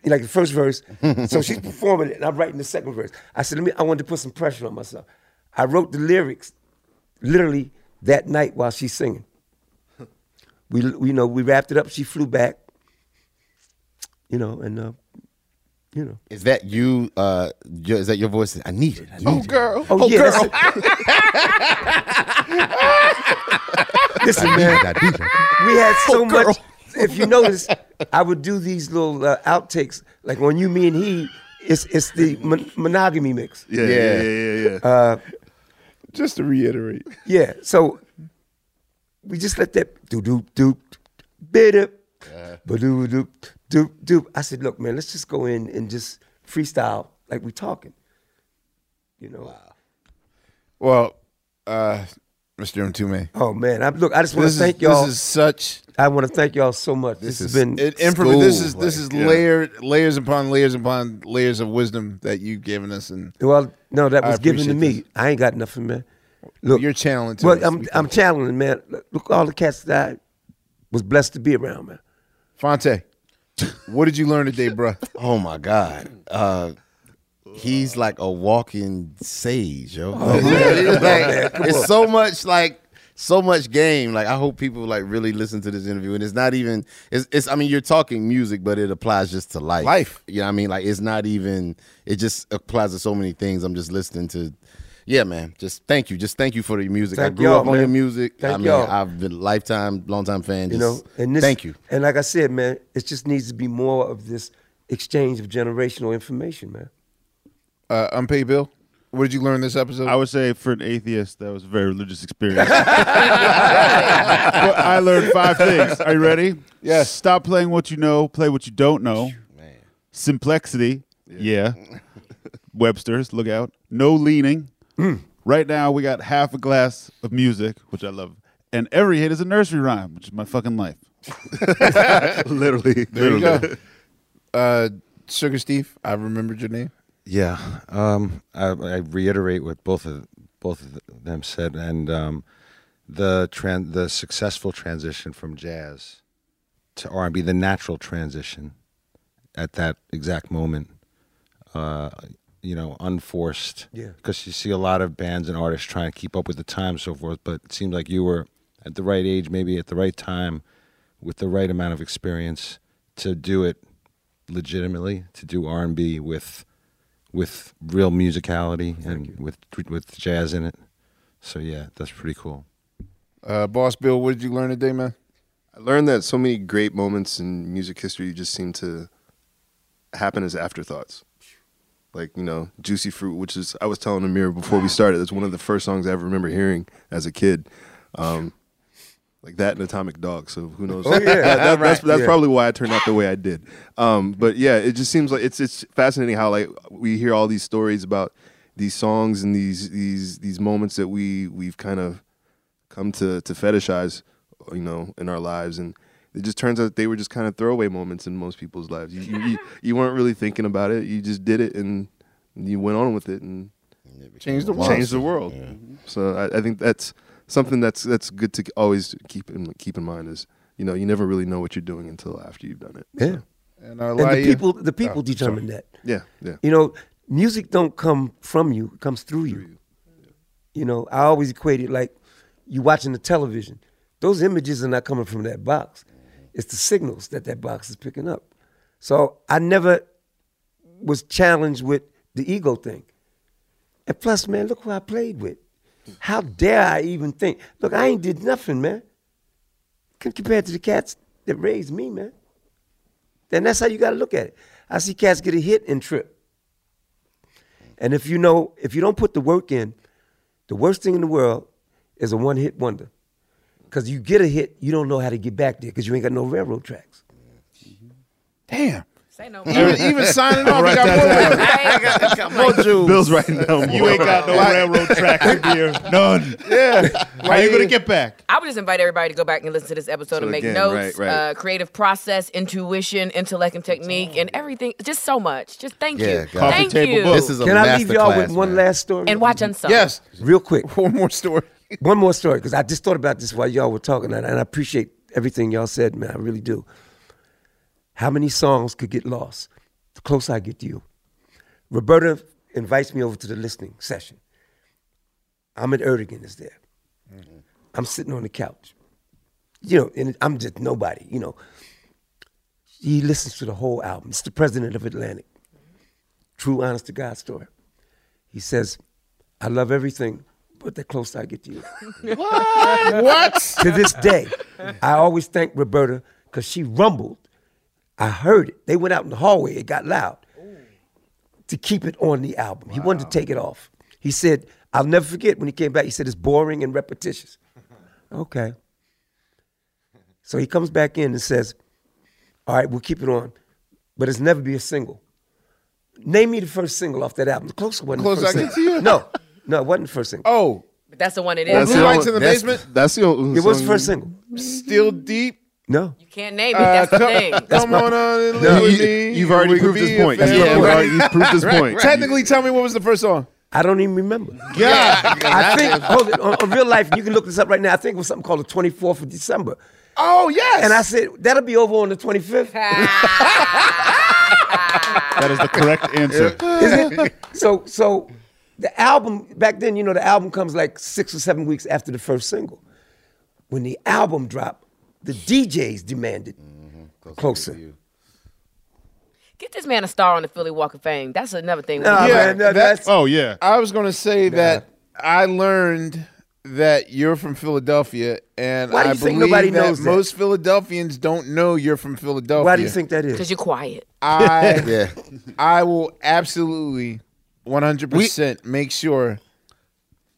[0.09, 0.83] like the first verse.
[1.29, 3.11] so she's performing it, and I'm writing the second verse.
[3.35, 3.73] I said, let me.
[3.79, 5.05] I wanted to put some pressure on myself.
[5.57, 6.53] I wrote the lyrics
[7.21, 7.71] literally
[8.03, 9.25] that night while she's singing.
[10.71, 11.89] We, you know, we wrapped it up.
[11.89, 12.59] She flew back.
[14.29, 14.93] You know, and uh,
[15.95, 16.19] you know.
[16.29, 17.11] Is that you?
[17.17, 18.61] Uh, your, is that your voice?
[18.67, 19.09] I need it.
[19.11, 19.49] I need Oh, it.
[19.49, 19.87] girl.
[19.89, 20.51] Oh, yeah, girl.
[24.27, 25.21] Listen, man, I need it.
[25.67, 26.57] we had so Oh, much.
[26.97, 27.67] If you notice,
[28.13, 31.29] I would do these little uh, outtakes, like when you, me, and he.
[31.61, 33.67] It's it's the mon- monogamy mix.
[33.69, 34.79] Yeah, yeah, yeah, yeah, yeah.
[34.89, 35.17] Uh,
[36.13, 37.03] Just to reiterate.
[37.27, 37.55] yeah.
[37.63, 37.99] So
[39.25, 40.77] we just let that do do do
[41.51, 41.91] bit up,
[42.65, 43.29] but do do
[43.69, 44.27] do do.
[44.35, 47.93] I said, look, man, let's just go in and just freestyle like we talking.
[49.21, 49.41] You know.
[49.43, 49.73] Wow.
[50.79, 51.17] Well,
[51.67, 52.05] uh,
[52.59, 52.91] Mr.
[52.91, 53.29] Mtume.
[53.35, 55.07] Oh man, I, look, I just want This to is- thank y'all.
[55.07, 55.83] This is such.
[55.97, 57.21] I want to thank y'all so much.
[57.21, 59.27] This, has been It, inform- this is this is yeah.
[59.27, 64.09] layered layers upon layers upon layers of wisdom that you've given us, and Well, no,
[64.09, 65.11] that was given to appreciate me.
[65.17, 66.05] I ain't got nothing, man.
[66.63, 67.37] Look, you're channeling.
[67.37, 67.65] To well, us.
[67.65, 68.83] I'm We I'm channeling, man.
[69.13, 70.17] Look, all the cats that I
[70.91, 71.99] was blessed to be around, man.
[72.57, 73.03] Phonte,
[73.87, 74.95] what did you learn today, bro?
[75.15, 76.09] Oh my God.
[76.29, 76.73] Uh
[77.55, 80.15] he's like a walking sage, yo.
[80.15, 81.51] Oh, Like, it's, Come on, like- man.
[81.51, 81.87] Come it's on.
[81.87, 82.83] so much like
[83.15, 84.13] so much game.
[84.13, 86.15] Like I hope people like really listen to this interview.
[86.15, 89.53] And it's not even it's, it's I mean, you're talking music, but it applies just
[89.53, 89.85] to life.
[89.85, 90.23] Life.
[90.27, 90.69] You know what I mean?
[90.71, 91.77] Like it's not even
[92.07, 93.65] it just applies to so many things.
[93.65, 94.53] I'm just listening to
[95.05, 95.55] yeah, man.
[95.57, 96.19] Just thank you.
[96.19, 97.19] Just thank you for the music.
[97.19, 98.35] I grew up on your music.
[98.39, 98.87] Thank I mean, y'all.
[98.91, 100.71] I've been a lifetime, long time fan.
[100.71, 101.75] You know, and this, thank you.
[101.91, 104.51] And like I said, man, it just needs to be more of this
[104.91, 106.91] exchange of generational information, man.
[107.91, 108.71] Uh, unpaid bill.
[109.11, 110.07] What did you learn this episode?
[110.07, 112.69] I would say for an atheist, that was a very religious experience.
[114.59, 116.01] But I learned five things.
[116.01, 116.57] Are you ready?
[116.83, 117.11] Yes.
[117.11, 119.31] Stop playing what you know, play what you don't know.
[119.57, 119.77] Man.
[120.13, 121.05] Simplexity.
[121.27, 121.73] Yeah.
[122.75, 123.73] Webster's, look out.
[123.91, 124.69] No leaning.
[125.45, 128.37] Right now, we got half a glass of music, which I love.
[128.73, 130.97] And every hit is a nursery rhyme, which is my fucking life.
[132.47, 133.61] literally, There you go.
[134.53, 134.89] Uh,
[135.29, 136.91] Sugar Steve, I remembered your name.
[137.31, 137.59] Yeah,
[137.91, 140.27] um, I, I reiterate what both of
[140.61, 142.43] both of them said, and um,
[143.07, 146.23] the tran- the successful transition from jazz
[146.95, 148.73] to R and B, the natural transition
[149.55, 150.89] at that exact moment,
[151.75, 152.09] uh,
[152.63, 153.89] you know, unforced.
[153.93, 154.13] Yeah.
[154.17, 156.65] Because you see a lot of bands and artists trying to keep up with the
[156.65, 157.41] times, so forth.
[157.45, 158.47] But it seemed like you were
[158.87, 160.63] at the right age, maybe at the right time,
[161.21, 162.79] with the right amount of experience
[163.17, 163.77] to do it
[164.49, 166.65] legitimately, to do R and B with
[167.39, 169.57] with real musicality and with
[169.89, 170.75] with jazz in it.
[171.41, 172.67] So yeah, that's pretty cool.
[173.47, 175.15] Uh, Boss Bill, what did you learn today, man?
[175.75, 179.09] I learned that so many great moments in music history just seem to
[180.15, 181.25] happen as afterthoughts.
[182.13, 185.31] Like, you know, Juicy Fruit, which is, I was telling Amir before we started, it's
[185.31, 187.69] one of the first songs I ever remember hearing as a kid.
[188.17, 188.53] Um,
[189.43, 190.51] like that and Atomic Dog.
[190.51, 191.07] So who knows?
[191.07, 191.19] Oh, yeah.
[191.25, 192.27] That- that- that's Right, that's yeah.
[192.27, 193.63] probably why I turned out the way I did.
[193.97, 197.47] Um, but yeah, it just seems like it's it's fascinating how like we hear all
[197.49, 198.33] these stories about
[198.77, 202.23] these songs and these these these moments that we we've kind of
[202.89, 204.23] come to to fetishize,
[204.73, 205.95] you know, in our lives, and
[206.35, 209.15] it just turns out they were just kind of throwaway moments in most people's lives.
[209.15, 211.05] You you, you, you weren't really thinking about it.
[211.05, 212.09] You just did it, and
[212.57, 213.71] you went on with it, and
[214.41, 214.91] Changed the world.
[214.91, 215.55] Changed the world.
[216.07, 217.13] So I, I think that's
[217.49, 220.47] something that's that's good to always keep in keep in mind is
[220.77, 223.07] you know you never really know what you're doing until after you've done it.
[223.15, 223.39] Yeah.
[223.81, 225.83] And, uh, And the people, the people Oh, determine sorry.
[225.83, 225.87] that.
[226.05, 226.57] Yeah, yeah.
[226.63, 226.95] You know,
[227.29, 229.79] music don't come from you; it comes through you.
[230.75, 232.15] You know, I always equate it like
[232.67, 233.79] you watching the television.
[234.21, 236.05] Those images are not coming from that box;
[236.55, 238.43] it's the signals that that box is picking up.
[238.99, 240.01] So I never
[241.01, 242.03] was challenged with
[242.35, 243.05] the ego thing.
[244.09, 245.59] And plus, man, look who I played with.
[246.19, 247.61] How dare I even think?
[247.81, 249.03] Look, I ain't did nothing, man.
[250.19, 251.17] Compared to the cats
[251.47, 252.33] that raised me, man.
[253.51, 254.57] Then that's how you got to look at it.
[254.91, 256.37] I see cats get a hit and trip.
[257.99, 259.95] And if you know, if you don't put the work in,
[260.69, 261.67] the worst thing in the world
[262.17, 263.11] is a one hit wonder.
[263.85, 266.15] Because you get a hit, you don't know how to get back there because you
[266.15, 267.25] ain't got no railroad tracks.
[268.67, 269.05] Damn.
[269.39, 273.07] Say no Even, even signing off, Write you got that more, more jewels.
[273.07, 273.93] Bill's writing down.
[273.93, 275.93] You ain't got no Like- railroad tracks in here.
[276.13, 276.57] None.
[276.69, 277.25] Yeah.
[277.43, 278.43] How you gonna get back?
[278.49, 280.51] I would just invite everybody to go back and listen to this episode So and
[280.51, 281.51] make again, notes, right, right.
[281.51, 284.95] Uh, creative process, intuition, intellect, and technique, and everything.
[285.05, 285.79] Just so much.
[285.79, 286.47] Just thank Yeah, you.
[286.53, 286.73] God.
[286.73, 287.23] Thank Coffee table you.
[287.23, 287.35] book.
[287.37, 288.87] This is a Can I leave y'all with one man.
[288.87, 289.27] last story?
[289.29, 289.89] and watch Unsung.
[289.93, 290.21] Yes.
[290.41, 290.97] Real quick.
[290.97, 291.63] One more story.
[292.01, 294.59] One more story, because I just thought about this while y'all were talking, and and
[294.59, 296.33] I appreciate everything y'all said, man.
[296.33, 296.85] I really do.
[298.19, 299.69] How many songs could get lost?
[300.15, 301.03] The closer I get to you.
[301.89, 304.39] Roberta invites me over to the listening session.
[305.77, 306.79] Ahmet Ertegun is there.
[307.33, 307.59] Mm-hmm.
[307.95, 308.97] I'm sitting on the couch.
[309.83, 311.55] You know, and I'm just nobody, you know.
[312.85, 314.31] He listens to the whole album.
[314.31, 315.47] It's the president of Atlantic.
[316.57, 317.69] True, honest to God story.
[318.49, 318.99] He says,
[319.61, 320.45] I love everything,
[320.81, 321.83] but the closer I get to you.
[322.35, 323.23] what?
[323.23, 323.55] What?
[323.83, 324.49] to this day,
[325.01, 327.39] I always thank Roberta because she rumbled.
[328.19, 328.87] I heard it.
[328.87, 329.75] They went out in the hallway.
[329.77, 330.39] It got loud
[331.69, 332.91] to keep it on the album.
[332.91, 333.91] He wanted to take it off.
[334.19, 336.05] He said, "I'll never forget when he came back.
[336.05, 337.59] He said it's boring and repetitious."
[338.33, 338.73] okay.
[340.43, 341.75] So he comes back in and says,
[342.67, 343.53] "All right, we'll keep it on,
[344.17, 345.21] but it's never be a single."
[346.25, 347.69] Name me the first single off that album.
[347.69, 348.93] The closer wasn't Close the first I Get single.
[348.95, 349.03] to You?
[349.03, 349.29] No,
[349.69, 350.53] no, it wasn't the first single.
[350.53, 351.93] Oh, But that's the one it Or is.
[351.93, 352.93] Blue Lights in the that's- Basement?
[352.93, 354.33] That's the only It was the first single.
[354.57, 355.61] Still deep.
[355.89, 356.15] No.
[356.21, 356.81] You can't name it.
[356.83, 357.53] Uh, That's the thing.
[357.69, 359.33] Come on on and uh, No, you- me.
[359.39, 360.39] you've already proved this point.
[360.39, 360.59] family.
[360.59, 362.01] Yeah, you've already- you've proved his point.
[362.01, 363.47] Technically, tell me what was the first song.
[363.73, 364.53] I don't even remember.
[364.77, 365.21] Yeah.
[365.45, 367.93] I think hold it, on, on real life, you can look this up right now.
[367.93, 369.77] I think it was something called the 24th of December.
[370.17, 370.85] Oh yes.
[370.85, 372.73] And I said that'll be over on the 25th.
[375.41, 376.57] That is the correct answer.
[376.85, 377.35] Isn't it?
[377.53, 378.29] So so
[378.79, 382.11] the album back then, you know, the album comes like six or seven weeks after
[382.11, 382.83] the first single.
[383.69, 384.85] When the album dropped,
[385.23, 387.33] the DJs demanded mm-hmm.
[387.35, 387.77] closer.
[389.59, 391.33] Get this man a star on the Philly Walk of Fame.
[391.33, 392.03] That's another thing.
[392.03, 393.57] Nah, we- man, that- that's Oh yeah.
[393.61, 394.89] I was gonna say that
[395.19, 396.27] I learned
[396.65, 400.11] that you're from Philadelphia, and Why do I you think believe nobody that knows that?
[400.11, 402.65] most Philadelphians don't know you're from Philadelphia.
[402.65, 403.33] Why do you think that is?
[403.33, 404.07] Because you're quiet.
[404.23, 405.11] I Yeah.
[405.59, 407.21] I will absolutely
[407.65, 409.41] 100 percent make sure.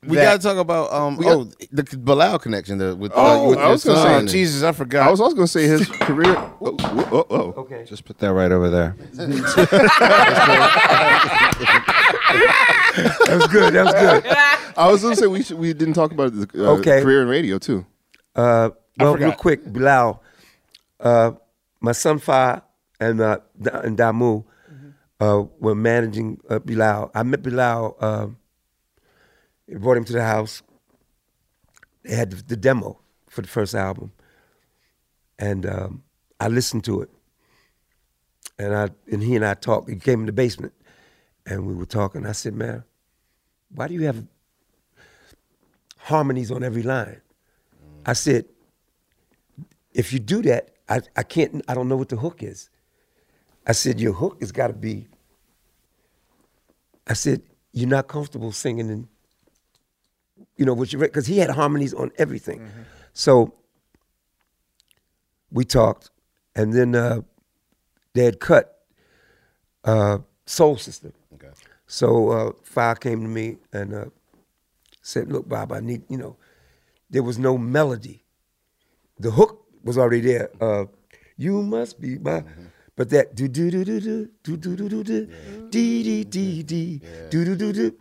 [0.06, 3.12] We that- got to talk about um We got- oh the Bilal connection the, with,
[3.12, 5.06] uh, Oh, with I was gonna say, and- Jesus, I forgot.
[5.06, 6.34] I was also gonna say his career.
[6.60, 7.52] Oh, oh, oh, oh.
[7.62, 7.84] Okay.
[7.86, 8.96] Just put that right over there.
[12.90, 13.74] That was good.
[13.74, 14.26] That was good.
[14.76, 17.02] I was gonna say we should, we didn't talk about the uh, Okay.
[17.02, 17.84] career in radio too.
[18.34, 20.22] Uh, well, real quick, Bilal,
[21.00, 21.32] uh,
[21.80, 22.62] my son Fa
[22.98, 23.38] and uh,
[23.84, 24.44] and Damu
[25.20, 27.10] uh, were managing uh, Bilal.
[27.14, 27.96] I met Bilal.
[29.78, 30.62] Brought him to the house.
[32.02, 32.98] They had the, the demo
[33.28, 34.12] for the first album,
[35.38, 36.02] and um,
[36.40, 37.10] I listened to it.
[38.58, 39.88] And I and he and I talked.
[39.88, 40.72] He came in the basement,
[41.46, 42.26] and we were talking.
[42.26, 42.84] I said, "Man,
[43.74, 44.26] why do you have
[45.98, 47.20] harmonies on every line?"
[48.06, 48.46] I said,
[49.92, 52.70] if you do that, I, I can't, I don't know what the hook is.
[53.66, 55.06] I said, your hook has got to be,
[57.06, 57.42] I said,
[57.72, 59.08] you're not comfortable singing in,
[60.60, 62.60] you know, because he had harmonies on everything.
[63.14, 63.54] So
[65.50, 66.10] we talked,
[66.54, 67.22] and then uh,
[68.12, 68.84] they had cut
[69.84, 71.12] uh, Soul Sista.
[71.32, 71.48] Okay.
[71.86, 74.04] So uh, Fire came to me and uh,
[75.00, 76.36] said, look, Bob, I need, you know,
[77.08, 78.22] there was no melody.
[79.18, 80.50] The hook was already there.
[80.60, 80.84] Uh,
[81.38, 82.44] you must be my,
[82.96, 85.26] but that do do do do do do do do do do
[85.70, 87.00] dee dee dee dee
[87.30, 87.96] do do do do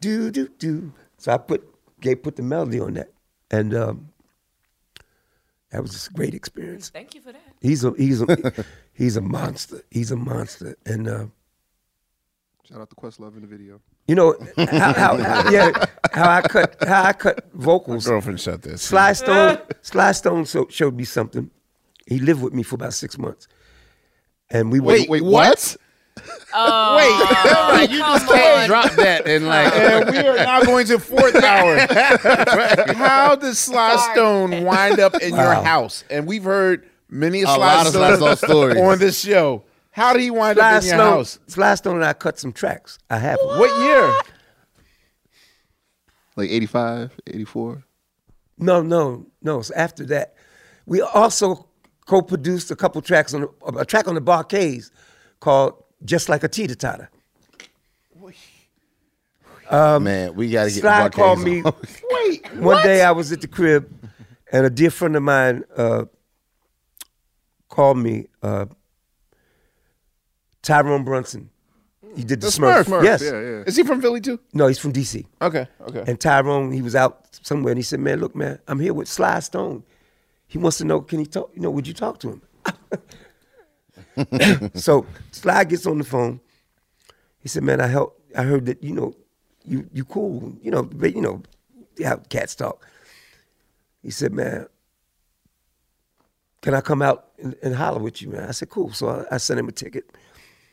[0.00, 0.92] do do do.
[1.18, 1.73] So I put
[2.04, 3.10] gave put the melody on that,
[3.50, 4.08] and um,
[5.70, 6.90] that was a great experience.
[6.90, 7.42] Thank you for that.
[7.60, 9.82] He's a he's a he's a monster.
[9.90, 11.08] He's a monster, and.
[11.08, 11.26] Uh,
[12.66, 13.78] Shout out to Questlove in the video.
[14.08, 18.06] you know how, how, how- yeah how I cut how I cut vocals.
[18.06, 18.80] My girlfriend shut this.
[18.80, 21.50] Sly Stone Sly Stone so, showed me something.
[22.06, 23.48] He lived with me for about six months,
[24.48, 25.76] and we Wait, went, wait, what?
[26.54, 26.96] Oh,
[27.76, 29.72] Wait, you just can't drop that and like.
[29.74, 31.76] And we are now going to fourth hour.
[32.96, 36.04] How does Sly Stone wind up in your house?
[36.10, 38.78] And we've heard many A Sly lot of Sly Stone Stone stories.
[38.78, 39.64] on this show.
[39.90, 41.38] How did he wind Sly up in your Stone, house?
[41.48, 42.98] Sly Stone and I cut some tracks.
[43.10, 43.58] I have them.
[43.58, 44.14] What year?
[46.36, 47.84] Like 85, 84.
[48.58, 49.62] No, no, no.
[49.62, 50.34] So after that,
[50.86, 51.68] we also
[52.06, 54.90] co-produced a couple tracks on a track on the Bar-Kays
[55.40, 57.10] called "Just Like a Teeter Totter."
[59.70, 61.62] Man, we got to get Sly called me.
[61.62, 61.74] on.
[62.10, 63.90] Wait, One day I was at the crib,
[64.52, 66.04] and a dear friend of mine uh,
[67.68, 68.26] called me.
[68.42, 68.66] Uh,
[70.62, 71.50] Tyrone Brunson.
[72.16, 72.84] He did the, The Smurf.
[72.84, 73.04] Smurf.
[73.04, 73.22] Yes.
[73.22, 73.64] Yeah, yeah.
[73.66, 74.40] Is he from Philly too?
[74.54, 75.26] No, he's from D.C.
[75.42, 76.04] Okay, okay.
[76.06, 79.08] And Tyrone, he was out somewhere, and he said, "Man, look, man, I'm here with
[79.08, 79.82] Sly Stone.
[80.46, 81.50] He wants to know, can he talk?
[81.54, 82.42] You know, would you talk to him?"
[84.74, 86.40] so Sly gets on the phone.
[87.40, 88.20] He said, "Man, I help.
[88.36, 89.14] I heard that you know,
[89.64, 90.56] you you cool.
[90.62, 91.42] You know, but, you know,
[92.02, 92.84] how cats talk."
[94.02, 94.66] He said, "Man,
[96.62, 99.34] can I come out and, and holler with you, man?" I said, "Cool." So I,
[99.34, 100.04] I sent him a ticket.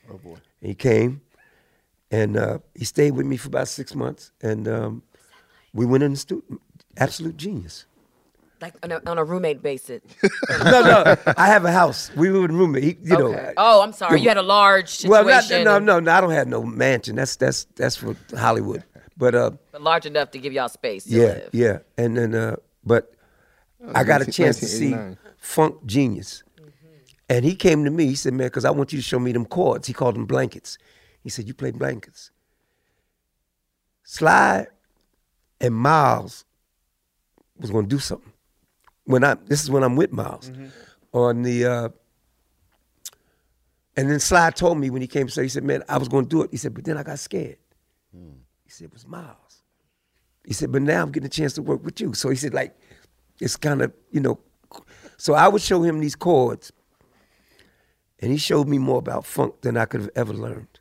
[0.10, 0.36] Oh boy.
[0.62, 1.22] And he came,
[2.12, 5.04] and uh, he stayed with me for about six months, and um,
[5.74, 6.60] we went in the studio.
[6.98, 7.86] Absolute genius.
[8.62, 10.04] Like on a, on a roommate basis.
[10.50, 12.12] no, no, I have a house.
[12.16, 12.84] We were in roommate.
[12.84, 13.54] He, you know.
[13.58, 14.22] Oh, I'm sorry.
[14.22, 15.26] You had a large situation.
[15.26, 16.12] Well, not, no, no, no.
[16.12, 17.16] I don't have no mansion.
[17.16, 18.84] That's that's that's for Hollywood.
[19.18, 21.06] But uh, But large enough to give y'all space.
[21.06, 21.50] To yeah, live.
[21.54, 21.78] yeah.
[21.98, 23.14] And then, uh, but
[23.94, 24.96] I got a chance to see
[25.38, 26.44] Funk Genius,
[27.30, 28.06] And he came to me.
[28.06, 30.26] He said, "Man, because I want you to show me them chords." He called them
[30.26, 30.78] blankets.
[31.24, 32.32] He said, "You play blankets."
[34.04, 34.68] Sly
[35.60, 36.46] and Miles
[37.58, 38.31] was going to do something.
[39.06, 40.52] When I this is when I'm with Miles
[41.14, 41.66] on the.
[41.66, 41.90] Uh,
[43.98, 46.08] and then Sly told me when he came to say, he said, "Man, I was
[46.08, 47.58] going to do it." He said, "But then I got scared."
[48.64, 49.64] He said, "It was Miles."
[50.46, 52.54] He said, "But now I'm getting a chance to work with you." So he said,
[52.54, 52.76] "Like,
[53.40, 54.40] it's kind of you know."
[55.18, 56.72] So I would show him these chords,
[58.20, 60.80] and he showed me more about funk than I could have ever learned.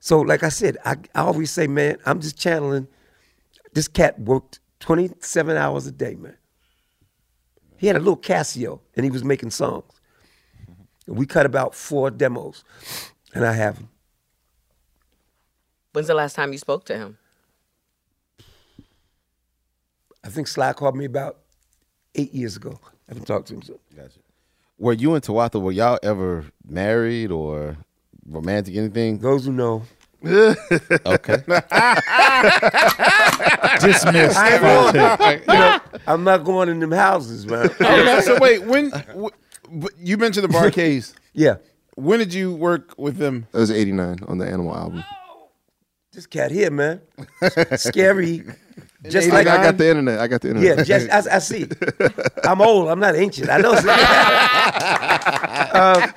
[0.00, 2.88] So, like I said, I, I always say, man, I'm just channeling.
[3.74, 6.37] This cat worked 27 hours a day, man.
[7.78, 9.92] He had a little Casio, and he was making songs.
[11.06, 12.64] And we cut about four demos,
[13.32, 13.88] and I have them.
[15.92, 17.18] When's the last time you spoke to him?
[20.22, 21.38] I think Sly called me about
[22.14, 22.78] eight years ago.
[23.08, 23.78] I haven't talked to him since.
[23.96, 24.18] Gotcha.
[24.76, 27.78] Were you and Tawatha, were y'all ever married or
[28.26, 29.18] romantic anything?
[29.18, 29.82] Those who know.
[30.24, 31.36] Okay.
[33.80, 34.36] Dismissed.
[34.36, 34.94] I ain't going,
[35.40, 37.70] you know, I'm not going in them houses, man.
[37.80, 39.30] Oh, okay, so wait, when w-
[39.70, 41.14] but you mentioned the Bar-Kays?
[41.34, 41.56] yeah.
[41.94, 43.46] When did you work with them?
[43.52, 45.04] It was '89 on the Animal album.
[46.12, 47.00] This cat here, man.
[47.76, 48.44] Scary.
[49.08, 50.18] Just like I got the internet.
[50.18, 50.78] I got the internet.
[50.78, 51.68] Yeah, just I, I see.
[52.44, 52.88] I'm old.
[52.88, 53.48] I'm not ancient.
[53.48, 53.72] I know.
[55.72, 56.12] um,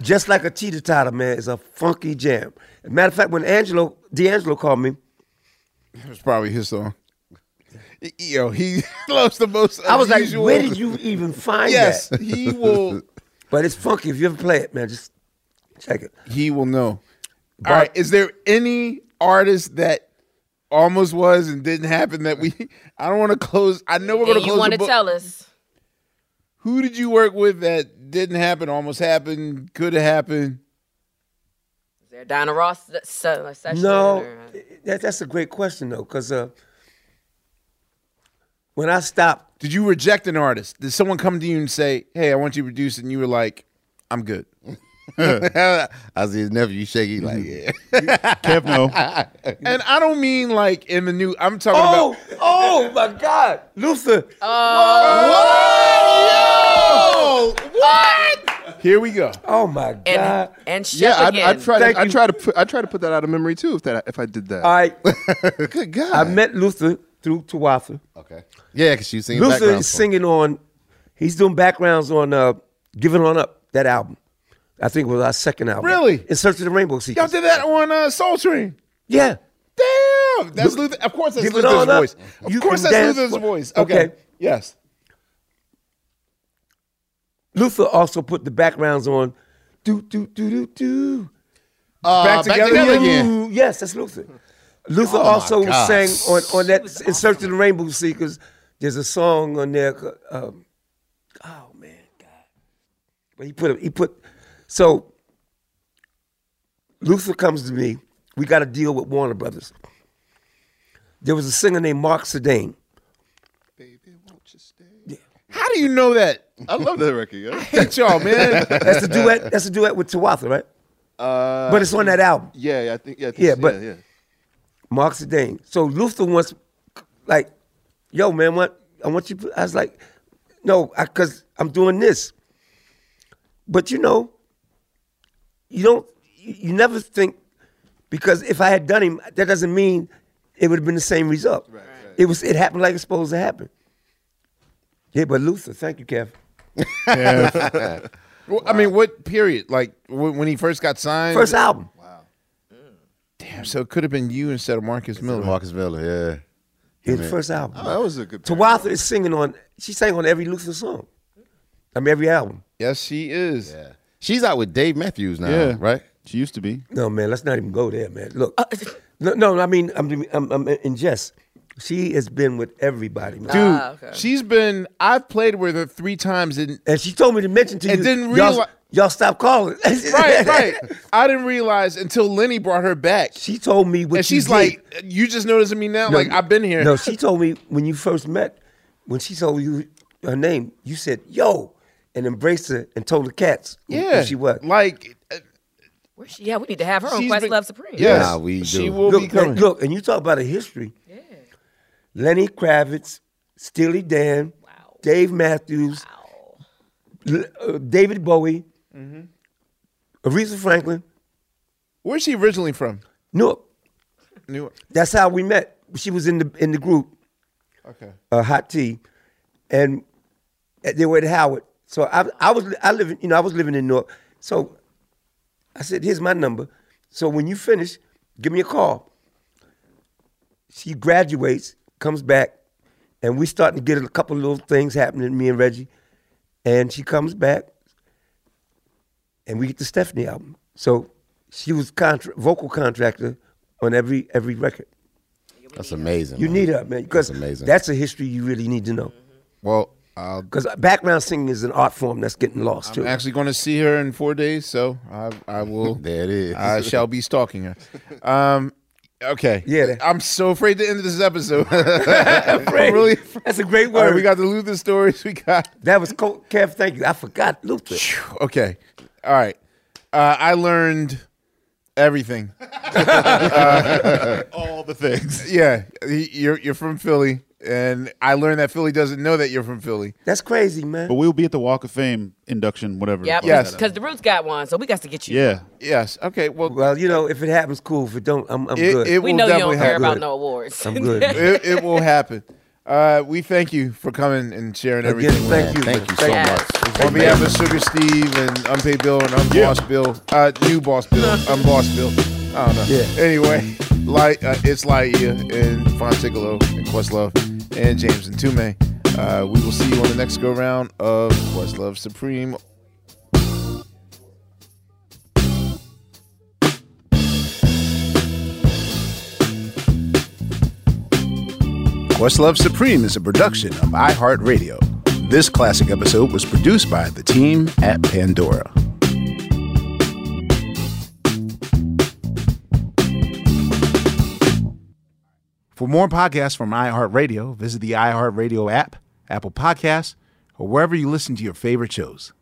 [0.00, 2.52] just like a teeter totter, man, is a funky jam.
[2.84, 4.90] Matter of fact, when Angelo D'Angelo called me,
[5.92, 6.94] It was probably his song.
[8.18, 9.84] Yo, he loves the most.
[9.84, 13.02] I was like, unusual- "Where did you even find yes, that?" he will.
[13.50, 14.10] But it's funky.
[14.10, 15.10] If you ever play it, man, just
[15.80, 16.14] check it.
[16.28, 17.00] He will know.
[17.66, 17.90] All right.
[17.96, 20.09] Is there any artist that
[20.70, 22.52] almost was and didn't happen that we?
[22.98, 23.82] I don't want to close.
[23.86, 25.46] I know we're going And to you close want to tell us?
[26.58, 30.58] Who did you work with that didn't happen, almost happened, could have happened?
[32.02, 33.82] Is there a Diana Ross se- se- session?
[33.82, 34.38] No, or-
[34.84, 36.48] that, that's a great question though, because uh,
[38.74, 40.78] when I stopped, Did you reject an artist?
[40.80, 43.18] Did someone come to you and say, "Hey, I want you to produce," and you
[43.18, 43.64] were like,
[44.10, 44.46] "I'm good."
[45.18, 47.72] I was his nephew, shaky, like, yeah.
[48.42, 48.88] Kev, no.
[49.64, 51.34] and I don't mean like in the new.
[51.38, 52.38] I'm talking oh, about.
[52.40, 54.26] oh my God, Luther.
[56.42, 58.76] Oh, what?
[58.80, 59.30] Here we go.
[59.44, 60.02] Oh my God.
[60.06, 61.48] And, and Shep Yeah, I, again.
[61.48, 61.78] I try.
[61.78, 62.10] Thank To, I you.
[62.10, 62.32] try to.
[62.32, 63.74] Put, I try to put that out of memory too.
[63.76, 64.04] If that.
[64.06, 64.62] If I did that.
[64.64, 64.96] All right,
[65.70, 66.12] Good God.
[66.12, 68.00] I met Luther through Tawatha.
[68.16, 68.44] okay.
[68.72, 70.58] Yeah, because she was singing Luther is singing on.
[71.14, 72.54] He's doing backgrounds on uh,
[72.98, 74.16] "Giving On Up" that album.
[74.80, 75.84] I think it was our second album.
[75.86, 76.24] Really?
[76.28, 77.16] In Search of the Rainbow Seekers.
[77.20, 78.76] Y'all did that on uh, Soul Train.
[79.08, 79.36] Yeah.
[79.76, 80.96] Damn, that's Luther.
[81.02, 82.16] Of course, that's Luther's voice.
[82.44, 83.72] Of You course, that's Luther's for- voice.
[83.76, 84.04] Okay.
[84.06, 84.14] Okay.
[84.38, 84.76] Yes.
[87.54, 89.34] Luther also put the backgrounds on.
[89.84, 91.30] Do do do do do.
[92.02, 93.26] Uh, Back Together again.
[93.26, 94.26] Ooh, Yes, that's Luther.
[94.88, 98.38] Luther Oh, also sang on, on that in Search of the Rainbow Seekers.
[98.78, 99.94] There's a song on there.
[100.30, 100.64] Um,
[101.44, 102.28] oh man, God!
[103.36, 104.22] But he put he put
[104.70, 105.06] so.
[107.02, 107.96] Luther comes to me.
[108.36, 109.72] We got to deal with Warner Brothers.
[111.22, 112.74] There was a singer named Marc Sadane.
[113.78, 113.98] Baby,
[114.28, 114.84] won't you stay?
[115.06, 115.16] Yeah.
[115.48, 116.48] How do you know that?
[116.68, 117.38] I love that record.
[117.38, 117.58] Yeah.
[117.60, 118.66] Hate y'all, man.
[118.68, 119.50] That's the duet.
[119.50, 120.64] That's a duet with Tawatha, right?
[121.18, 122.50] Uh, But it's on that album.
[122.54, 123.18] Yeah, yeah, I think.
[123.18, 123.60] Yeah, I think Yeah, so.
[123.62, 123.94] but- yeah, yeah.
[124.90, 125.58] Marc Sadane.
[125.64, 126.52] So Luther wants,
[127.26, 127.50] like,
[128.10, 128.78] yo, man, what?
[129.02, 129.38] I want you.
[129.56, 129.98] I was like,
[130.64, 132.32] no, because I'm doing this.
[133.68, 134.32] But you know,
[135.70, 136.06] you don't.
[136.36, 137.36] You you never think
[138.10, 140.08] because if I had done him, that doesn't mean
[140.56, 141.68] it would have been the same result.
[142.16, 142.42] It was.
[142.42, 143.70] It happened like it's supposed to happen.
[145.12, 146.28] Yeah, but Luther, thank you, Kev.
[148.50, 149.70] Well, I mean, what period?
[149.70, 151.36] Like when when he first got signed?
[151.36, 151.88] First album.
[151.96, 152.22] Wow.
[153.38, 155.44] Damn, so it could have been you instead of Marcus Miller.
[155.44, 156.36] Marcus Miller, yeah.
[157.00, 157.78] His first album.
[157.80, 158.42] Oh, that was a good.
[158.42, 159.54] Tawatha is singing on.
[159.78, 161.06] She sang on every Luther song.
[161.94, 162.64] I mean, every album.
[162.78, 163.72] Yes, she is.
[163.72, 163.92] Yeah.
[164.20, 165.76] She's out with Dave Matthews now, Yeah.
[165.78, 166.02] right?
[166.26, 166.82] She used to be.
[166.90, 168.30] No, man, let's not even go there, man.
[168.34, 168.54] Look,
[169.18, 171.32] no, no, I mean, I'm, I'm, I'm in jest.
[171.80, 173.52] She has been with everybody, man.
[173.52, 174.10] Dude, Ah, okay.
[174.12, 174.86] she's been.
[175.00, 177.94] I've played with her three times, and and she told me to mention to you.
[177.94, 179.76] And didn't y'all, y'all stop calling.
[179.86, 180.74] right, right.
[181.10, 183.30] I didn't realize until Lenny brought her back.
[183.34, 184.50] She told me what and she's did.
[184.50, 186.10] like, "You just noticing me now?
[186.10, 188.58] No, like I've been here." No, she told me when you first met,
[189.06, 189.88] when she told you
[190.22, 191.72] her name, you said "yo"
[192.14, 194.58] and embraced her and told the cats who- who yeah, she was.
[194.62, 195.16] Like,
[196.16, 197.94] Where she- yeah, we need to have her on She's Quest been- Love Supreme.
[197.96, 198.92] yes, Nah, we she do.
[198.92, 199.50] will be Look, coming.
[199.52, 200.92] and, look, and you talk about a history.
[201.08, 201.16] Yeah.
[202.14, 203.20] Lenny Kravitz,
[203.56, 204.52] Steely Dan,
[205.02, 206.04] Dave Matthews,
[207.28, 208.64] L- uh, David Bowie,
[210.24, 211.02] Aretha Franklin.
[212.02, 213.00] Where's she originally from?
[213.32, 213.60] Newark.
[214.48, 214.74] Newark.
[214.90, 215.76] That's how we met.
[215.94, 217.06] She was in the in the group,
[217.86, 218.12] Okay.
[218.32, 218.98] uh, Hot Tea,
[219.70, 220.02] and
[220.82, 221.62] they were at Howard.
[221.90, 224.16] So I, I was I live in, you know I was living in Newark.
[224.38, 224.76] So
[225.74, 226.68] I said, "Here's my number.
[227.10, 227.98] So when you finish,
[228.40, 229.10] give me a call."
[230.70, 232.56] She graduates, comes back,
[233.22, 235.36] and we starting to get a couple of little things happening.
[235.36, 235.88] Me and Reggie,
[236.64, 237.64] and she comes back,
[239.48, 240.56] and we get the Stephanie album.
[240.76, 241.10] So
[241.50, 243.36] she was contra- vocal contractor
[243.82, 244.86] on every every record.
[245.74, 246.38] That's amazing.
[246.38, 246.54] You man.
[246.54, 247.66] need her, man, because That's amazing.
[247.66, 249.06] that's a history you really need to know.
[249.08, 249.66] Mm-hmm.
[249.68, 253.02] Well, because background singing is an art form that's getting lost too.
[253.02, 255.94] I'm actually going to see her in four days, so I, I will.
[255.94, 256.54] there it is.
[256.54, 257.76] I shall be stalking her.
[258.22, 258.72] Um,
[259.22, 259.62] okay.
[259.66, 259.96] Yeah.
[260.02, 261.66] I'm so afraid to end this episode.
[261.70, 262.88] Afraid.
[262.88, 263.16] I'm really.
[263.44, 264.14] That's a great All right, word.
[264.16, 265.24] we got the Luther stories.
[265.24, 265.68] We got.
[265.84, 266.44] That was cool.
[266.50, 267.04] Kev, thank you.
[267.06, 267.96] I forgot Luther.
[268.42, 268.76] Okay.
[269.24, 269.56] All right.
[270.12, 271.20] Uh, I learned
[271.96, 272.52] everything.
[272.92, 275.50] Uh, All the things.
[275.52, 279.62] Yeah, he- you're you're from Philly, and I learned that Philly doesn't know that you're
[279.62, 280.14] from Philly.
[280.24, 281.08] That's crazy, man.
[281.08, 283.24] But we'll be at the Walk of Fame induction, whatever.
[283.24, 283.44] Yep.
[283.44, 283.72] Yes.
[283.72, 285.38] Because the Roots got one, so we got to get you.
[285.38, 285.60] Yeah.
[285.80, 286.18] Yes.
[286.22, 286.48] Okay.
[286.48, 288.06] Well, well, you know, if it happens, cool.
[288.06, 289.06] If it don't, I'm, I'm It- good.
[289.08, 290.04] it We will know you definitely don't care happen.
[290.06, 290.86] about no awards.
[290.86, 291.22] I'm good.
[291.24, 292.42] it, it will happen.
[292.86, 295.42] Uh, we thank you for coming and sharing Again, everything.
[295.48, 295.74] with thank us.
[295.76, 296.48] you, Thank you so Thank
[296.98, 297.04] much.
[297.06, 301.22] On behalf of Sugar Steve and Unpaid Bill and Unboss Bill, uh, new Boss Bill,
[301.46, 302.39] Unboss Bill.
[302.54, 302.84] I don't know.
[302.88, 303.22] Yeah.
[303.22, 307.32] Anyway, light, uh, it's Lightyear and Phontigallo and Questlove
[307.76, 308.76] and James Mtume.
[309.16, 312.56] Uh, we will see you on the next go round of Questlove Supreme.
[322.20, 324.78] Questlove Supreme is a production of iHeartRadio.
[325.30, 328.70] This classic episode was produced by the team at Pandora.
[335.80, 338.96] For more podcasts from iHeartRadio, visit the iHeartRadio app,
[339.30, 340.14] Apple Podcasts,
[340.58, 342.34] or wherever you listen to your favorite shows.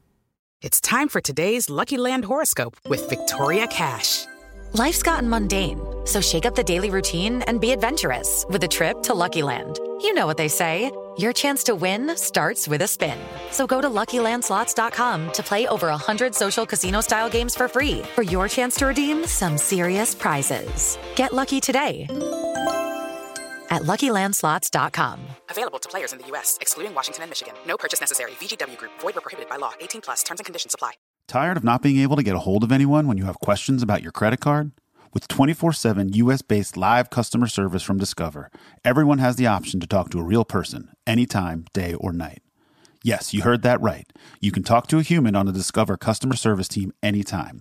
[0.60, 4.26] It's time for today's Lucky Land horoscope with Victoria Cash.
[4.72, 9.02] Life's gotten mundane, so shake up the daily routine and be adventurous with a trip
[9.04, 9.78] to Lucky Land.
[10.02, 13.18] You know what they say your chance to win starts with a spin.
[13.52, 18.22] So go to luckylandslots.com to play over 100 social casino style games for free for
[18.22, 20.98] your chance to redeem some serious prizes.
[21.14, 22.08] Get lucky today
[23.70, 25.20] at luckylandslots.com.
[25.50, 27.54] Available to players in the U.S., excluding Washington and Michigan.
[27.66, 28.32] No purchase necessary.
[28.32, 29.72] VGW Group, void were prohibited by law.
[29.80, 30.92] 18 plus terms and conditions apply.
[31.28, 33.82] Tired of not being able to get a hold of anyone when you have questions
[33.82, 34.72] about your credit card?
[35.12, 38.50] With 24 7 US based live customer service from Discover,
[38.84, 42.42] everyone has the option to talk to a real person anytime, day or night.
[43.04, 44.10] Yes, you heard that right.
[44.40, 47.60] You can talk to a human on the Discover customer service team anytime.